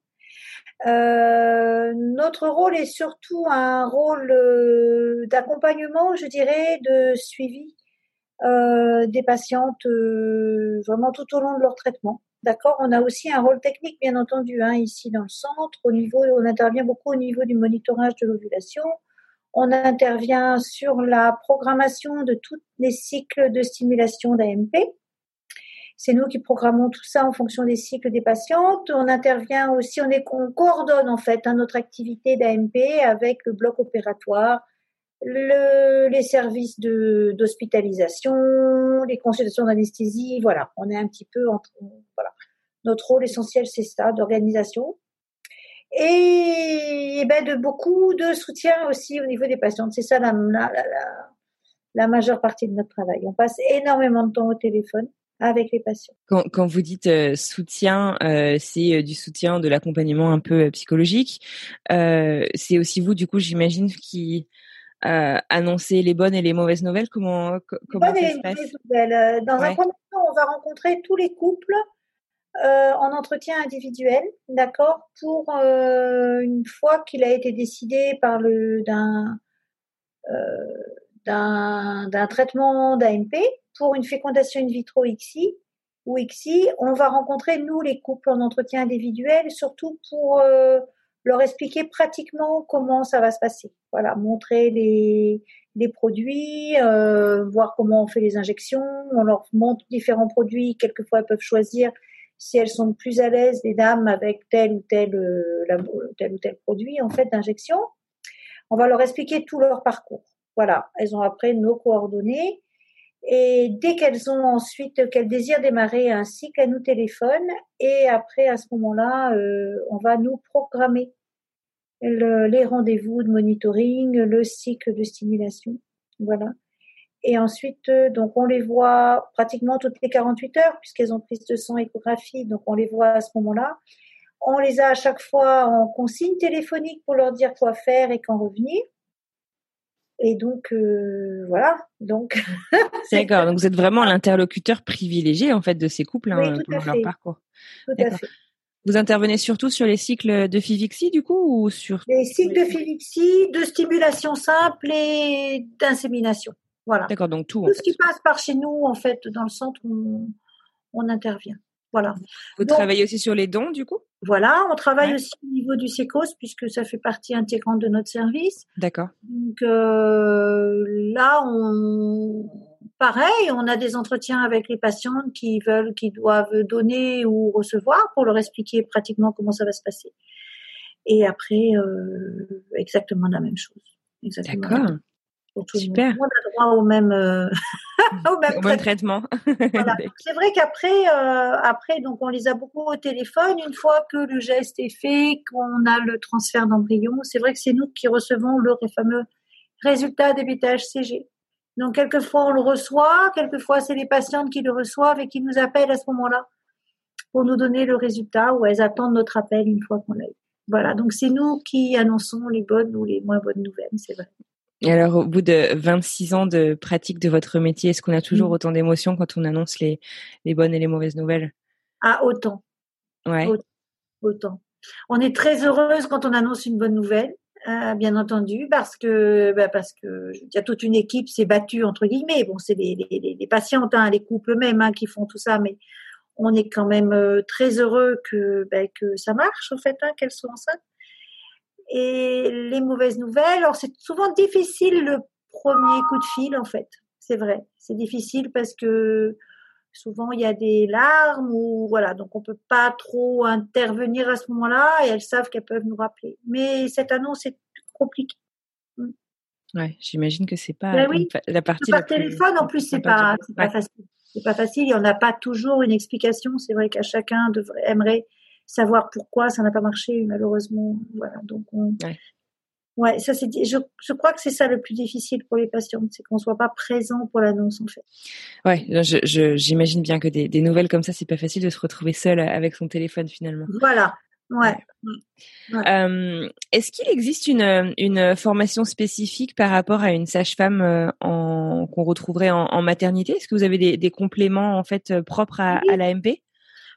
Euh, 0.86 1.92
notre 1.94 2.48
rôle 2.48 2.76
est 2.76 2.86
surtout 2.86 3.46
un 3.48 3.88
rôle 3.88 4.30
euh, 4.30 5.26
d'accompagnement, 5.26 6.14
je 6.14 6.26
dirais, 6.26 6.78
de 6.84 7.14
suivi 7.14 7.74
euh, 8.44 9.06
des 9.06 9.22
patientes 9.22 9.86
euh, 9.86 10.82
vraiment 10.86 11.12
tout 11.12 11.26
au 11.34 11.40
long 11.40 11.56
de 11.56 11.62
leur 11.62 11.74
traitement. 11.74 12.20
D'accord? 12.42 12.76
On 12.80 12.92
a 12.92 13.00
aussi 13.00 13.32
un 13.32 13.40
rôle 13.40 13.60
technique, 13.60 13.98
bien 14.00 14.14
entendu, 14.14 14.62
hein, 14.62 14.74
ici 14.74 15.10
dans 15.10 15.22
le 15.22 15.28
centre. 15.28 15.78
Au 15.84 15.92
niveau, 15.92 16.22
on 16.24 16.44
intervient 16.44 16.84
beaucoup 16.84 17.12
au 17.12 17.16
niveau 17.16 17.44
du 17.44 17.54
monitorage 17.54 18.14
de 18.20 18.26
l'ovulation. 18.26 18.82
On 19.54 19.72
intervient 19.72 20.58
sur 20.60 21.00
la 21.00 21.38
programmation 21.44 22.22
de 22.24 22.34
tous 22.34 22.60
les 22.78 22.90
cycles 22.90 23.50
de 23.50 23.62
stimulation 23.62 24.34
d'AMP. 24.34 24.70
C'est 25.98 26.12
nous 26.12 26.26
qui 26.26 26.38
programmons 26.38 26.90
tout 26.90 27.04
ça 27.04 27.24
en 27.24 27.32
fonction 27.32 27.64
des 27.64 27.76
cycles 27.76 28.10
des 28.10 28.20
patientes. 28.20 28.90
On 28.90 29.08
intervient 29.08 29.72
aussi, 29.72 30.02
on, 30.02 30.10
est, 30.10 30.24
on 30.30 30.52
coordonne 30.52 31.08
en 31.08 31.16
fait 31.16 31.46
hein, 31.46 31.54
notre 31.54 31.76
activité 31.76 32.36
d'AMP 32.36 32.76
avec 33.02 33.38
le 33.46 33.52
bloc 33.52 33.78
opératoire, 33.78 34.60
le, 35.22 36.08
les 36.08 36.22
services 36.22 36.78
d'hospitalisation, 36.78 38.34
les 39.08 39.16
consultations 39.16 39.64
d'anesthésie. 39.64 40.38
Voilà, 40.42 40.70
on 40.76 40.90
est 40.90 40.96
un 40.96 41.08
petit 41.08 41.26
peu 41.32 41.48
entre. 41.48 41.70
Voilà, 42.14 42.30
notre 42.84 43.06
rôle 43.06 43.24
essentiel 43.24 43.66
c'est 43.66 43.82
ça, 43.82 44.12
d'organisation 44.12 44.98
et, 45.92 47.20
et 47.20 47.24
ben 47.24 47.42
de 47.42 47.54
beaucoup 47.54 48.12
de 48.14 48.34
soutien 48.34 48.86
aussi 48.90 49.18
au 49.20 49.24
niveau 49.24 49.46
des 49.46 49.56
patientes. 49.56 49.92
C'est 49.92 50.02
ça 50.02 50.18
la, 50.18 50.32
la, 50.32 50.70
la, 50.72 51.30
la 51.94 52.06
majeure 52.06 52.42
partie 52.42 52.68
de 52.68 52.74
notre 52.74 52.90
travail. 52.90 53.22
On 53.24 53.32
passe 53.32 53.56
énormément 53.70 54.26
de 54.26 54.32
temps 54.32 54.48
au 54.48 54.54
téléphone 54.54 55.08
avec 55.40 55.70
les 55.72 55.80
patients. 55.80 56.14
Quand, 56.26 56.44
quand 56.50 56.66
vous 56.66 56.82
dites 56.82 57.06
euh, 57.06 57.36
soutien, 57.36 58.16
euh, 58.22 58.56
c'est 58.58 58.94
euh, 58.96 59.02
du 59.02 59.14
soutien, 59.14 59.60
de 59.60 59.68
l'accompagnement 59.68 60.32
un 60.32 60.38
peu 60.40 60.70
psychologique. 60.70 61.40
C'est 61.88 62.78
aussi 62.78 63.00
vous, 63.00 63.14
du 63.14 63.26
coup, 63.26 63.38
j'imagine, 63.38 63.90
qui 63.90 64.48
annoncez 65.02 66.02
les 66.02 66.14
bonnes 66.14 66.34
et 66.34 66.42
les 66.42 66.52
mauvaises 66.52 66.82
nouvelles. 66.82 67.08
Comment, 67.08 67.58
co- 67.68 67.76
comment 67.90 68.06
Bonne 68.06 68.16
ça 68.16 68.30
se 68.30 68.38
passe? 68.40 68.56
mauvaise 68.56 68.72
nouvelle. 68.84 69.12
Euh, 69.12 69.40
Dans 69.42 69.54
un 69.54 69.68
Ouais. 69.68 69.74
premier 69.74 69.92
temps, 70.10 70.24
on 70.30 70.32
va 70.34 70.44
rencontrer 70.46 71.00
tous 71.02 71.14
les 71.16 71.32
couples 71.34 71.74
euh, 72.64 72.92
en 72.94 73.12
entretien 73.12 73.54
individuel, 73.62 74.22
d'accord, 74.48 75.10
pour 75.20 75.54
euh, 75.54 76.40
une 76.40 76.64
fois 76.64 77.00
qu'il 77.06 77.22
a 77.22 77.30
été 77.30 77.52
décidé 77.52 78.18
par 78.22 78.40
le 78.40 78.82
d'un 78.84 79.38
euh, 80.30 82.06
d'un 82.06 82.26
traitement 82.28 82.96
d'AMP 82.96 83.34
pour 83.78 83.94
une 83.94 84.04
fécondation 84.04 84.60
in 84.60 84.66
vitro 84.66 85.04
XI 85.04 85.56
ou 86.06 86.18
XI, 86.18 86.68
on 86.78 86.92
va 86.92 87.08
rencontrer 87.08 87.58
nous 87.58 87.80
les 87.80 88.00
couples 88.00 88.30
en 88.30 88.40
entretien 88.40 88.82
individuel, 88.82 89.50
surtout 89.50 89.98
pour 90.10 90.40
euh, 90.40 90.78
leur 91.24 91.42
expliquer 91.42 91.84
pratiquement 91.84 92.62
comment 92.62 93.02
ça 93.02 93.20
va 93.20 93.30
se 93.30 93.38
passer. 93.40 93.72
Voilà, 93.92 94.14
montrer 94.14 94.70
les 94.70 95.42
les 95.76 95.88
produits, 95.88 96.74
euh, 96.80 97.44
voir 97.50 97.74
comment 97.76 98.02
on 98.02 98.06
fait 98.06 98.20
les 98.20 98.36
injections. 98.36 98.82
On 99.12 99.22
leur 99.22 99.46
montre 99.52 99.84
différents 99.90 100.26
produits. 100.26 100.76
Quelquefois, 100.76 101.20
elles 101.20 101.26
peuvent 101.26 101.38
choisir 101.40 101.92
si 102.38 102.58
elles 102.58 102.68
sont 102.68 102.92
plus 102.92 103.20
à 103.20 103.28
l'aise, 103.28 103.60
les 103.62 103.74
dames, 103.74 104.08
avec 104.08 104.48
tel 104.50 104.72
ou 104.72 104.84
tel, 104.88 105.14
euh, 105.14 105.64
tel 106.18 106.32
ou 106.32 106.38
tel 106.38 106.56
produit 106.64 107.00
en 107.00 107.08
fait 107.08 107.26
d'injection. 107.26 107.78
On 108.70 108.76
va 108.76 108.88
leur 108.88 109.00
expliquer 109.00 109.44
tout 109.44 109.60
leur 109.60 109.82
parcours. 109.82 110.24
Voilà, 110.56 110.90
elles 110.96 111.14
ont 111.14 111.20
après 111.20 111.52
nos 111.52 111.76
coordonnées. 111.76 112.62
Et 113.24 113.70
dès 113.70 113.96
qu'elles 113.96 114.30
ont 114.30 114.44
ensuite, 114.44 115.10
qu'elles 115.10 115.28
désirent 115.28 115.60
démarrer 115.60 116.10
un 116.12 116.24
cycle, 116.24 116.60
elles 116.60 116.70
nous 116.70 116.80
téléphonent. 116.80 117.50
Et 117.80 118.06
après, 118.08 118.46
à 118.46 118.56
ce 118.56 118.66
moment-là, 118.72 119.32
euh, 119.34 119.76
on 119.90 119.96
va 119.98 120.16
nous 120.16 120.36
programmer 120.50 121.12
le- 122.02 122.46
les 122.46 122.64
rendez-vous 122.64 123.22
de 123.22 123.30
monitoring, 123.30 124.16
le 124.16 124.44
cycle 124.44 124.94
de 124.94 125.02
stimulation. 125.02 125.78
Voilà. 126.20 126.52
Et 127.24 127.38
ensuite, 127.38 127.88
euh, 127.88 128.10
donc, 128.10 128.36
on 128.36 128.44
les 128.44 128.60
voit 128.60 129.30
pratiquement 129.34 129.78
toutes 129.78 129.96
les 130.02 130.08
48 130.08 130.56
heures, 130.58 130.78
puisqu'elles 130.80 131.12
ont 131.12 131.18
prise 131.20 131.44
de 131.46 131.56
sang 131.56 131.76
échographie. 131.78 132.44
Donc, 132.44 132.62
on 132.66 132.74
les 132.74 132.86
voit 132.86 133.08
à 133.08 133.20
ce 133.20 133.30
moment-là. 133.36 133.76
On 134.40 134.58
les 134.58 134.78
a 134.78 134.90
à 134.90 134.94
chaque 134.94 135.20
fois 135.20 135.64
en 135.64 135.88
consigne 135.88 136.36
téléphonique 136.36 137.02
pour 137.04 137.14
leur 137.16 137.32
dire 137.32 137.54
quoi 137.54 137.74
faire 137.74 138.12
et 138.12 138.20
quand 138.20 138.38
revenir. 138.38 138.80
Et 140.18 140.34
donc, 140.34 140.72
euh, 140.72 141.44
voilà. 141.48 141.76
Donc, 142.00 142.42
D'accord. 143.12 143.46
Donc 143.46 143.58
vous 143.58 143.66
êtes 143.66 143.76
vraiment 143.76 144.04
l'interlocuteur 144.04 144.82
privilégié 144.82 145.52
en 145.52 145.60
fait 145.62 145.74
de 145.74 145.88
ces 145.88 146.04
couples 146.04 146.32
hein, 146.32 146.58
pendant 146.66 146.84
leur 146.84 147.02
parcours. 147.02 147.40
tout 147.86 147.94
à 147.98 148.10
fait. 148.10 148.26
Vous 148.86 148.96
intervenez 148.96 149.36
surtout 149.36 149.68
sur 149.68 149.84
les 149.84 149.96
cycles 149.96 150.48
de 150.48 150.60
Fivixi 150.60 151.10
du 151.10 151.22
coup 151.22 151.64
ou 151.64 151.70
sur 151.70 152.04
Les 152.06 152.24
cycles 152.24 152.54
de 152.54 152.64
Philipsie, 152.64 153.50
de 153.52 153.64
stimulation 153.64 154.36
simple 154.36 154.90
et 154.92 155.66
d'insémination. 155.80 156.52
Voilà. 156.86 157.06
D'accord, 157.08 157.28
donc 157.28 157.48
tout. 157.48 157.64
Tout 157.66 157.72
ce 157.72 157.78
fait. 157.78 157.90
qui 157.90 157.96
passe 157.96 158.20
par 158.22 158.38
chez 158.38 158.54
nous, 158.54 158.84
en 158.84 158.94
fait, 158.94 159.18
dans 159.26 159.42
le 159.42 159.48
centre, 159.48 159.80
on, 159.84 160.28
on 160.92 161.08
intervient. 161.08 161.56
Voilà. 161.96 162.14
Vous 162.58 162.64
Donc- 162.66 162.76
travaillez 162.76 163.04
aussi 163.04 163.18
sur 163.18 163.34
les 163.34 163.46
dons 163.46 163.70
du 163.70 163.86
coup? 163.86 164.00
Voilà, 164.22 164.66
on 164.70 164.74
travaille 164.74 165.08
Ouais. 165.10 165.14
aussi 165.14 165.30
au 165.42 165.46
niveau 165.50 165.76
du 165.76 165.88
sécos 165.88 166.34
puisque 166.38 166.68
ça 166.68 166.84
fait 166.84 166.98
partie 166.98 167.34
intégrante 167.34 167.80
de 167.80 167.88
notre 167.88 168.08
service. 168.08 168.66
D'accord. 168.76 169.08
Donc 169.22 169.62
euh, 169.62 170.84
là, 171.14 171.42
on 171.46 172.50
pareil, 172.98 173.50
on 173.50 173.66
a 173.66 173.76
des 173.76 173.96
entretiens 173.96 174.40
avec 174.42 174.68
les 174.68 174.76
patientes 174.76 175.32
qui 175.34 175.58
veulent, 175.66 175.94
qui 175.94 176.10
doivent 176.10 176.62
donner 176.68 177.24
ou 177.24 177.50
recevoir 177.50 178.00
pour 178.14 178.24
leur 178.26 178.36
expliquer 178.36 178.82
pratiquement 178.82 179.32
comment 179.32 179.52
ça 179.52 179.64
va 179.64 179.72
se 179.72 179.82
passer. 179.82 180.12
Et 181.06 181.26
après, 181.26 181.70
euh, 181.76 182.64
exactement 182.76 183.28
la 183.28 183.40
même 183.40 183.56
chose. 183.56 183.82
Exactement. 184.22 184.98
Super. 185.74 186.10
Tout 186.10 186.14
le 186.14 186.20
monde 186.20 186.30
a 186.30 186.50
droit 186.50 186.76
au 186.76 186.82
même, 186.82 187.12
euh, 187.12 187.48
au 188.30 188.38
même, 188.38 188.76
traitement. 188.78 189.22
C'est 189.46 190.32
vrai 190.34 190.52
qu'après, 190.54 191.08
euh, 191.08 191.56
après, 191.62 192.00
donc 192.00 192.18
on 192.20 192.28
les 192.28 192.48
a 192.48 192.54
beaucoup 192.54 192.82
au 192.82 192.96
téléphone. 192.96 193.56
Une 193.66 193.74
fois 193.74 194.06
que 194.10 194.18
le 194.18 194.40
geste 194.40 194.78
est 194.78 194.94
fait, 195.00 195.42
qu'on 195.50 195.86
a 195.86 196.00
le 196.00 196.18
transfert 196.18 196.66
d'embryon, 196.66 197.12
c'est 197.22 197.38
vrai 197.38 197.52
que 197.52 197.58
c'est 197.58 197.72
nous 197.72 197.88
qui 197.88 198.08
recevons 198.08 198.58
le 198.58 198.74
fameux 198.94 199.24
résultat 199.82 200.32
des 200.32 200.44
BTHCG. 200.44 201.26
Donc 201.76 201.94
quelquefois 201.94 202.46
on 202.46 202.52
le 202.52 202.60
reçoit, 202.60 203.30
quelquefois 203.34 203.80
c'est 203.80 203.94
les 203.94 204.06
patientes 204.06 204.50
qui 204.50 204.62
le 204.62 204.72
reçoivent 204.72 205.20
et 205.20 205.28
qui 205.28 205.40
nous 205.40 205.58
appellent 205.58 205.90
à 205.90 205.96
ce 205.96 206.04
moment-là 206.08 206.46
pour 207.32 207.44
nous 207.44 207.56
donner 207.56 207.84
le 207.84 207.96
résultat 207.96 208.54
ou 208.54 208.64
elles 208.64 208.80
attendent 208.80 209.14
notre 209.14 209.36
appel 209.36 209.68
une 209.68 209.82
fois 209.82 210.02
qu'on 210.06 210.14
l'a 210.14 210.24
eu. 210.24 210.34
Voilà, 210.68 210.94
donc 210.94 211.12
c'est 211.12 211.28
nous 211.28 211.60
qui 211.60 211.96
annonçons 211.96 212.48
les 212.48 212.62
bonnes 212.62 212.96
ou 212.96 213.04
les 213.04 213.20
moins 213.20 213.38
bonnes 213.38 213.62
nouvelles, 213.62 213.90
c'est 213.96 214.14
vrai. 214.14 214.26
Et 214.86 214.92
alors, 214.92 215.16
au 215.16 215.24
bout 215.24 215.42
de 215.42 215.74
26 215.74 216.32
ans 216.34 216.46
de 216.46 216.74
pratique 216.74 217.18
de 217.18 217.28
votre 217.28 217.58
métier, 217.58 217.90
est-ce 217.90 218.02
qu'on 218.02 218.12
a 218.12 218.22
toujours 218.22 218.52
autant 218.52 218.70
d'émotions 218.70 219.16
quand 219.16 219.36
on 219.36 219.44
annonce 219.44 219.80
les, 219.80 219.98
les 220.44 220.54
bonnes 220.54 220.74
et 220.74 220.78
les 220.78 220.86
mauvaises 220.86 221.16
nouvelles? 221.16 221.52
Ah, 222.02 222.22
autant. 222.22 222.62
Ouais. 223.26 223.48
Autant. 224.22 224.60
On 225.08 225.18
est 225.18 225.34
très 225.34 225.66
heureuse 225.66 226.06
quand 226.06 226.24
on 226.24 226.32
annonce 226.32 226.66
une 226.66 226.78
bonne 226.78 226.94
nouvelle, 226.94 227.34
euh, 227.66 227.94
bien 227.94 228.14
entendu, 228.14 228.68
parce 228.70 228.96
que 228.96 229.52
bah 229.56 229.68
parce 229.68 229.92
que 229.92 230.30
il 230.34 230.48
y 230.54 230.58
a 230.58 230.62
toute 230.62 230.84
une 230.84 230.94
équipe 230.94 231.28
s'est 231.28 231.46
battue 231.46 231.82
entre 231.82 232.06
guillemets. 232.06 232.44
Bon, 232.44 232.58
c'est 232.58 232.74
les, 232.74 232.96
les, 233.10 233.36
les, 233.40 233.46
patientes, 233.48 233.92
hein, 233.94 234.08
les 234.10 234.22
couples 234.22 234.56
même 234.56 234.80
hein, 234.80 234.92
qui 234.92 235.06
font 235.06 235.26
tout 235.26 235.38
ça, 235.38 235.58
mais 235.58 235.78
on 236.36 236.54
est 236.54 236.68
quand 236.68 236.86
même 236.86 237.12
euh, 237.12 237.42
très 237.48 237.80
heureux 237.80 238.20
que 238.30 238.68
bah, 238.70 238.86
que 238.94 239.16
ça 239.16 239.34
marche, 239.34 239.72
en 239.72 239.78
fait, 239.78 239.96
hein, 240.02 240.12
qu'elles 240.16 240.30
soient 240.30 240.52
enceintes. 240.52 240.82
Et 241.98 242.50
les 242.50 242.82
mauvaises 242.82 243.18
nouvelles, 243.18 243.62
alors 243.62 243.74
c'est 243.74 243.90
souvent 243.96 244.30
difficile 244.34 245.02
le 245.02 245.16
premier 245.50 246.02
coup 246.10 246.18
de 246.18 246.24
fil 246.34 246.54
en 246.58 246.64
fait. 246.64 246.88
C'est 247.20 247.38
vrai, 247.38 247.64
c'est 247.78 247.96
difficile 247.96 248.52
parce 248.52 248.74
que 248.74 249.38
souvent 249.94 250.30
il 250.30 250.40
y 250.40 250.44
a 250.44 250.52
des 250.52 250.86
larmes 250.88 251.48
ou 251.50 251.86
voilà, 251.88 252.12
donc 252.12 252.36
on 252.36 252.42
peut 252.42 252.58
pas 252.68 252.94
trop 252.98 253.46
intervenir 253.46 254.28
à 254.28 254.36
ce 254.36 254.52
moment-là 254.52 254.90
et 255.06 255.08
elles 255.08 255.22
savent 255.22 255.48
qu'elles 255.48 255.64
peuvent 255.64 255.86
nous 255.86 255.96
rappeler. 255.96 256.36
Mais 256.46 256.86
cette 256.88 257.12
annonce 257.12 257.46
est 257.46 257.56
compliquée. 257.94 258.36
Mm. 258.98 259.12
Ouais, 259.72 259.96
j'imagine 259.98 260.44
que 260.44 260.56
c'est 260.56 260.74
pas 260.74 260.92
ben 260.92 261.08
la 261.48 261.62
partie 261.62 261.90
par 261.90 262.04
téléphone 262.04 262.58
en 262.58 262.66
plus 262.66 262.80
c'est 262.80 263.00
pas 263.00 263.36
c'est 263.46 263.56
pas 263.56 263.70
facile. 263.70 264.04
C'est 264.26 264.44
pas 264.44 264.54
facile, 264.54 264.82
il 264.82 264.90
y 264.90 264.94
en 264.94 265.04
a 265.04 265.14
pas 265.14 265.32
toujours 265.32 265.80
une 265.80 265.92
explication, 265.92 266.58
c'est 266.58 266.74
vrai 266.74 266.90
qu'à 266.90 267.00
chacun 267.00 267.48
devrait 267.54 267.80
aimerait 267.86 268.26
savoir 268.66 269.08
pourquoi 269.10 269.48
ça 269.48 269.62
n'a 269.62 269.70
pas 269.70 269.80
marché 269.80 270.24
malheureusement. 270.24 270.96
Voilà, 271.14 271.36
donc 271.44 271.64
on... 271.72 271.96
ouais. 272.96 273.18
ça 273.18 273.32
c'est. 273.32 273.48
Je, 273.64 273.78
je 274.02 274.12
crois 274.12 274.32
que 274.32 274.40
c'est 274.40 274.50
ça 274.50 274.66
le 274.66 274.80
plus 274.80 274.94
difficile 274.94 275.44
pour 275.46 275.56
les 275.56 275.68
patients, 275.68 276.02
c'est 276.10 276.22
qu'on 276.24 276.38
soit 276.38 276.58
pas 276.58 276.68
présent 276.68 277.26
pour 277.30 277.40
l'annonce 277.40 277.80
en 277.80 277.86
fait. 277.86 278.04
Ouais, 278.64 278.84
je, 279.02 279.56
j'imagine 279.56 280.02
bien 280.02 280.18
que 280.18 280.28
des, 280.28 280.48
des, 280.48 280.60
nouvelles 280.60 280.88
comme 280.88 281.02
ça, 281.02 281.12
c'est 281.12 281.28
pas 281.28 281.36
facile 281.36 281.62
de 281.62 281.70
se 281.70 281.78
retrouver 281.78 282.12
seul 282.12 282.40
avec 282.40 282.74
son 282.74 282.88
téléphone 282.88 283.28
finalement. 283.28 283.66
Voilà. 283.80 284.14
Ouais. 284.48 284.76
Euh, 285.74 286.48
est-ce 286.70 286.92
qu'il 286.92 287.08
existe 287.08 287.48
une, 287.48 287.92
une 287.98 288.36
formation 288.36 288.84
spécifique 288.84 289.56
par 289.56 289.70
rapport 289.70 290.02
à 290.02 290.12
une 290.12 290.26
sage-femme 290.26 290.82
euh, 290.82 291.10
qu'on 291.20 292.04
retrouverait 292.04 292.50
en, 292.50 292.66
en 292.66 292.80
maternité? 292.80 293.32
Est-ce 293.32 293.48
que 293.48 293.56
vous 293.56 293.64
avez 293.64 293.78
des, 293.78 293.96
des 293.96 294.10
compléments 294.12 294.78
en 294.78 294.84
fait 294.84 295.20
propres 295.22 295.60
à, 295.60 295.80
à 295.90 295.96
l'AMP 295.96 296.42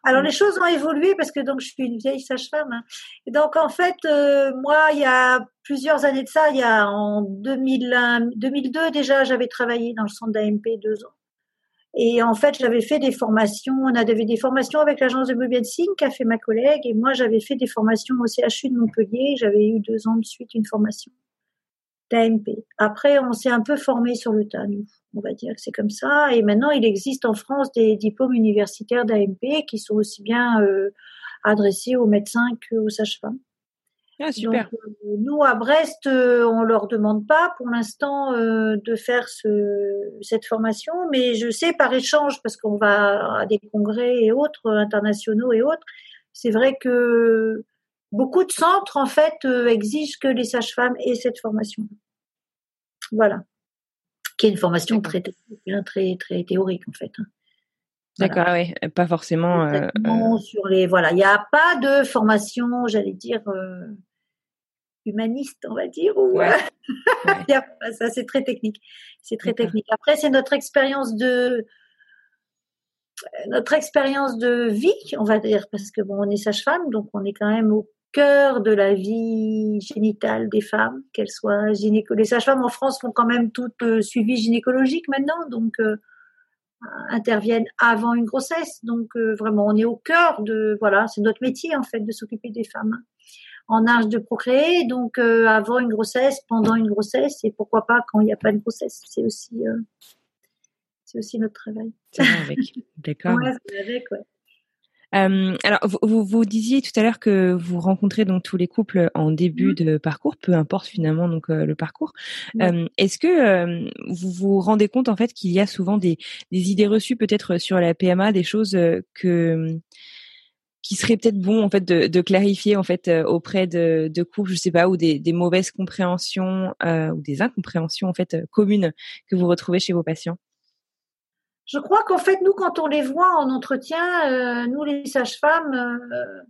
alors 0.04 0.22
les 0.22 0.32
choses 0.32 0.58
ont 0.60 0.66
évolué 0.66 1.16
parce 1.16 1.32
que 1.32 1.42
donc 1.42 1.60
je 1.60 1.68
suis 1.68 1.84
une 1.84 1.98
vieille 1.98 2.22
sage-femme. 2.22 2.72
Hein. 2.72 2.84
Et 3.28 3.32
donc 3.32 3.56
en 3.56 3.70
fait, 3.70 3.96
euh, 4.06 4.52
moi, 4.62 4.90
il 4.94 5.00
y 5.00 5.06
a 5.06 5.40
plusieurs 5.64 6.06
années 6.06 6.24
de 6.24 6.30
ça, 6.30 6.50
il 6.50 6.58
y 6.58 6.64
a 6.64 6.88
en 6.88 7.22
2001, 7.22 8.30
2002 8.36 8.92
déjà, 8.92 9.24
j'avais 9.24 9.48
travaillé 9.48 9.94
dans 9.96 10.04
le 10.04 10.10
centre 10.10 10.32
d'AMP 10.32 10.78
deux 10.82 11.04
ans. 11.06 11.14
Et 11.96 12.22
en 12.22 12.36
fait, 12.36 12.56
j'avais 12.60 12.82
fait 12.82 13.00
des 13.00 13.12
formations. 13.12 13.74
On 13.84 13.96
avait 13.96 14.26
des 14.26 14.38
formations 14.38 14.80
avec 14.80 15.00
l'agence 15.00 15.28
de 15.28 15.60
qui 15.62 15.88
qu'a 15.98 16.12
fait 16.12 16.24
ma 16.24 16.38
collègue, 16.38 16.82
et 16.84 16.94
moi, 16.94 17.14
j'avais 17.14 17.40
fait 17.40 17.56
des 17.56 17.68
formations 17.68 18.16
au 18.20 18.28
CHU 18.28 18.70
de 18.70 18.78
Montpellier. 18.78 19.36
J'avais 19.38 19.68
eu 19.68 19.80
deux 19.80 20.08
ans 20.08 20.16
de 20.16 20.26
suite 20.26 20.54
une 20.54 20.66
formation 20.66 21.12
d'AMP. 22.12 22.64
Après, 22.78 23.20
on 23.20 23.34
s'est 23.34 23.50
un 23.50 23.62
peu 23.62 23.76
formé 23.76 24.16
sur 24.16 24.34
le 24.34 24.48
tas, 24.48 24.66
nous 24.68 24.86
on 25.16 25.22
va 25.22 25.34
dire 25.34 25.54
que 25.56 25.62
c'est 25.62 25.72
comme 25.72 25.90
ça. 25.90 26.34
Et 26.34 26.42
maintenant, 26.42 26.72
il 26.72 26.86
existe 26.86 27.26
en 27.26 27.34
France 27.34 27.72
des 27.72 27.96
diplômes 27.96 28.34
universitaires 28.34 29.06
d'AMP 29.06 29.66
qui 29.68 29.80
sont 29.80 29.96
aussi 29.96 30.22
bien 30.22 30.62
euh, 30.62 30.92
adressés 31.44 31.96
aux 31.96 32.08
médecins 32.08 32.48
qu'aux 32.70 32.90
sages-femmes. 32.90 33.40
Ah, 34.22 34.34
super. 34.34 34.70
Donc, 34.70 34.74
euh, 34.74 35.16
nous, 35.20 35.44
à 35.44 35.56
Brest, 35.56 36.06
euh, 36.06 36.44
on 36.44 36.64
leur 36.64 36.88
demande 36.88 37.26
pas 37.26 37.54
pour 37.58 37.70
l'instant 37.70 38.34
de 38.34 38.96
faire 38.96 39.30
ce, 39.30 39.48
cette 40.22 40.46
formation, 40.46 40.94
mais 41.10 41.36
je 41.36 41.50
sais 41.50 41.74
par 41.74 41.94
échange, 41.94 42.42
parce 42.44 42.58
qu'on 42.58 42.76
va 42.76 43.40
à 43.40 43.46
des 43.46 43.60
congrès 43.72 44.24
et 44.24 44.32
autres, 44.32 44.70
internationaux 44.70 45.54
et 45.54 45.62
autres, 45.62 45.86
c'est 46.34 46.52
vrai 46.52 46.78
que 46.80 47.64
beaucoup 48.12 48.44
de 48.44 48.52
centres, 48.52 48.98
en 48.98 49.06
fait, 49.06 49.46
exigent 49.46 50.18
que 50.22 50.28
les 50.28 50.44
sages-femmes 50.44 50.96
aient 51.00 51.16
cette 51.16 51.40
formation. 51.40 51.84
Voilà 53.12 53.44
qui 54.40 54.48
est 54.48 54.50
une 54.50 54.58
formation 54.58 55.02
très 55.02 55.22
hein, 55.68 55.84
très 55.84 56.16
très 56.18 56.44
théorique 56.46 56.88
en 56.88 56.94
fait. 56.94 57.12
Hein. 57.20 57.26
D'accord, 58.18 58.48
oui, 58.52 58.74
pas 58.90 59.08
forcément. 59.08 59.66
Euh, 59.66 59.88
euh, 60.06 60.38
sur 60.40 60.68
les 60.68 60.88
voilà, 60.88 61.12
il 61.12 61.16
n'y 61.16 61.24
a 61.24 61.46
pas 61.52 61.76
de 61.76 62.04
formation, 62.04 62.88
j'allais 62.88 63.14
dire 63.14 63.42
euh, 63.48 63.88
humaniste, 65.06 65.66
on 65.70 65.76
va 65.76 65.88
dire. 65.88 66.18
Ou, 66.18 66.40
ça, 67.98 68.10
c'est 68.10 68.26
très 68.26 68.44
technique. 68.44 68.82
C'est 69.22 69.38
très 69.38 69.54
technique. 69.54 69.86
Après, 69.90 70.18
c'est 70.18 70.30
notre 70.30 70.54
expérience 70.54 71.16
de 71.16 71.66
notre 73.48 73.74
expérience 73.74 74.38
de 74.38 74.70
vie, 74.70 75.16
on 75.18 75.26
va 75.26 75.40
dire, 75.40 75.68
parce 75.72 75.92
que 75.92 76.02
bon, 76.02 76.26
on 76.26 76.30
est 76.30 76.38
sage-femme, 76.38 76.90
donc 76.90 77.10
on 77.14 77.24
est 77.26 77.34
quand 77.34 77.50
même 77.50 77.72
au 77.72 77.90
cœur 78.12 78.62
de 78.62 78.72
la 78.72 78.94
vie 78.94 79.80
génitale 79.82 80.50
des 80.50 80.62
femmes, 80.62 81.04
qu'elles 81.14 81.30
soient 81.30 81.74
gynéco. 81.74 82.14
Les 82.14 82.26
sages-femmes 82.26 82.64
en 82.64 82.70
France 82.70 83.00
font 83.00 83.12
quand 83.12 83.26
même 83.26 83.52
tout 83.52 83.72
euh, 83.82 84.02
suivi 84.02 84.38
gynécologique 84.38 85.08
maintenant, 85.08 85.48
donc 85.50 85.80
euh, 85.80 85.98
interviennent 87.10 87.68
avant 87.78 88.14
une 88.14 88.26
grossesse. 88.26 88.84
Donc 88.84 89.16
euh, 89.16 89.36
vraiment, 89.36 89.66
on 89.68 89.76
est 89.76 89.86
au 89.86 89.96
cœur 89.96 90.42
de 90.42 90.78
voilà, 90.80 91.08
c'est 91.08 91.22
notre 91.22 91.42
métier 91.42 91.76
en 91.76 91.84
fait 91.84 92.02
de 92.02 92.12
s'occuper 92.12 92.50
des 92.50 92.64
femmes 92.64 93.04
en 93.68 93.86
âge 93.86 94.08
de 94.08 94.18
procréer, 94.18 94.88
donc 94.88 95.20
avant 95.20 95.78
une 95.78 95.90
grossesse, 95.90 96.42
pendant 96.48 96.74
une 96.74 96.88
grossesse, 96.88 97.44
et 97.44 97.52
pourquoi 97.52 97.86
pas 97.86 98.04
quand 98.12 98.20
il 98.20 98.26
n'y 98.26 98.34
a 98.34 98.38
pas 98.38 98.52
de 98.52 98.58
grossesse. 98.58 99.04
C'est 99.06 99.24
aussi 99.24 99.64
c'est 101.06 101.20
aussi 101.20 101.38
notre 101.38 101.54
travail. 101.54 101.92
D'accord. 102.98 103.36
ouais, 103.36 103.54
avec, 103.80 104.10
ouais. 104.10 104.26
Euh, 105.16 105.58
alors, 105.64 105.80
vous, 106.04 106.24
vous, 106.24 106.46
disiez 106.46 106.82
tout 106.82 106.92
à 106.96 107.04
l'heure 107.04 107.20
que 107.20 107.52
vous 107.54 107.80
rencontrez 107.80 108.26
donc 108.26 108.44
tous 108.44 108.58
les 108.58 108.68
couples 108.68 109.10
en 109.16 109.32
début 109.32 109.72
mmh. 109.72 109.76
de 109.76 109.98
parcours, 109.98 110.38
peu 110.38 110.54
importe 110.54 110.88
finalement 110.88 111.28
donc 111.28 111.50
euh, 111.50 111.66
le 111.66 111.76
parcours. 111.76 112.14
Euh, 112.62 112.88
Est-ce 112.98 113.18
que 113.18 113.28
euh, 113.28 113.90
vous 114.08 114.32
vous 114.32 114.60
rendez 114.60 114.88
compte 114.88 115.10
en 115.10 115.16
fait 115.16 115.34
qu'il 115.34 115.52
y 115.52 115.60
a 115.60 115.68
souvent 115.68 115.98
des, 115.98 116.18
des 116.52 116.70
idées 116.72 116.88
reçues 116.88 117.16
peut-être 117.16 117.58
sur 117.58 117.80
la 117.80 117.94
PMA, 117.94 118.32
des 118.32 118.44
choses 118.44 118.76
euh, 118.76 119.02
que 119.16 119.80
qui 120.82 120.96
serait 120.96 121.18
peut-être 121.18 121.40
bon 121.40 121.62
en 121.64 121.70
fait 121.70 121.84
de, 121.84 122.08
de 122.08 122.22
clarifier 122.22 122.76
en 122.76 122.84
fait 122.84 123.12
auprès 123.26 123.68
de, 123.68 124.10
de 124.14 124.24
couples, 124.24 124.52
je 124.52 124.56
sais 124.56 124.72
pas, 124.72 124.88
ou 124.88 124.96
des, 124.96 125.20
des 125.20 125.34
mauvaises 125.34 125.72
compréhensions 125.72 126.74
ou 126.82 127.22
des 127.22 127.42
incompréhensions 127.42 128.08
en 128.08 128.14
fait 128.14 128.38
communes 128.50 128.94
que 129.30 129.36
vous 129.36 129.48
retrouvez 129.48 129.80
chez 129.80 129.94
vos 129.94 130.04
patients? 130.04 130.38
Je 131.72 131.78
crois 131.78 132.04
qu'en 132.04 132.18
fait, 132.18 132.42
nous, 132.42 132.54
quand 132.54 132.80
on 132.80 132.88
les 132.88 133.04
voit 133.04 133.36
en 133.38 133.52
entretien, 133.52 134.02
euh, 134.26 134.66
nous, 134.66 134.84
les 134.84 135.06
sages-femmes, 135.06 135.72
euh, 135.76 136.42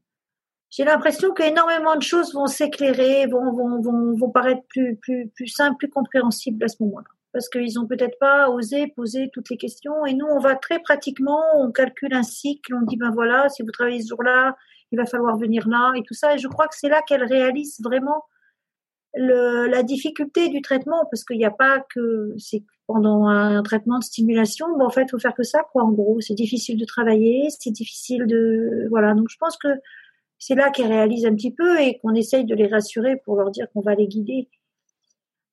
j'ai 0.70 0.86
l'impression 0.86 1.34
qu'énormément 1.34 1.98
de 1.98 2.02
choses 2.02 2.34
vont 2.34 2.48
s'éclairer, 2.48 3.28
vont, 3.28 3.52
vont, 3.52 4.16
vont, 4.16 4.30
paraître 4.30 4.62
plus, 4.70 4.96
plus, 4.96 5.30
plus 5.36 5.48
simples, 5.48 5.76
plus 5.78 5.90
compréhensibles 5.90 6.64
à 6.64 6.70
ce 6.70 6.78
moment-là. 6.84 7.08
Parce 7.34 7.50
qu'ils 7.50 7.78
ont 7.80 7.86
peut-être 7.86 8.18
pas 8.18 8.50
osé 8.50 8.88
poser 8.96 9.30
toutes 9.34 9.50
les 9.50 9.58
questions. 9.58 10.06
Et 10.06 10.14
nous, 10.14 10.26
on 10.26 10.40
va 10.40 10.56
très 10.56 10.80
pratiquement, 10.80 11.44
on 11.56 11.70
calcule 11.74 12.14
un 12.14 12.24
cycle, 12.24 12.74
on 12.74 12.84
dit, 12.84 12.96
ben 12.96 13.12
voilà, 13.12 13.50
si 13.50 13.62
vous 13.62 13.72
travaillez 13.72 14.02
ce 14.02 14.08
jour-là, 14.08 14.56
il 14.94 14.98
va 14.98 15.06
falloir 15.06 15.38
venir 15.38 15.68
là 15.68 15.92
et 15.98 16.04
tout 16.04 16.14
ça. 16.14 16.36
Et 16.36 16.38
je 16.38 16.48
crois 16.48 16.70
que 16.70 16.76
c'est 16.78 16.90
là 16.90 17.02
qu'elles 17.02 17.26
réalisent 17.26 17.82
vraiment 17.84 18.24
la 19.16 19.84
difficulté 19.84 20.48
du 20.48 20.62
traitement, 20.62 21.06
parce 21.12 21.26
qu'il 21.26 21.38
n'y 21.38 21.46
a 21.46 21.52
pas 21.52 21.84
que 21.94 22.34
c'est 22.38 22.64
pendant 22.90 23.28
un 23.28 23.62
traitement 23.62 24.00
de 24.00 24.04
stimulation, 24.04 24.66
bon, 24.76 24.86
en 24.88 24.90
fait, 24.90 25.12
faut 25.12 25.20
faire 25.20 25.36
que 25.36 25.44
ça, 25.44 25.60
quoi. 25.72 25.84
En 25.84 25.92
gros, 25.92 26.22
c'est 26.22 26.34
difficile 26.34 26.76
de 26.76 26.86
travailler, 26.86 27.48
c'est 27.52 27.70
difficile 27.70 28.26
de, 28.26 28.88
voilà. 28.90 29.14
Donc, 29.14 29.28
je 29.30 29.38
pense 29.38 29.58
que 29.58 29.68
c'est 30.40 30.56
là 30.56 30.72
qu'ils 30.72 30.88
réalisent 30.88 31.28
un 31.28 31.36
petit 31.36 31.54
peu 31.54 31.80
et 31.80 32.00
qu'on 32.00 32.16
essaye 32.16 32.46
de 32.46 32.56
les 32.56 32.66
rassurer 32.66 33.18
pour 33.24 33.36
leur 33.36 33.52
dire 33.52 33.68
qu'on 33.72 33.82
va 33.82 33.94
les 33.94 34.08
guider. 34.08 34.50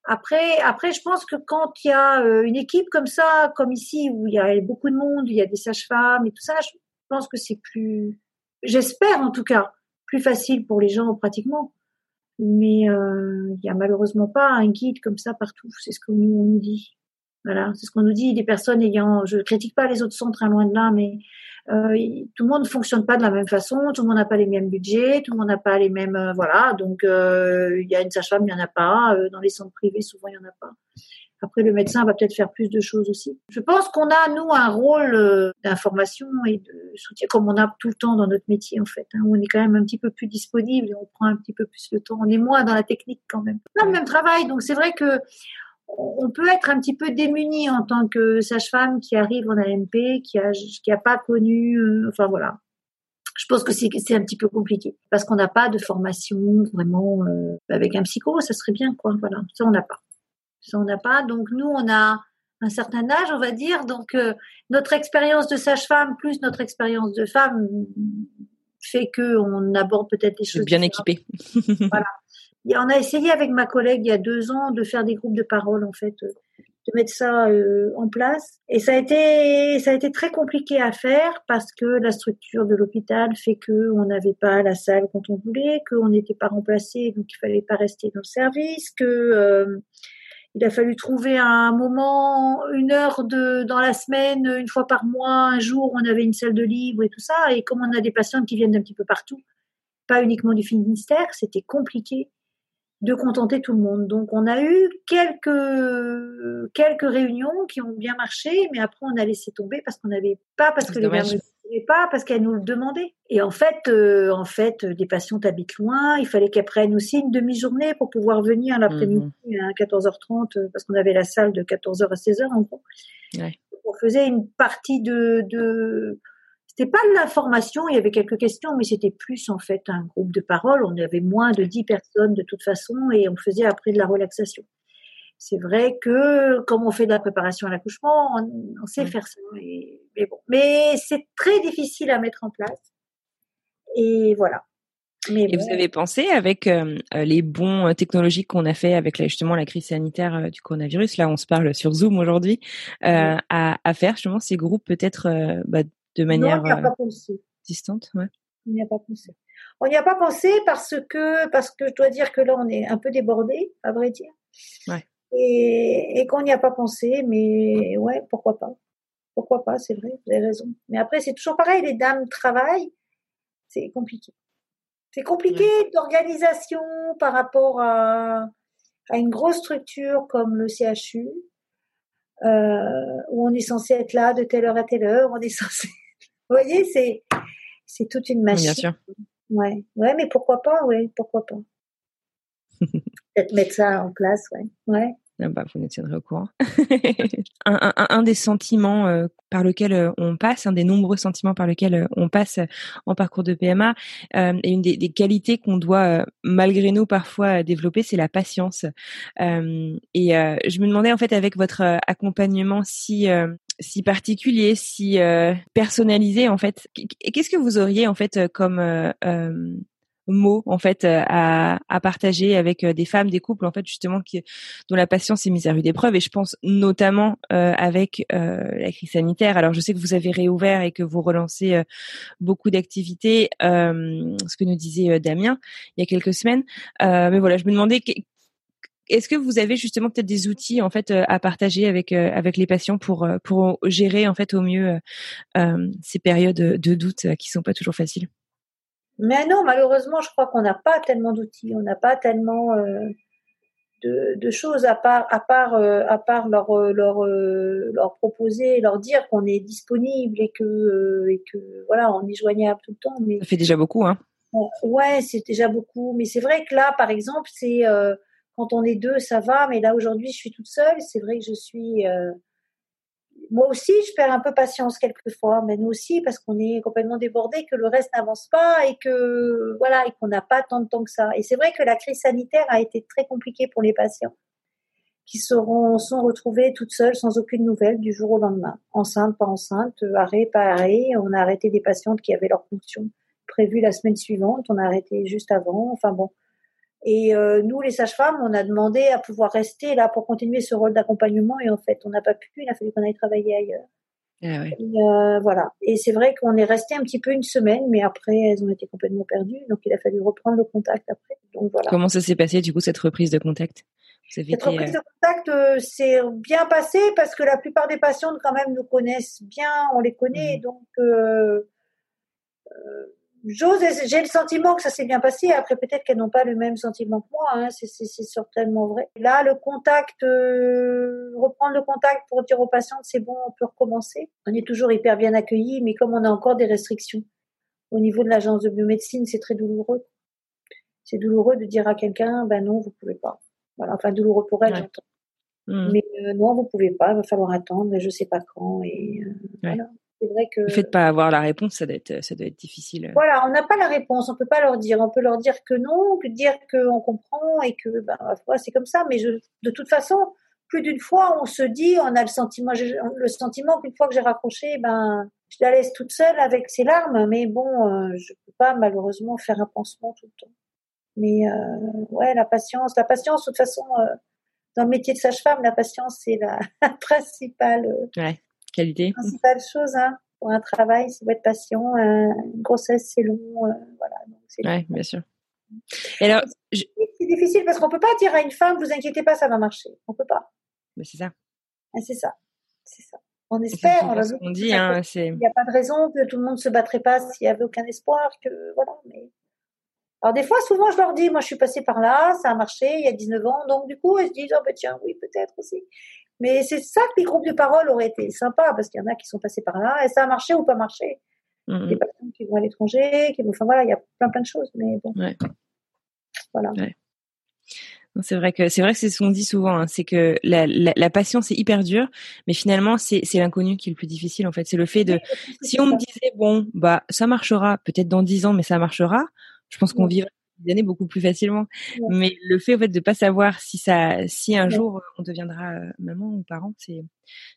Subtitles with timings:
[0.05, 3.71] Après, après, je pense que quand il y a euh, une équipe comme ça, comme
[3.71, 6.43] ici, où il y a beaucoup de monde, il y a des sages-femmes et tout
[6.43, 6.71] ça, je
[7.11, 8.19] pense que c'est plus,
[8.63, 9.73] j'espère en tout cas,
[10.07, 11.75] plus facile pour les gens pratiquement
[12.39, 15.69] mais euh, il y a malheureusement pas un guide comme ça partout.
[15.81, 16.96] C'est ce que nous on nous dit.
[17.47, 18.35] Voilà, c'est ce qu'on nous dit.
[18.35, 21.19] Des personnes ayant, je critique pas les autres centres, très loin de là, mais
[21.69, 21.97] euh,
[22.35, 24.37] tout le monde ne fonctionne pas de la même façon, tout le monde n'a pas
[24.37, 26.75] les mêmes budgets, tout le monde n'a pas les mêmes, euh, voilà.
[26.77, 29.17] Donc euh, il y a une sage-femme, il y en a pas.
[29.31, 30.73] dans les centres privés, souvent il y en a pas.
[31.43, 33.39] Après, le médecin va peut-être faire plus de choses aussi.
[33.51, 37.89] Je pense qu'on a, nous, un rôle d'information et de soutien, comme on a tout
[37.89, 39.07] le temps dans notre métier, en fait.
[39.15, 41.53] Hein, on est quand même un petit peu plus disponible et on prend un petit
[41.53, 42.19] peu plus le temps.
[42.21, 43.59] On est moins dans la technique quand même.
[43.79, 45.21] On a le même travail, donc c'est vrai que
[45.89, 50.23] on peut être un petit peu démuni en tant que sage-femme qui arrive en AMP,
[50.23, 52.59] qui a qui a pas connu, euh, enfin voilà.
[53.37, 56.39] Je pense que c'est un petit peu compliqué parce qu'on n'a pas de formation
[56.73, 59.15] vraiment euh, avec un psycho, ça serait bien quoi.
[59.21, 60.01] Voilà, ça on n'a pas.
[60.61, 61.23] Ça on n'a pas.
[61.23, 62.21] Donc nous on a
[62.63, 63.85] un certain âge, on va dire.
[63.85, 64.33] Donc euh,
[64.71, 67.69] notre expérience de sage-femme plus notre expérience de femme
[68.81, 71.25] fait que on aborde peut-être les choses bien équipé.
[71.91, 72.07] voilà
[72.75, 75.37] on a essayé avec ma collègue il y a deux ans de faire des groupes
[75.37, 78.61] de parole en fait, euh, de mettre ça euh, en place.
[78.69, 82.67] Et ça a été ça a été très compliqué à faire parce que la structure
[82.67, 86.49] de l'hôpital fait que on n'avait pas la salle quand on voulait, qu'on n'était pas
[86.49, 89.79] remplacé, donc il fallait pas rester dans le service, que euh,
[90.55, 95.05] il a fallu trouver un moment, une heure de dans la semaine, une fois par
[95.05, 97.35] mois, un jour, on avait une salle de libre et tout ça.
[97.51, 99.39] Et comme on a des patientes qui viennent d'un petit peu partout,
[100.07, 102.31] pas uniquement du Finistère, c'était compliqué
[103.03, 104.07] de contenter tout le monde.
[104.07, 109.25] Donc on a eu quelques quelques réunions qui ont bien marché, mais après on a
[109.25, 112.55] laissé tomber parce qu'on n'avait pas, parce que les mères ne pas, parce qu'elles nous
[112.55, 113.15] le demandaient.
[113.29, 116.17] Et en fait, euh, en fait, des patients habitent loin.
[116.19, 119.61] Il fallait qu'elles prennent aussi une demi-journée pour pouvoir venir l'après-midi mhm.
[119.61, 122.83] à 14h30, euh, parce qu'on avait la salle de 14h à 16h en gros.
[123.85, 126.21] On faisait une partie de, de
[126.77, 130.05] c'était pas de l'information, il y avait quelques questions, mais c'était plus en fait un
[130.05, 130.85] groupe de parole.
[130.85, 134.07] On avait moins de 10 personnes de toute façon et on faisait après de la
[134.07, 134.63] relaxation.
[135.39, 138.37] C'est vrai que comme on fait de la préparation à l'accouchement,
[138.83, 139.41] on, sait faire ça.
[139.55, 142.93] mais bon, mais c'est très difficile à mettre en place.
[143.97, 144.63] Et voilà.
[145.31, 149.57] Mais et vous avez pensé avec euh, les bons technologies qu'on a fait avec justement
[149.57, 152.61] la crise sanitaire euh, du coronavirus, là on se parle sur Zoom aujourd'hui,
[153.05, 155.83] euh, à, à, faire justement ces groupes peut-être bah,
[156.17, 157.41] de manière non, pas pensé.
[157.65, 158.27] distante ouais.
[158.69, 159.35] On n'y a pas pensé.
[159.81, 162.69] On n'y a pas pensé parce que parce que je dois dire que là on
[162.69, 164.33] est un peu débordé, à vrai dire.
[164.89, 165.07] Ouais.
[165.33, 168.75] Et, et qu'on n'y a pas pensé, mais ouais, pourquoi pas.
[169.35, 170.67] Pourquoi pas, c'est vrai, vous avez raison.
[170.89, 172.91] Mais après, c'est toujours pareil, les dames travaillent,
[173.69, 174.33] c'est compliqué.
[175.11, 176.81] C'est compliqué d'organisation
[177.19, 178.49] par rapport à,
[179.11, 181.29] à une grosse structure comme le CHU,
[182.45, 185.49] euh, où on est censé être là de telle heure à telle heure, on est
[185.49, 185.89] censé
[186.49, 187.25] vous voyez, c'est
[187.87, 188.65] c'est toute une machine.
[188.65, 188.95] Bien sûr.
[189.51, 191.57] Ouais, ouais, mais pourquoi pas, ouais, pourquoi pas.
[192.81, 195.15] Peut-être mettre ça en place, ouais, ouais.
[195.43, 196.49] Ah bah, vous nous tiendrez au courant.
[197.67, 201.53] un, un, un, des sentiments euh, par lequel euh, on passe, un des nombreux sentiments
[201.53, 202.59] par lesquels euh, on passe
[203.05, 203.95] en parcours de PMA,
[204.35, 208.87] et une des, des qualités qu'on doit malgré nous parfois développer, c'est la patience.
[209.39, 213.29] et je me demandais en fait avec votre accompagnement si
[213.79, 215.19] si particulier, si
[215.75, 218.81] personnalisé en fait, qu'est-ce que vous auriez en fait comme
[220.27, 223.87] mots en fait euh, à, à partager avec euh, des femmes, des couples en fait
[223.87, 224.43] justement qui
[224.89, 226.17] dont la patience est mise à rude épreuve?
[226.17, 229.57] Et je pense notamment euh, avec la crise sanitaire.
[229.57, 231.83] Alors je sais que vous avez réouvert et que vous relancez
[232.41, 235.59] beaucoup d'activités, ce que nous disait Damien
[235.97, 236.65] il y a quelques semaines.
[237.01, 238.01] mais voilà, je me demandais
[239.09, 242.67] est-ce que vous avez justement peut-être des outils en fait à partager avec avec les
[242.67, 244.99] patients pour pour gérer en fait au mieux
[246.03, 248.29] ces périodes de doute qui sont pas toujours faciles?
[249.19, 253.09] Mais non, malheureusement, je crois qu'on n'a pas tellement d'outils, on n'a pas tellement euh,
[254.03, 258.81] de, de, choses à part, à part, euh, à part leur, euh, leur, leur proposer,
[258.81, 262.99] leur dire qu'on est disponible et que, et que voilà, on est joignable tout le
[263.01, 263.17] temps.
[263.27, 264.19] Mais ça fait déjà beaucoup, hein.
[264.83, 266.15] Ouais, c'est déjà beaucoup.
[266.17, 267.83] Mais c'est vrai que là, par exemple, c'est
[268.57, 269.69] quand on est deux, ça va.
[269.69, 271.01] Mais là aujourd'hui, je suis toute seule.
[271.01, 272.05] C'est vrai que je suis
[273.51, 277.17] moi aussi, je perds un peu patience quelquefois, mais nous aussi, parce qu'on est complètement
[277.17, 280.89] débordé, que le reste n'avance pas et que voilà, et qu'on n'a pas tant de
[280.89, 281.31] temps que ça.
[281.37, 284.35] Et c'est vrai que la crise sanitaire a été très compliquée pour les patients
[285.27, 289.47] qui seront sont retrouvés toutes seules sans aucune nouvelle du jour au lendemain, enceinte pas
[289.47, 291.09] enceinte, arrêt pas arrêt.
[291.21, 293.11] On a arrêté des patientes qui avaient leur fonction
[293.49, 295.91] prévue la semaine suivante, on a arrêté juste avant.
[295.93, 296.31] Enfin bon,
[297.05, 300.75] et euh, nous, les sages-femmes, on a demandé à pouvoir rester là pour continuer ce
[300.75, 301.55] rôle d'accompagnement.
[301.65, 302.51] Et en fait, on n'a pas pu.
[302.57, 303.87] Il a fallu qu'on aille travailler ailleurs.
[304.43, 304.77] Ah ouais.
[304.79, 305.71] Et, euh, voilà.
[305.83, 308.69] Et c'est vrai qu'on est resté un petit peu une semaine, mais après, elles ont
[308.69, 309.65] été complètement perdues.
[309.69, 311.39] Donc, il a fallu reprendre le contact après.
[311.55, 311.91] Donc, voilà.
[311.91, 313.85] Comment ça s'est passé, du coup, cette reprise de contact?
[314.29, 317.99] Cette été, reprise euh, de contact euh, s'est bien passée parce que la plupart des
[317.99, 320.57] patientes, quand même, nous connaissent bien, on les connaît.
[320.57, 320.63] Mhm.
[320.63, 321.71] Donc, euh,
[322.73, 323.07] euh,
[323.47, 325.51] j'ose, j'ai le sentiment que ça s'est bien passé.
[325.53, 327.47] Après, peut-être qu'elles n'ont pas le même sentiment que moi.
[327.55, 329.09] Hein, c'est, c'est, c'est certainement vrai.
[329.17, 333.65] Là, le contact, euh, reprendre le contact pour dire aux patientes, c'est bon, on peut
[333.67, 334.31] recommencer.
[334.47, 337.23] On est toujours hyper bien accueillis, mais comme on a encore des restrictions
[337.91, 340.05] au niveau de l'agence de biomédecine, c'est très douloureux.
[341.05, 343.41] C'est douloureux de dire à quelqu'un, ben non, vous pouvez pas.
[343.79, 344.79] Voilà, enfin douloureux pour elle, Ouais.
[344.81, 345.03] j'entends.
[345.69, 345.91] hmm.
[345.93, 348.83] Mais euh, non, vous pouvez pas, il va falloir attendre, je sais pas quand.
[348.83, 349.33] Et euh,
[349.63, 349.89] voilà.
[350.21, 352.47] C'est vrai que Le fait de pas avoir la réponse, ça doit être, ça doit
[352.47, 353.11] être difficile.
[353.15, 354.99] voilà, on n'a pas la réponse, on peut pas leur dire.
[355.01, 358.71] On peut leur dire que non, que dire qu'on comprend et que ben voilà, c'est
[358.71, 359.05] comme ça.
[359.11, 359.29] Mais je,
[359.63, 360.17] de toute façon,
[360.69, 362.73] plus d'une fois, on se dit, on a le sentiment,
[363.15, 366.85] le sentiment qu'une fois que j'ai raccroché, ben je la laisse toute seule avec ses
[366.85, 367.27] larmes.
[367.29, 370.53] Mais bon, euh, je peux pas malheureusement faire un pansement tout le temps.
[371.17, 374.05] Mais euh, ouais, la patience, la patience, de toute façon, euh,
[374.77, 376.59] dans le métier de sage-femme, la patience c'est la
[377.01, 377.87] principale.
[377.87, 378.07] euh,
[378.77, 379.13] Qualité.
[379.13, 381.95] principale chose hein, pour un travail, c'est être patient.
[381.97, 383.39] Un- une grossesse, c'est long.
[383.67, 384.17] euh, voilà.
[384.29, 384.39] Donc
[384.91, 385.23] bien sûr.
[386.21, 386.85] Et alors, je-
[387.19, 389.59] c'est difficile parce qu'on peut pas dire à une femme, vous inquiétez pas, ça va
[389.59, 389.91] marcher.
[390.07, 390.53] On peut pas.
[390.97, 391.33] bah, c'est ça.
[391.95, 392.35] Ah, c'est ça.
[392.85, 393.19] C'est ça.
[393.51, 394.03] On espère.
[394.05, 395.01] On ce dit, hein.
[395.15, 397.49] Il n'y a pas de raison que tout le monde se battrait pas s'il y
[397.49, 398.31] avait aucun espoir.
[398.43, 398.93] Que voilà.
[399.07, 399.31] Mais
[400.23, 402.55] alors des fois, souvent, je leur dis, moi, je suis passée par là, ça a
[402.55, 404.99] marché il y a 19 ans, donc du coup, elles se disent, oh ben tiens,
[405.05, 405.85] oui, peut-être aussi.
[406.41, 409.11] Mais c'est ça que les groupes de parole auraient été sympas parce qu'il y en
[409.11, 411.21] a qui sont passés par là et ça a marché ou pas marché.
[411.69, 411.89] Mhm.
[411.89, 414.41] des personnes qui vont à l'étranger, qui vont, enfin voilà, il y a plein plein
[414.41, 415.13] de choses, mais bon.
[415.17, 415.37] Ouais.
[416.53, 416.73] Voilà.
[418.23, 420.67] C'est vrai que c'est vrai que c'est ce qu'on dit souvent, hein, c'est que la,
[420.67, 422.09] la, la patience est hyper dure,
[422.47, 424.67] mais finalement c'est c'est l'inconnu qui est le plus difficile en fait.
[424.67, 425.21] C'est le fait de
[425.61, 429.23] si on me disait bon bah ça marchera peut-être dans dix ans, mais ça marchera,
[429.69, 430.31] je pense qu'on vivrait
[430.69, 431.67] années beaucoup plus facilement.
[432.01, 432.17] Ouais.
[432.17, 434.71] Mais le fait en fait de pas savoir si ça si un Ouais.
[434.71, 437.03] jour on deviendra euh, maman ou parent, c'est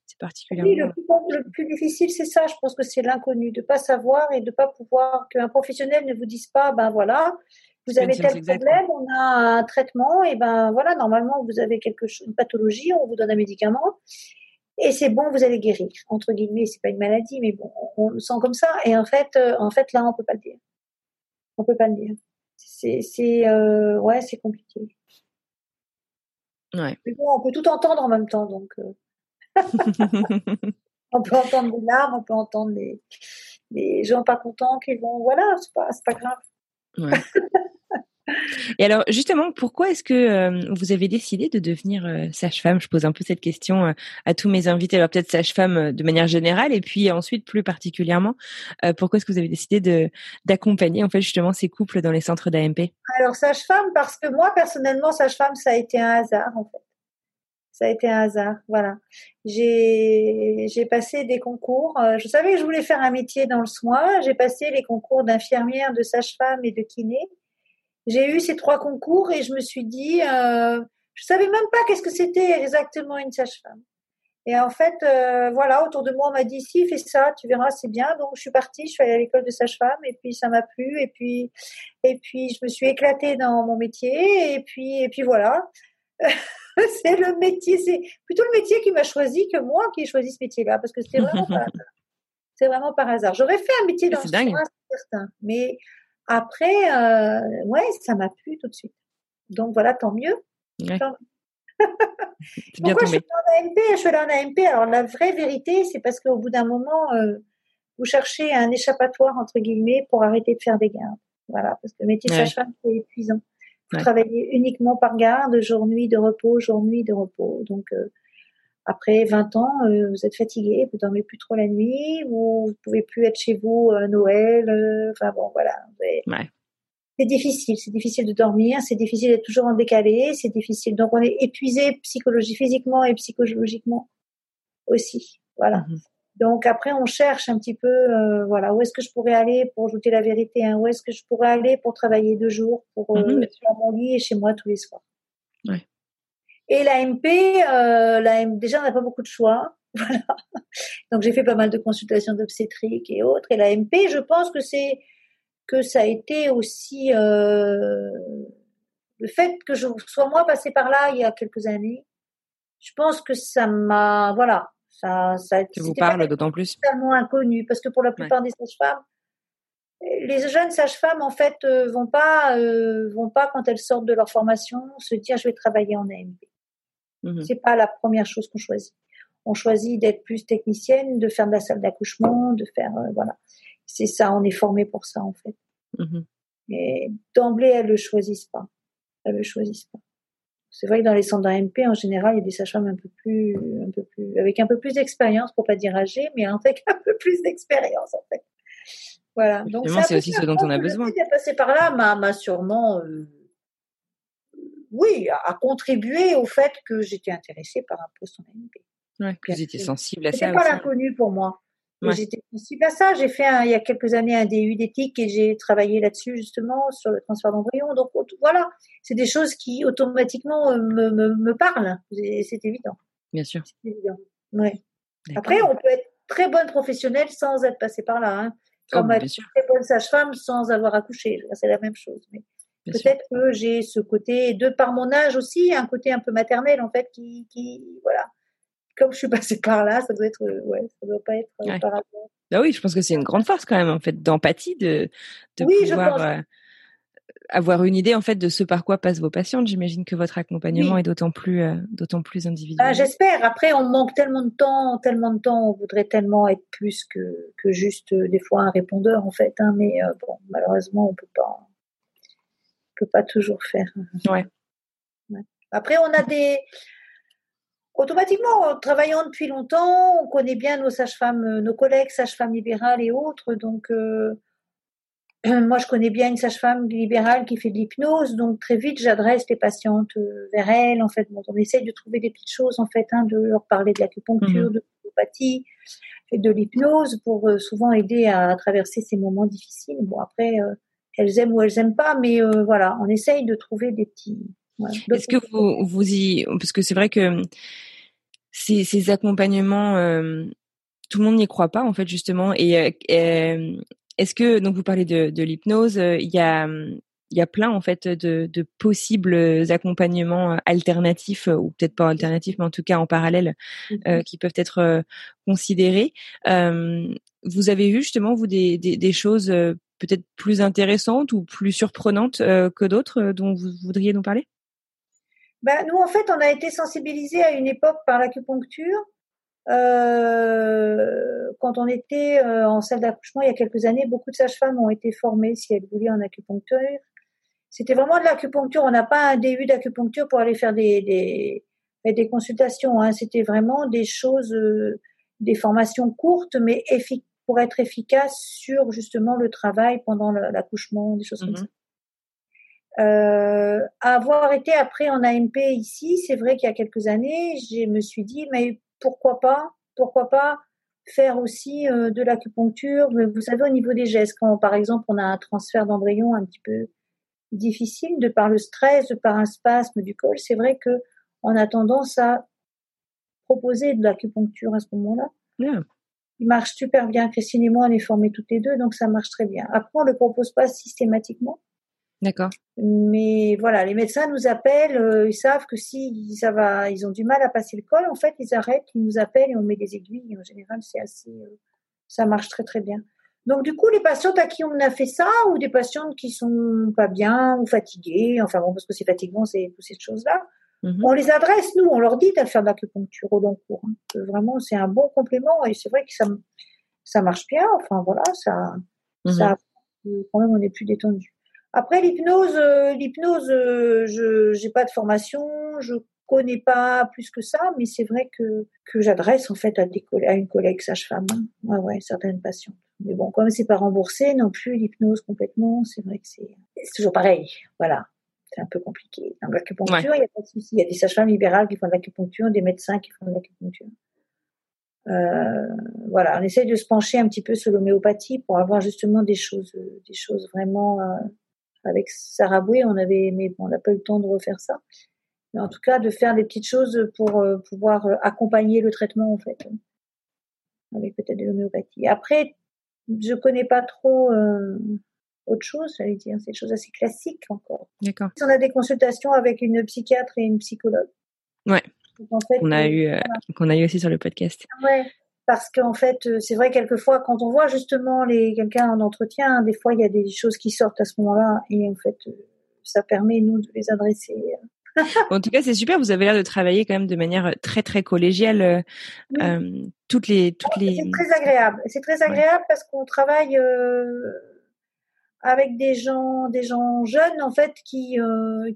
[0.05, 0.71] c'est Oui, particulièrement.
[0.71, 2.47] le plus, le plus difficile, c'est ça.
[2.47, 6.13] Je pense que c'est l'inconnu, de pas savoir et de pas pouvoir qu'un professionnel ne
[6.13, 7.35] vous dise pas, ben voilà,
[7.87, 12.07] vous avez tel problème, on a un traitement, et ben voilà, normalement vous avez quelque
[12.07, 13.99] chose, une pathologie, on vous donne un médicament,
[14.81, 15.87] et c'est bon, vous allez guérir.
[16.07, 18.67] Entre guillemets, c'est pas une maladie, mais bon, on le sent comme ça.
[18.85, 20.55] Et en fait, euh, en fait, là, on peut pas le dire.
[21.57, 22.15] On peut pas le dire.
[22.61, 24.81] C'est, c'est, euh, ouais, c'est compliqué.
[26.73, 26.97] Ouais.
[27.05, 28.71] Mais bon, on peut tout entendre en même temps, donc.
[28.79, 28.93] euh,
[31.11, 33.01] on peut entendre des larmes, on peut entendre des,
[33.71, 36.37] des gens pas contents qui vont, voilà, c'est pas, c'est pas grave.
[36.97, 37.23] Ouais.
[38.77, 42.79] Et alors justement, pourquoi est-ce que euh, vous avez décidé de devenir euh, sage-femme?
[42.81, 43.93] Je pose un peu cette question euh,
[44.25, 44.97] à tous mes invités.
[44.97, 48.35] Alors peut-être sage-femme euh, de manière générale, et puis ensuite plus particulièrement,
[48.97, 50.09] pourquoi est-ce que vous avez décidé de
[50.45, 54.51] d'accompagner en fait justement ces couples dans les centres d'AMP Alors, sage-femme, parce que moi,
[54.55, 56.81] personnellement, sage-femme, ça a été un hasard, en fait.
[57.71, 58.97] Ça a été un hasard, voilà.
[59.45, 61.97] J'ai, j'ai passé des concours.
[62.17, 64.21] Je savais que je voulais faire un métier dans le soin.
[64.21, 67.19] J'ai passé les concours d'infirmière, de sage-femme et de kiné.
[68.09, 70.81] J'ai eu ces trois concours et je me suis dit, euh,
[71.13, 73.81] je savais même pas qu'est-ce que c'était exactement une sage-femme.
[74.45, 77.47] Et en fait, euh, voilà, autour de moi, on m'a dit, si, fais ça, tu
[77.47, 78.15] verras, c'est bien.
[78.17, 80.63] Donc, je suis partie, je suis allée à l'école de sage-femme et puis ça m'a
[80.63, 80.99] plu.
[80.99, 81.51] Et puis,
[82.03, 84.55] et puis, je me suis éclatée dans mon métier.
[84.55, 85.69] Et puis, et puis voilà.
[87.03, 90.31] c'est le métier, c'est plutôt le métier qui m'a choisi que moi qui ai choisi
[90.31, 91.85] ce métier-là parce que c'était vraiment par hasard.
[92.55, 93.33] C'est vraiment par hasard.
[93.35, 95.27] J'aurais fait un métier dans c'est certain.
[95.41, 95.77] Mais
[96.29, 98.93] après, euh, ouais, ça m'a plu tout de suite.
[99.49, 100.35] Donc voilà, tant mieux.
[100.87, 100.97] Ouais.
[100.97, 101.15] Tant-
[102.41, 104.59] C'est bien Pourquoi je suis en AMP Je suis en AMP.
[104.67, 107.37] Alors la vraie vérité, c'est parce qu'au bout d'un moment, euh,
[107.97, 111.17] vous cherchez un échappatoire entre guillemets pour arrêter de faire des gardes.
[111.49, 112.45] Voilà, parce que le métier de Ouais.
[112.45, 113.39] sage-femme c'est épuisant.
[113.91, 114.03] Vous Ouais.
[114.03, 117.63] travaillez uniquement par garde, jour nuit de repos, jour nuit de repos.
[117.67, 118.09] Donc euh,
[118.89, 122.75] après 20 ans, euh, vous êtes fatigué, vous dormez plus trop la nuit, vous, vous
[122.83, 124.67] pouvez plus être chez vous à Noël.
[124.69, 125.75] euh, Enfin bon, voilà.
[126.27, 126.49] Ouais.
[127.19, 130.95] c'est difficile, c'est difficile de dormir, c'est difficile d'être toujours en décalé, c'est difficile.
[130.95, 134.09] Donc on est épuisé psychologiquement, physiquement et psychologiquement
[134.87, 135.39] aussi.
[135.57, 135.85] Voilà.
[135.89, 135.97] Mhm.
[136.37, 139.71] Donc après on cherche un petit peu, euh, voilà, où est-ce que je pourrais aller
[139.75, 142.85] pour ajouter la vérité, hein, où est-ce que je pourrais aller pour travailler deux jours,
[142.95, 145.03] pour euh, Mhm, bien être dans mon lit et chez moi tous les soirs.
[145.67, 145.81] Ouais.
[146.69, 149.75] Et l'AMP, euh, l'AM, déjà on n'a pas beaucoup de choix.
[149.95, 150.21] Voilà.
[151.11, 153.47] Donc j'ai fait pas mal de consultations d'obstétrique et autres.
[153.51, 154.99] Et l'AMP, je pense que c'est
[155.65, 158.11] que ça a été aussi euh,
[159.19, 162.05] le fait que je sois moi passée par là il y a quelques années.
[162.79, 167.65] Je pense que ça m'a, voilà, Ça, ça ça vous parle d'autant plus totalement inconnu
[167.65, 169.03] parce que pour la plupart des sages-femmes,
[170.01, 174.13] les jeunes sages-femmes en fait euh, vont pas euh, vont pas quand elles sortent de
[174.13, 176.39] leur formation se dire je vais travailler en AMP.
[177.23, 177.43] Mhm.
[177.43, 178.93] C'est pas la première chose qu'on choisit.
[179.45, 183.37] On choisit d'être plus technicienne, de faire de la salle d'accouchement, de faire euh, voilà.
[183.85, 185.55] C'est ça, on est formé pour ça en fait.
[185.97, 186.25] Mhm.
[186.69, 188.67] Et d'emblée elles le choisissent pas.
[189.25, 189.99] Elles le choisissent pas.
[190.71, 192.95] C'est vrai que dans les centres d'AMP en général, il y a des sages-femmes un
[192.95, 196.45] peu plus un peu plus avec un peu plus d'expérience pour pas dire âgées, mais
[196.45, 198.43] avec un peu plus d'expérience en fait.
[199.35, 199.63] Voilà.
[199.67, 201.07] Donc c'est aussi ce dont on a besoin.
[201.07, 203.27] fait d'être passé par là m'a sûrement euh,
[204.91, 208.71] oui, a, a contribué au fait que j'étais intéressée par un poste en AMP.
[209.19, 211.61] Ouais, que vous étiez sensible à ça C'était pas l'inconnu pour moi.
[212.01, 212.13] Ouais.
[212.15, 213.13] J'étais sensible à ça.
[213.15, 216.37] J'ai fait un- il y a quelques années un DU d'éthique et j'ai travaillé là-dessus
[216.37, 217.93] justement sur le transfert d'embryon.
[217.93, 218.69] Donc voilà,
[219.03, 221.97] c'est des choses qui automatiquement euh, me, me, me parlent.
[222.11, 222.97] C'est c'est évident.
[223.33, 223.61] Bien sûr.
[223.65, 224.15] C'est évident.
[224.53, 224.81] Ouais.
[225.35, 228.39] Après, on peut être très bonne professionnelle sans être passé par là.
[228.39, 228.53] Hein.
[228.93, 229.43] Oh, Comme être bien sûr.
[229.53, 231.41] très bonne sage-femme sans avoir accouché.
[231.51, 232.25] C'est la même chose.
[232.31, 232.39] Mais.
[232.91, 236.81] Peut-être que j'ai ce côté, de par mon âge aussi, un côté un peu maternel
[236.81, 238.25] en fait, qui, qui voilà.
[238.97, 241.49] Comme je suis passée par là, ça doit être, euh, ouais, ça doit pas être
[241.61, 241.79] euh, Ouais.
[241.79, 242.03] par hasard.
[242.51, 245.09] Ah oui, je pense que c'est une grande force quand même en fait d'empathie de,
[245.57, 246.41] de Oui, je pouvoir euh,
[247.49, 249.67] avoir une idée en fait de ce par quoi passent vos patientes.
[249.67, 250.99] J'imagine que votre accompagnement Oui.
[250.99, 252.87] est d'autant plus euh, d'autant plus individuel.
[252.87, 253.43] Ben, J'espère.
[253.43, 255.69] Après, on manque tellement de temps, tellement de temps.
[255.69, 259.53] On voudrait tellement être plus que, que juste euh, des fois un répondeur en fait.
[259.59, 259.93] Hein, mais
[260.27, 261.59] bon, malheureusement, on peut pas,
[262.99, 263.87] peut pas toujours faire.
[264.29, 264.45] Ouais.
[265.29, 265.41] Ouais.
[265.71, 266.57] Après, on a des
[267.93, 273.01] automatiquement en travaillant depuis longtemps, on connaît bien nos sages-femmes, euh, nos collègues sages-femmes libérales
[273.01, 273.55] et autres.
[273.55, 274.35] Donc euh,
[275.45, 279.45] moi, je connais bien une sage-femme libérale qui fait de l'hypnose, donc très vite, j'adresse
[279.49, 281.01] les patientes euh, vers elle.
[281.01, 283.65] En fait, bon, on essaye de trouver des petites choses, en fait, hein, de leur
[283.65, 285.63] parler de l'acupuncture, de l'homéopathie,
[286.31, 289.97] et de l'hypnose pour euh, souvent aider à traverser ces moments difficiles.
[290.01, 290.75] Bon, après, euh,
[291.19, 294.39] elles aiment ou elles aiment pas, mais euh, voilà, on essaye de trouver des petits.
[295.13, 297.41] Est-ce que vous vous y parce que c'est vrai que
[298.53, 300.45] ces, ces accompagnements, euh,
[301.09, 302.53] tout le monde n'y croit pas en fait justement.
[302.55, 303.75] Et euh,
[304.17, 306.69] est-ce que donc vous parlez de, de l'hypnose, il y a
[307.31, 309.35] il y a plein en fait de, de possibles
[309.69, 313.55] accompagnements alternatifs ou peut-être pas alternatifs, mais en tout cas en parallèle
[314.07, 315.03] euh, qui peuvent être
[315.45, 316.13] considérés.
[316.45, 319.53] Vous avez vu justement vous des, des, des choses
[319.99, 324.47] peut-être plus intéressantes ou plus surprenantes euh, que d'autres euh, dont vous voudriez nous parler?
[325.61, 328.97] Ben, nous, en fait, on a été sensibilisés à une époque par l'acupuncture.
[329.69, 334.79] Euh, quand on était en salle d'accouchement il y a quelques années, beaucoup de sages-femmes
[334.79, 336.79] ont été formées si elles voulaient en acupuncture.
[337.69, 338.83] C'était vraiment de l'acupuncture.
[338.83, 341.61] On n'a pas un DU d'acupuncture pour aller faire des,
[342.05, 343.01] des, consultations.
[343.01, 343.11] Hein.
[343.11, 344.55] C'était vraiment des choses,
[345.41, 351.23] des formations courtes, mais effi- pour être efficace sur justement le travail pendant l'accouchement, des
[351.23, 351.57] choses comme Mhm.
[351.57, 353.03] ça.
[353.03, 357.87] Euh, avoir été après en AMP ici, c'est vrai qu'il y a quelques années, je
[357.89, 360.59] me suis dit, mais pourquoi pas, pourquoi pas
[361.15, 365.05] faire aussi euh, de l'acupuncture, mais vous savez, au niveau des gestes, quand par exemple
[365.07, 366.89] on a un transfert d'embryon un petit peu
[367.51, 370.91] difficile, de par le stress, de par un spasme du col, c'est vrai que
[371.41, 372.45] on a tendance à
[373.45, 375.29] proposer de l'acupuncture à ce moment-là.
[375.57, 375.83] Yeah.
[376.39, 377.29] Il marche super bien.
[377.29, 379.65] Christine et moi, on est formés toutes les deux, donc ça marche très bien.
[379.73, 381.59] Après, on le propose pas systématiquement.
[382.21, 382.49] D'accord.
[382.77, 387.11] Mais voilà, les médecins nous appellent, euh, ils savent que si ça va, ils ont
[387.11, 389.61] du mal à passer le col, en fait, ils arrêtent, ils nous appellent et on
[389.61, 390.35] met des aiguilles.
[390.37, 391.57] En général, c'est assez, euh,
[392.07, 392.97] ça marche très très bien.
[393.45, 396.29] Donc du coup, les patientes à qui on a fait ça, ou des patientes qui
[396.29, 400.45] sont pas bien ou fatiguées, enfin bon, parce que c'est fatigant, c'est toutes ces choses-là,
[400.83, 401.01] Mhm.
[401.03, 403.81] on les adresse nous, on leur dit d'aller faire de l'acupuncture au long cours.
[403.85, 403.93] hein.
[404.27, 406.25] Vraiment, c'est un bon complément et c'est vrai que ça,
[407.03, 407.65] ça marche bien.
[407.75, 408.75] Enfin voilà, ça,
[409.25, 409.31] Mhm.
[409.33, 409.57] ça,
[410.31, 411.33] quand même, on est plus détendu.
[411.73, 415.41] Après l'hypnose, euh, l'hypnose, euh, je j'ai pas de formation,
[415.81, 415.95] je
[416.27, 420.03] connais pas plus que ça, mais c'est vrai que que j'adresse en fait à des
[420.27, 421.25] à une collègue sage-femme.
[421.33, 421.43] hein.
[421.63, 422.75] Ouais ouais, certaines patientes.
[423.01, 426.91] Mais bon, comme c'est pas remboursé non plus l'hypnose complètement, c'est vrai que c'est c'est
[426.95, 427.47] toujours pareil.
[427.79, 428.07] Voilà,
[428.51, 429.37] c'est un peu compliqué.
[429.41, 430.75] Dans l'acupuncture, il y a pas de souci.
[430.75, 433.31] Il y a des sages-femmes libérales qui font de l'acupuncture, des médecins qui font de
[433.31, 433.87] l'acupuncture.
[435.07, 435.67] Euh,
[436.09, 439.35] voilà, on essaye de se pencher un petit peu sur l'homéopathie pour avoir justement des
[439.35, 439.73] choses,
[440.07, 440.99] des choses vraiment.
[441.01, 441.17] euh,
[441.83, 444.59] avec Sarah Boué, on avait, mais bon, on n'a pas eu le temps de refaire
[444.59, 444.81] ça.
[445.53, 448.91] Mais en tout cas, de faire des petites choses pour euh, pouvoir euh, accompagner le
[448.91, 449.57] traitement en fait,
[450.95, 452.07] avec peut-être de l'homéopathie.
[452.07, 452.55] Après,
[453.07, 454.77] je connais pas trop euh,
[455.45, 457.87] autre chose, j'allais dire, c'est des choses assez classiques encore.
[458.01, 458.29] D'accord.
[458.41, 461.09] On a des consultations avec une psychiatre et une psychologue.
[461.65, 461.81] Ouais.
[462.59, 463.11] qu'on a eu
[463.55, 464.65] qu'on a eu aussi sur le podcast.
[464.83, 465.03] Ouais,
[465.45, 469.73] parce qu'en fait, c'est vrai quelquefois quand on voit justement les quelqu'un en entretien, des
[469.73, 472.17] fois il y a des choses qui sortent à ce moment-là et en fait
[472.83, 474.35] ça permet nous de les adresser
[475.29, 475.97] en tout cas, c'est super.
[475.99, 478.61] Vous avez l'air de travailler quand même de manière euh, très très collégiale.
[478.61, 478.81] Euh,
[479.41, 480.95] euh, toutes les toutes les.
[480.95, 481.81] C'est très agréable.
[481.85, 483.57] C'est très agréable parce qu'on travaille
[485.41, 488.17] avec des gens des gens jeunes en fait qui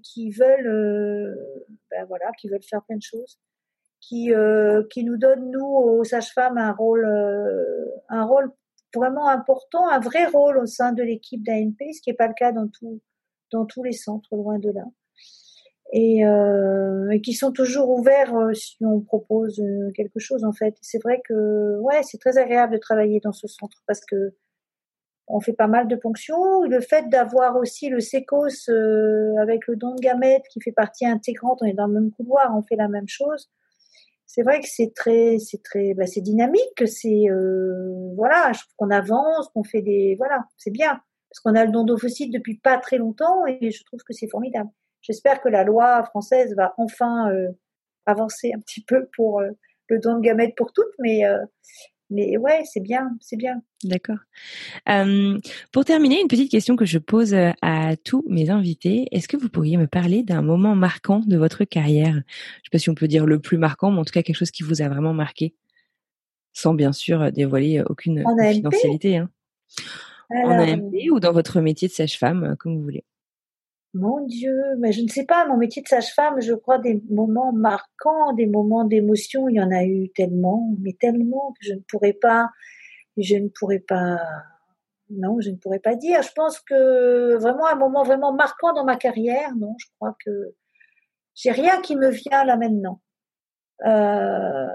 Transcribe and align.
qui 0.01 0.29
veulent 0.31 1.37
ben 1.91 2.05
voilà 2.05 2.31
qui 2.39 2.47
veulent 2.47 2.63
faire 2.63 2.83
plein 2.83 2.97
de 2.97 3.03
choses 3.03 3.37
qui 3.99 4.31
qui 4.89 5.03
nous 5.03 5.17
donnent 5.17 5.51
nous 5.51 5.65
aux 5.65 6.03
sages-femmes 6.03 6.57
un 6.57 6.71
rôle 6.71 7.05
un 8.09 8.25
rôle 8.25 8.51
vraiment 8.95 9.27
important 9.27 9.89
un 9.89 9.99
vrai 9.99 10.25
rôle 10.25 10.57
au 10.57 10.65
sein 10.65 10.93
de 10.93 11.03
l'équipe 11.03 11.43
d'ANP 11.43 11.77
ce 11.93 12.01
qui 12.01 12.09
n'est 12.09 12.15
pas 12.15 12.27
le 12.27 12.33
cas 12.33 12.51
dans 12.51 12.67
tout 12.67 13.01
dans 13.51 13.65
tous 13.65 13.83
les 13.83 13.93
centres 13.93 14.35
loin 14.35 14.59
de 14.59 14.71
là 14.71 14.85
et, 15.93 16.25
euh, 16.25 17.09
et, 17.11 17.21
qui 17.21 17.33
sont 17.33 17.51
toujours 17.51 17.89
ouverts 17.89 18.35
euh, 18.35 18.53
si 18.53 18.83
on 18.83 18.99
propose 18.99 19.59
euh, 19.59 19.91
quelque 19.95 20.19
chose 20.19 20.43
en 20.43 20.51
fait. 20.51 20.75
C'est 20.81 21.01
vrai 21.01 21.21
que 21.23 21.77
ouais, 21.79 22.01
c'est 22.03 22.17
très 22.17 22.37
agréable 22.37 22.73
de 22.73 22.79
travailler 22.79 23.19
dans 23.19 23.31
ce 23.31 23.47
centre 23.47 23.77
parce 23.85 24.01
que 24.03 24.33
on 25.27 25.39
fait 25.39 25.53
pas 25.53 25.67
mal 25.67 25.87
de 25.87 25.95
ponctions. 25.95 26.63
Le 26.63 26.81
fait 26.81 27.09
d'avoir 27.09 27.55
aussi 27.55 27.89
le 27.89 27.99
sécos 27.99 28.69
euh, 28.69 29.35
avec 29.41 29.67
le 29.67 29.75
don 29.75 29.95
de 29.95 30.01
gamètes 30.01 30.43
qui 30.51 30.61
fait 30.61 30.71
partie 30.71 31.05
intégrante, 31.05 31.59
on 31.61 31.65
est 31.65 31.73
dans 31.73 31.87
le 31.87 31.93
même 31.93 32.11
couloir, 32.11 32.55
on 32.55 32.61
fait 32.61 32.75
la 32.75 32.87
même 32.87 33.07
chose. 33.07 33.49
C'est 34.25 34.43
vrai 34.43 34.59
que 34.59 34.67
c'est 34.67 34.93
très, 34.95 35.37
c'est 35.39 35.61
très, 35.63 35.93
bah, 35.93 36.07
c'est 36.07 36.21
dynamique. 36.21 36.83
C'est 36.85 37.25
voilà, 38.15 38.51
je 38.53 38.59
trouve 38.59 38.73
qu'on 38.77 38.91
avance, 38.91 39.49
qu'on 39.53 39.63
fait 39.63 39.81
des 39.81 40.15
voilà, 40.17 40.45
c'est 40.57 40.71
bien 40.71 41.01
parce 41.33 41.39
qu'on 41.39 41.59
a 41.59 41.65
le 41.65 41.71
don 41.71 41.83
d'ophocyte 41.83 42.31
depuis 42.31 42.59
pas 42.59 42.77
très 42.77 42.99
longtemps 42.99 43.47
et 43.47 43.71
je 43.71 43.83
trouve 43.85 43.99
que 44.03 44.13
c'est 44.13 44.27
formidable. 44.27 44.69
J'espère 45.01 45.41
que 45.41 45.49
la 45.49 45.63
loi 45.63 46.03
française 46.03 46.53
va 46.55 46.75
enfin 46.77 47.31
euh, 47.31 47.47
avancer 48.05 48.51
un 48.55 48.59
petit 48.59 48.83
peu 48.83 49.09
pour 49.15 49.41
euh, 49.41 49.49
le 49.87 49.97
don 49.97 50.17
de 50.17 50.21
gamètes 50.21 50.53
pour 50.55 50.71
toutes, 50.73 50.93
mais 50.99 51.25
euh, 51.25 51.43
mais 52.13 52.37
ouais, 52.37 52.63
c'est 52.65 52.79
bien, 52.79 53.15
c'est 53.19 53.35
bien. 53.35 53.61
D'accord. 53.83 54.17
pour 55.71 55.85
terminer, 55.85 56.21
une 56.21 56.27
petite 56.27 56.49
question 56.49 56.75
que 56.75 56.85
je 56.85 56.99
pose 56.99 57.35
à 57.61 57.95
tous 57.97 58.23
mes 58.29 58.49
invités. 58.49 59.07
Est-ce 59.11 59.27
que 59.27 59.37
vous 59.37 59.49
pourriez 59.49 59.77
me 59.77 59.87
parler 59.87 60.23
d'un 60.23 60.41
moment 60.41 60.75
marquant 60.75 61.19
de 61.19 61.37
votre 61.37 61.65
carrière? 61.65 62.13
Je 62.13 62.17
ne 62.17 62.63
sais 62.63 62.69
pas 62.71 62.77
si 62.79 62.89
on 62.89 62.95
peut 62.95 63.07
dire 63.07 63.25
le 63.25 63.39
plus 63.39 63.57
marquant, 63.57 63.91
mais 63.91 63.99
en 63.99 64.05
tout 64.05 64.13
cas 64.13 64.23
quelque 64.23 64.37
chose 64.37 64.51
qui 64.51 64.63
vous 64.63 64.81
a 64.81 64.89
vraiment 64.89 65.13
marqué, 65.13 65.53
sans 66.53 66.73
bien 66.73 66.93
sûr 66.93 67.31
dévoiler 67.31 67.81
aucune 67.87 68.23
confidentialité. 68.23 69.17
Hein. 69.17 69.29
en 70.29 70.51
AMP 70.51 70.93
ou 71.11 71.19
dans 71.19 71.33
votre 71.33 71.59
métier 71.61 71.87
de 71.87 71.93
sage-femme, 71.93 72.55
comme 72.59 72.77
vous 72.77 72.83
voulez. 72.83 73.03
Mon 73.93 74.25
Dieu, 74.25 74.59
mais 74.79 74.91
je 74.91 75.03
ne 75.03 75.07
sais 75.07 75.25
pas, 75.25 75.45
mon 75.45 75.55
métier 75.55 75.83
de 75.83 75.87
sage-femme, 75.87 76.41
je 76.41 76.53
crois 76.53 76.79
des 76.79 76.99
moments 77.11 77.53
marquants, 77.53 78.33
des 78.33 78.47
moments 78.47 78.85
d'émotion, 78.85 79.47
il 79.49 79.55
y 79.57 79.61
en 79.61 79.71
a 79.71 79.83
eu 79.83 80.09
tellement, 80.15 80.75
mais 80.79 80.93
tellement 80.93 81.51
que 81.51 81.67
je 81.67 81.73
ne 81.73 81.79
pourrais 81.87 82.13
pas, 82.13 82.49
je 83.17 83.35
ne 83.35 83.49
pourrais 83.49 83.79
pas, 83.79 84.19
non, 85.11 85.39
je 85.41 85.51
ne 85.51 85.57
pourrais 85.57 85.79
pas 85.79 85.95
dire. 85.95 86.23
Je 86.23 86.31
pense 86.33 86.59
que 86.59 87.35
vraiment 87.35 87.67
un 87.67 87.75
moment 87.75 88.03
vraiment 88.03 88.33
marquant 88.33 88.73
dans 88.73 88.83
ma 88.83 88.95
carrière, 88.95 89.55
non, 89.55 89.75
je 89.77 89.85
crois 89.97 90.17
que 90.25 90.55
j'ai 91.35 91.51
rien 91.51 91.79
qui 91.81 91.95
me 91.95 92.09
vient 92.09 92.45
là 92.45 92.57
maintenant. 92.57 92.99
Euh, 93.85 94.67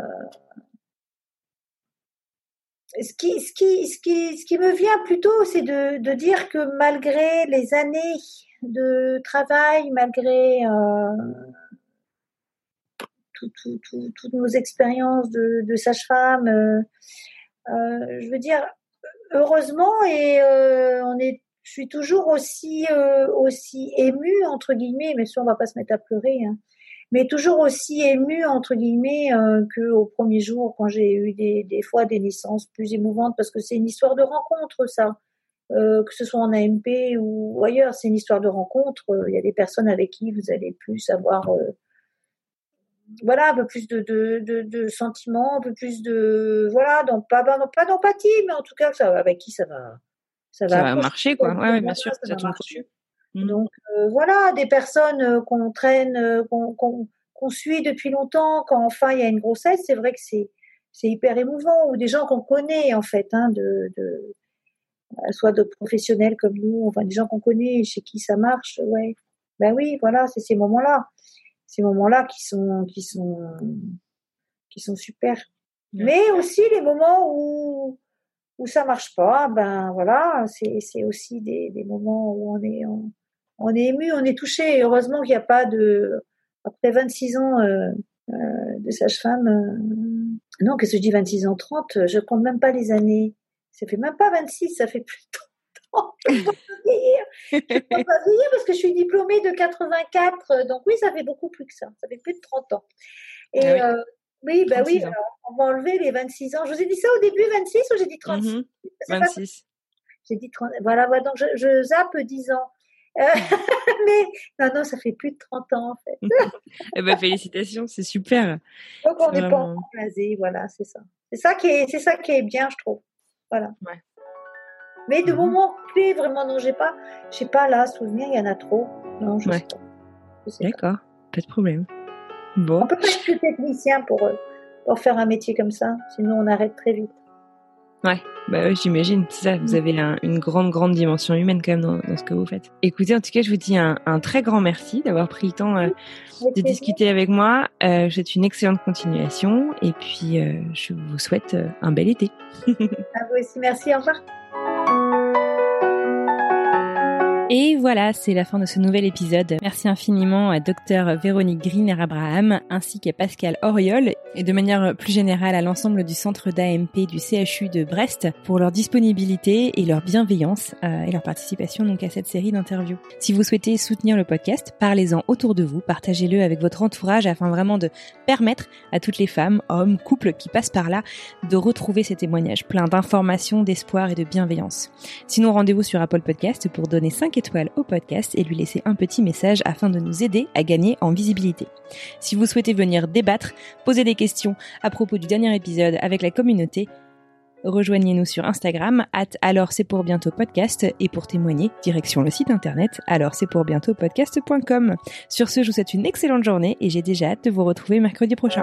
ce 3.01 3.13
qui, 3.15 4.59
me 4.59 4.77
vient 4.77 4.99
plutôt, 5.05 5.45
c'est 5.45 5.63
de, 5.63 5.99
de 5.99 6.13
dire 6.13 6.49
que 6.49 6.77
malgré 6.77 7.47
les 7.47 7.75
années 7.75 8.15
de 8.63 9.21
travail 9.23 9.91
malgré 9.91 10.65
euh, 10.67 11.17
toutes 13.33 14.33
nos 14.33 14.49
expériences 14.49 15.31
de, 15.31 15.77
sage-femme. 15.77 16.49
Euh, 16.49 16.81
euh, 17.69 18.21
je 18.21 18.31
veux 18.31 18.39
dire, 18.39 18.67
heureusement, 19.33 19.93
et 20.09 20.41
on 21.05 21.19
est, 21.19 21.43
je 21.63 21.73
suis 21.73 21.89
toujours 21.89 22.29
aussi 22.29 22.87
aussi 23.35 23.93
émue 23.97 24.47
entre 24.47 24.75
guillemets, 24.75 25.15
mais 25.17 25.27
sûr 25.27 25.43
on 25.43 25.47
va 25.47 25.55
pas 25.55 25.67
se 25.67 25.79
mettre 25.79 25.95
à 25.95 25.99
pleurer. 25.99 26.39
Hein, 26.47 26.57
mais 27.13 27.27
toujours 27.27 27.61
aussi 27.61 28.03
émue 28.03 28.45
entre 28.45 28.75
guillemets 28.75 29.31
au 29.93 30.07
premier 30.07 30.41
jour 30.41 30.75
quand 30.77 30.89
j'ai 30.89 31.13
eu 31.13 31.33
des, 31.33 31.65
des 31.65 31.83
fois 31.83 32.05
des 32.07 32.21
naissances 32.21 32.67
plus 32.67 32.93
émouvantes 32.93 33.35
parce 33.37 33.51
que 33.51 33.61
c'est 33.61 33.77
une 33.77 33.87
histoire 33.87 34.15
de 34.15 34.23
rencontre 34.23 34.87
ça 34.87 35.19
euh, 35.71 36.03
que 36.03 36.15
ce 36.15 36.25
soit 36.25 36.41
en 36.41 36.53
AMP 36.53 37.17
ou 37.19 37.63
ailleurs, 37.65 37.95
c'est 37.95 38.09
une 38.09 38.15
histoire 38.15 38.41
de 38.41 38.49
rencontre. 38.49 39.05
Il 39.29 39.35
y 39.35 39.39
a 39.39 39.43
des 39.43 39.53
personnes 39.53 39.89
avec 39.89 40.11
qui 40.11 40.33
vous 40.33 40.51
allez 40.51 40.77
plus 40.81 41.11
avoir, 41.11 41.49
euh, 41.51 41.77
voilà, 43.23 43.53
un 43.53 43.55
peu 43.55 43.67
plus 43.67 43.87
de, 43.89 44.01
de, 44.01 44.39
de, 44.41 44.63
de, 44.63 44.89
sentiments, 44.89 45.59
un 45.59 45.61
peu 45.61 45.75
plus 45.75 46.03
de, 46.03 46.69
voilà, 46.73 47.03
donc 47.05 47.29
pas, 47.29 47.43
pas 47.43 47.85
d'empathie, 47.87 48.29
mais 48.47 48.55
en 48.55 48.63
tout 48.63 48.75
cas, 48.77 48.93
ça, 48.93 49.17
avec 49.17 49.39
qui 49.39 49.51
ça 49.51 49.65
va, 49.67 49.99
ça 50.51 50.67
va, 50.67 50.95
marcher, 50.95 51.37
quoi. 51.37 51.55
Ouais, 51.55 51.81
bien 51.81 51.95
sûr, 51.95 52.13
ça, 52.15 52.35
mmh. 52.35 53.47
Donc 53.47 53.69
euh, 53.97 54.09
voilà, 54.09 54.53
des 54.57 54.67
personnes 54.67 55.43
qu'on 55.45 55.71
traîne, 55.71 56.45
qu'on 56.49 57.51
suit 57.51 57.83
depuis 57.83 58.11
longtemps, 58.11 58.65
quand 58.67 58.85
enfin 58.85 59.13
il 59.13 59.21
y 59.21 59.23
a 59.23 59.29
une 59.29 59.41
grossesse, 59.41 59.83
c'est 59.87 59.95
vrai 59.95 60.13
que 60.13 60.21
c'est 60.21 60.51
c'est 60.93 61.09
hyper 61.09 61.39
émouvant, 61.39 61.89
ou 61.91 61.97
des 61.97 62.09
gens 62.09 62.27
qu'on 62.27 62.41
connaît 62.41 62.93
en 62.95 63.03
fait, 63.03 63.29
hein, 63.33 63.51
de, 63.51 63.93
de 63.97 64.03
euh, 64.03 64.35
soit 65.31 65.53
de 65.53 65.63
professionnels 65.63 66.37
comme 66.37 66.55
nous, 66.55 66.87
enfin 66.89 67.05
des 67.05 67.15
gens 67.15 67.27
qu'on 67.27 67.41
connaît, 67.41 67.85
chez 67.85 68.01
qui 68.01 68.19
ça 68.19 68.37
marche, 68.37 68.81
ouais. 68.85 69.15
Ben 69.59 69.73
oui, 69.75 69.99
voilà, 70.01 70.27
c'est 70.29 70.41
ces 70.41 70.57
moments-là, 70.57 71.09
ces 71.67 71.83
moments-là 71.83 72.25
qui 72.25 72.45
sont 72.47 72.85
qui 72.87 73.03
sont 73.03 73.39
qui 74.71 74.81
sont 74.81 74.97
super. 74.97 75.37
Mais 75.93 76.31
aussi 76.33 76.63
les 76.73 76.81
moments 76.81 77.33
où 77.35 77.99
où 78.59 78.67
ça 78.67 78.85
marche 78.85 79.15
pas, 79.15 79.49
ben 79.49 79.93
voilà, 79.93 80.45
c'est 80.47 80.81
c'est 80.81 81.05
aussi 81.05 81.41
des 81.41 81.71
des 81.71 81.85
moments 81.85 82.33
où 82.35 82.57
on 82.57 82.63
est 82.63 82.83
on, 83.59 83.75
est 83.75 83.87
ému, 83.87 84.13
on 84.13 84.25
est 84.25 84.37
touché. 84.39 84.83
heureusement 84.83 85.21
qu'il 85.23 85.31
n'y 85.31 85.37
a 85.37 85.41
pas 85.41 85.65
de 85.65 86.23
après 86.65 86.91
26 86.91 87.37
ans 87.37 87.61
euh, 87.61 87.91
euh, 88.31 88.35
de 88.79 88.91
sage-femme. 88.91 89.49
Euh, 89.49 90.65
non, 90.65 90.77
qu'est-ce 90.77 90.93
que 90.93 90.97
je 90.99 91.03
dis 91.03 91.11
26 91.11 91.47
ans 91.47 91.57
30, 91.57 92.07
je 92.07 92.19
compte 92.19 92.43
même 92.43 92.61
pas 92.61 92.73
les 92.73 92.91
années. 92.93 93.35
Ça 93.79 93.87
fait 93.87 93.97
même 93.97 94.17
pas 94.17 94.31
26, 94.31 94.71
ça 94.71 94.87
fait 94.87 95.01
plus 95.01 95.29
de. 95.33 95.39
Je 96.29 96.35
ne 96.35 96.45
peux 96.45 96.53
pas 96.53 96.59
vieillir. 96.85 97.25
Je 97.53 97.59
peux 97.59 98.05
pas 98.05 98.25
vieillir 98.25 98.51
parce 98.51 98.65
que 98.65 98.73
je 98.73 98.79
suis 98.79 98.93
diplômée 98.93 99.41
de 99.41 99.51
84. 99.51 100.67
Donc 100.67 100.83
oui, 100.87 100.95
ça 100.99 101.13
fait 101.13 101.23
beaucoup 101.23 101.49
plus 101.49 101.65
que 101.65 101.75
ça. 101.75 101.87
Ça 102.01 102.09
fait 102.09 102.19
plus 102.19 102.35
de 102.35 102.41
30 102.41 102.73
ans. 102.73 102.85
Et 103.55 103.67
ah 103.67 103.73
oui. 103.73 103.81
Euh, 103.81 104.05
oui, 104.43 104.65
bah 104.69 104.83
oui, 104.87 105.03
on 105.51 105.57
va 105.57 105.65
enlever 105.65 105.99
les 105.99 106.11
26 106.11 106.57
ans. 106.57 106.65
Je 106.65 106.73
vous 106.73 106.83
ai 106.83 106.87
dit 106.87 106.97
ça 106.97 107.09
au 107.17 107.21
début, 107.21 107.43
26 107.51 107.79
ou 107.93 107.99
j'ai 107.99 108.07
dit 108.07 108.19
36 108.19 108.57
mmh 108.57 108.65
26. 109.09 109.67
J'ai 110.29 110.37
dit 110.37 110.51
30. 110.51 110.71
Voilà, 110.83 111.07
voilà, 111.07 111.23
donc 111.23 111.35
je, 111.37 111.47
je 111.55 111.83
zappe 111.83 112.17
10 112.17 112.51
ans. 112.53 112.71
Euh, 113.19 113.25
mais 114.07 114.27
non, 114.61 114.75
non, 114.75 114.85
ça 114.85 114.97
fait 114.97 115.13
plus 115.13 115.33
de 115.33 115.39
30 115.39 115.73
ans 115.73 115.93
en 115.93 115.97
fait. 116.05 116.19
eh 116.97 117.03
ben, 117.03 117.17
félicitations, 117.17 117.87
c'est 117.87 118.05
super. 118.05 118.59
Donc 119.05 119.17
on 119.19 119.33
n'est 119.33 119.49
pas 119.49 119.57
encore 119.57 119.89
blasé, 119.93 120.37
voilà, 120.39 120.69
c'est 120.69 120.85
ça. 120.85 121.01
C'est 121.33 121.39
ça 121.39 121.55
qui 121.55 121.67
est, 121.67 121.87
c'est 121.89 121.99
ça 121.99 122.17
qui 122.17 122.33
est 122.33 122.43
bien, 122.43 122.69
je 122.71 122.77
trouve. 122.77 123.01
Voilà. 123.51 123.71
Mais 125.09 125.23
de 125.23 125.33
mhm. 125.33 125.39
moments 125.39 125.75
clés, 125.93 126.15
vraiment, 126.15 126.47
non, 126.47 126.59
j'ai 126.59 126.73
pas, 126.73 126.95
j'ai 127.31 127.47
pas 127.47 127.69
là 127.69 127.87
souvenir, 127.87 128.29
il 128.31 128.37
y 128.37 128.41
en 128.41 128.47
a 128.47 128.55
trop. 128.55 128.87
Non, 129.21 129.39
je 129.39 129.51
sais 129.51 129.61
pas. 129.61 129.77
D'accord, 130.61 130.97
pas. 131.33 131.41
de 131.41 131.47
problème. 131.47 131.85
Bon. 132.57 132.83
On 132.83 132.87
peut 132.87 132.97
pas 132.97 133.09
être 133.09 133.23
plus 133.23 133.39
technicien 133.39 134.03
pour, 134.03 134.23
euh, 134.23 134.35
pour 134.85 134.99
faire 134.99 135.19
un 135.19 135.27
métier 135.27 135.55
comme 135.55 135.71
ça, 135.71 135.97
sinon 136.15 136.37
on 136.37 136.47
arrête 136.47 136.77
très 136.77 136.93
vite. 136.93 137.11
Ouais, 138.05 138.21
bah 138.49 138.73
j'imagine. 138.75 139.25
C'est 139.29 139.43
ça, 139.43 139.57
vous 139.57 139.73
mm. 139.73 139.77
avez 139.77 140.17
une 140.23 140.39
grande, 140.39 140.71
grande 140.71 140.93
dimension 140.93 141.35
humaine 141.35 141.61
quand 141.63 141.73
même 141.73 141.81
dans, 141.81 142.17
ce 142.17 142.23
que 142.23 142.35
vous 142.35 142.47
faites. 142.47 142.71
Écoutez, 142.83 143.15
en 143.15 143.21
tout 143.21 143.31
cas, 143.33 143.43
je 143.43 143.51
vous 143.51 143.57
dis 143.57 143.77
un, 143.77 143.97
très 144.21 144.43
grand 144.43 144.61
merci 144.61 145.03
d'avoir 145.03 145.29
pris 145.29 145.49
le 145.49 145.53
temps 145.53 145.77
euh, 145.77 145.89
de 146.55 146.61
discuter 146.63 147.09
avec 147.09 147.29
moi. 147.29 147.69
Euh, 147.83 148.09
souhaite 148.11 148.35
une 148.35 148.45
excellente 148.45 148.83
continuation 148.85 149.75
et 149.83 149.93
puis 149.93 150.41
euh, 150.41 150.55
je 150.75 150.95
vous 150.95 151.19
souhaite 151.19 151.57
un 151.83 151.93
bel 151.93 152.09
été. 152.09 152.31
à 152.67 152.71
vous 152.71 153.41
aussi, 153.41 153.59
merci, 153.59 153.95
au 153.95 153.99
revoir. 153.99 154.23
Et 157.51 157.77
voilà, 157.77 158.13
c'est 158.13 158.35
la 158.35 158.45
fin 158.45 158.59
de 158.59 158.67
ce 158.67 158.79
nouvel 158.79 159.07
épisode. 159.07 159.57
Merci 159.63 159.89
infiniment 159.89 160.51
à 160.51 160.61
Dr 160.61 161.17
Véronique 161.19 161.65
Griner-Abraham 161.65 162.61
ainsi 162.69 163.01
qu'à 163.01 163.15
Pascal 163.15 163.57
Oriol 163.63 164.13
et 164.35 164.43
de 164.43 164.53
manière 164.53 164.95
plus 164.95 165.13
générale 165.13 165.55
à 165.55 165.63
l'ensemble 165.63 166.05
du 166.05 166.13
centre 166.13 166.51
d'AMP 166.51 167.07
du 167.07 167.19
CHU 167.19 167.71
de 167.71 167.85
Brest 167.85 168.29
pour 168.45 168.59
leur 168.59 168.71
disponibilité 168.71 169.81
et 169.81 169.87
leur 169.87 170.03
bienveillance 170.03 170.75
euh, 170.85 171.05
et 171.05 171.11
leur 171.11 171.23
participation 171.23 171.87
donc 171.87 172.03
à 172.03 172.11
cette 172.11 172.27
série 172.27 172.53
d'interviews. 172.53 172.99
Si 173.19 173.33
vous 173.33 173.43
souhaitez 173.43 173.79
soutenir 173.79 174.19
le 174.19 174.25
podcast, 174.25 174.75
parlez-en 174.79 175.25
autour 175.27 175.55
de 175.55 175.65
vous, 175.65 175.81
partagez-le 175.81 176.43
avec 176.43 176.61
votre 176.61 176.83
entourage 176.83 177.27
afin 177.27 177.49
vraiment 177.49 177.79
de 177.79 177.89
permettre 178.27 178.67
à 178.93 179.01
toutes 179.01 179.17
les 179.17 179.27
femmes, 179.27 179.63
hommes, 179.71 179.97
couples 179.97 180.35
qui 180.35 180.51
passent 180.51 180.69
par 180.69 180.91
là 180.91 181.03
de 181.49 181.57
retrouver 181.57 182.03
ces 182.03 182.15
témoignages 182.15 182.67
pleins 182.67 182.85
d'informations, 182.85 183.63
d'espoir 183.63 184.11
et 184.11 184.15
de 184.15 184.25
bienveillance. 184.25 184.91
Sinon, 185.27 185.55
rendez-vous 185.55 185.83
sur 185.83 186.03
Apple 186.03 186.21
Podcast 186.21 186.69
pour 186.69 186.89
donner 186.89 187.09
5 187.09 187.38
étoiles 187.39 187.71
au 187.77 187.83
podcast 187.83 188.35
et 188.37 188.45
lui 188.45 188.57
laisser 188.57 188.83
un 188.85 188.95
petit 188.95 189.23
message 189.23 189.63
afin 189.65 189.91
de 189.91 189.99
nous 189.99 190.23
aider 190.23 190.49
à 190.55 190.63
gagner 190.63 190.99
en 191.01 191.13
visibilité. 191.13 191.67
Si 192.21 192.35
vous 192.35 192.47
souhaitez 192.47 192.75
venir 192.75 193.09
débattre, 193.09 193.53
poser 193.85 194.05
des 194.05 194.15
questions 194.15 194.57
à 194.83 194.91
propos 194.91 195.19
du 195.19 195.27
dernier 195.27 195.55
épisode 195.55 195.97
avec 196.01 196.23
la 196.23 196.31
communauté, 196.31 196.89
rejoignez-nous 197.65 198.25
sur 198.25 198.45
Instagram, 198.45 199.07
at 199.13 199.27
alors 199.43 199.73
c'est 199.73 199.85
pour 199.85 200.05
bientôt 200.05 200.31
podcast, 200.31 200.87
et 201.01 201.09
pour 201.09 201.27
témoigner, 201.27 201.71
direction 201.83 202.23
le 202.23 202.31
site 202.31 202.51
internet 202.51 203.01
alors 203.07 203.35
c'est 203.35 203.49
pour 203.49 203.65
bientôt 203.65 203.95
podcast.com. 203.95 204.97
Sur 205.29 205.49
ce, 205.49 205.63
je 205.63 205.69
vous 205.69 205.73
souhaite 205.73 205.95
une 205.95 206.07
excellente 206.07 206.45
journée 206.45 206.77
et 206.81 206.91
j'ai 206.91 207.03
déjà 207.03 207.31
hâte 207.31 207.45
de 207.45 207.51
vous 207.51 207.65
retrouver 207.65 208.01
mercredi 208.01 208.37
prochain. 208.37 208.63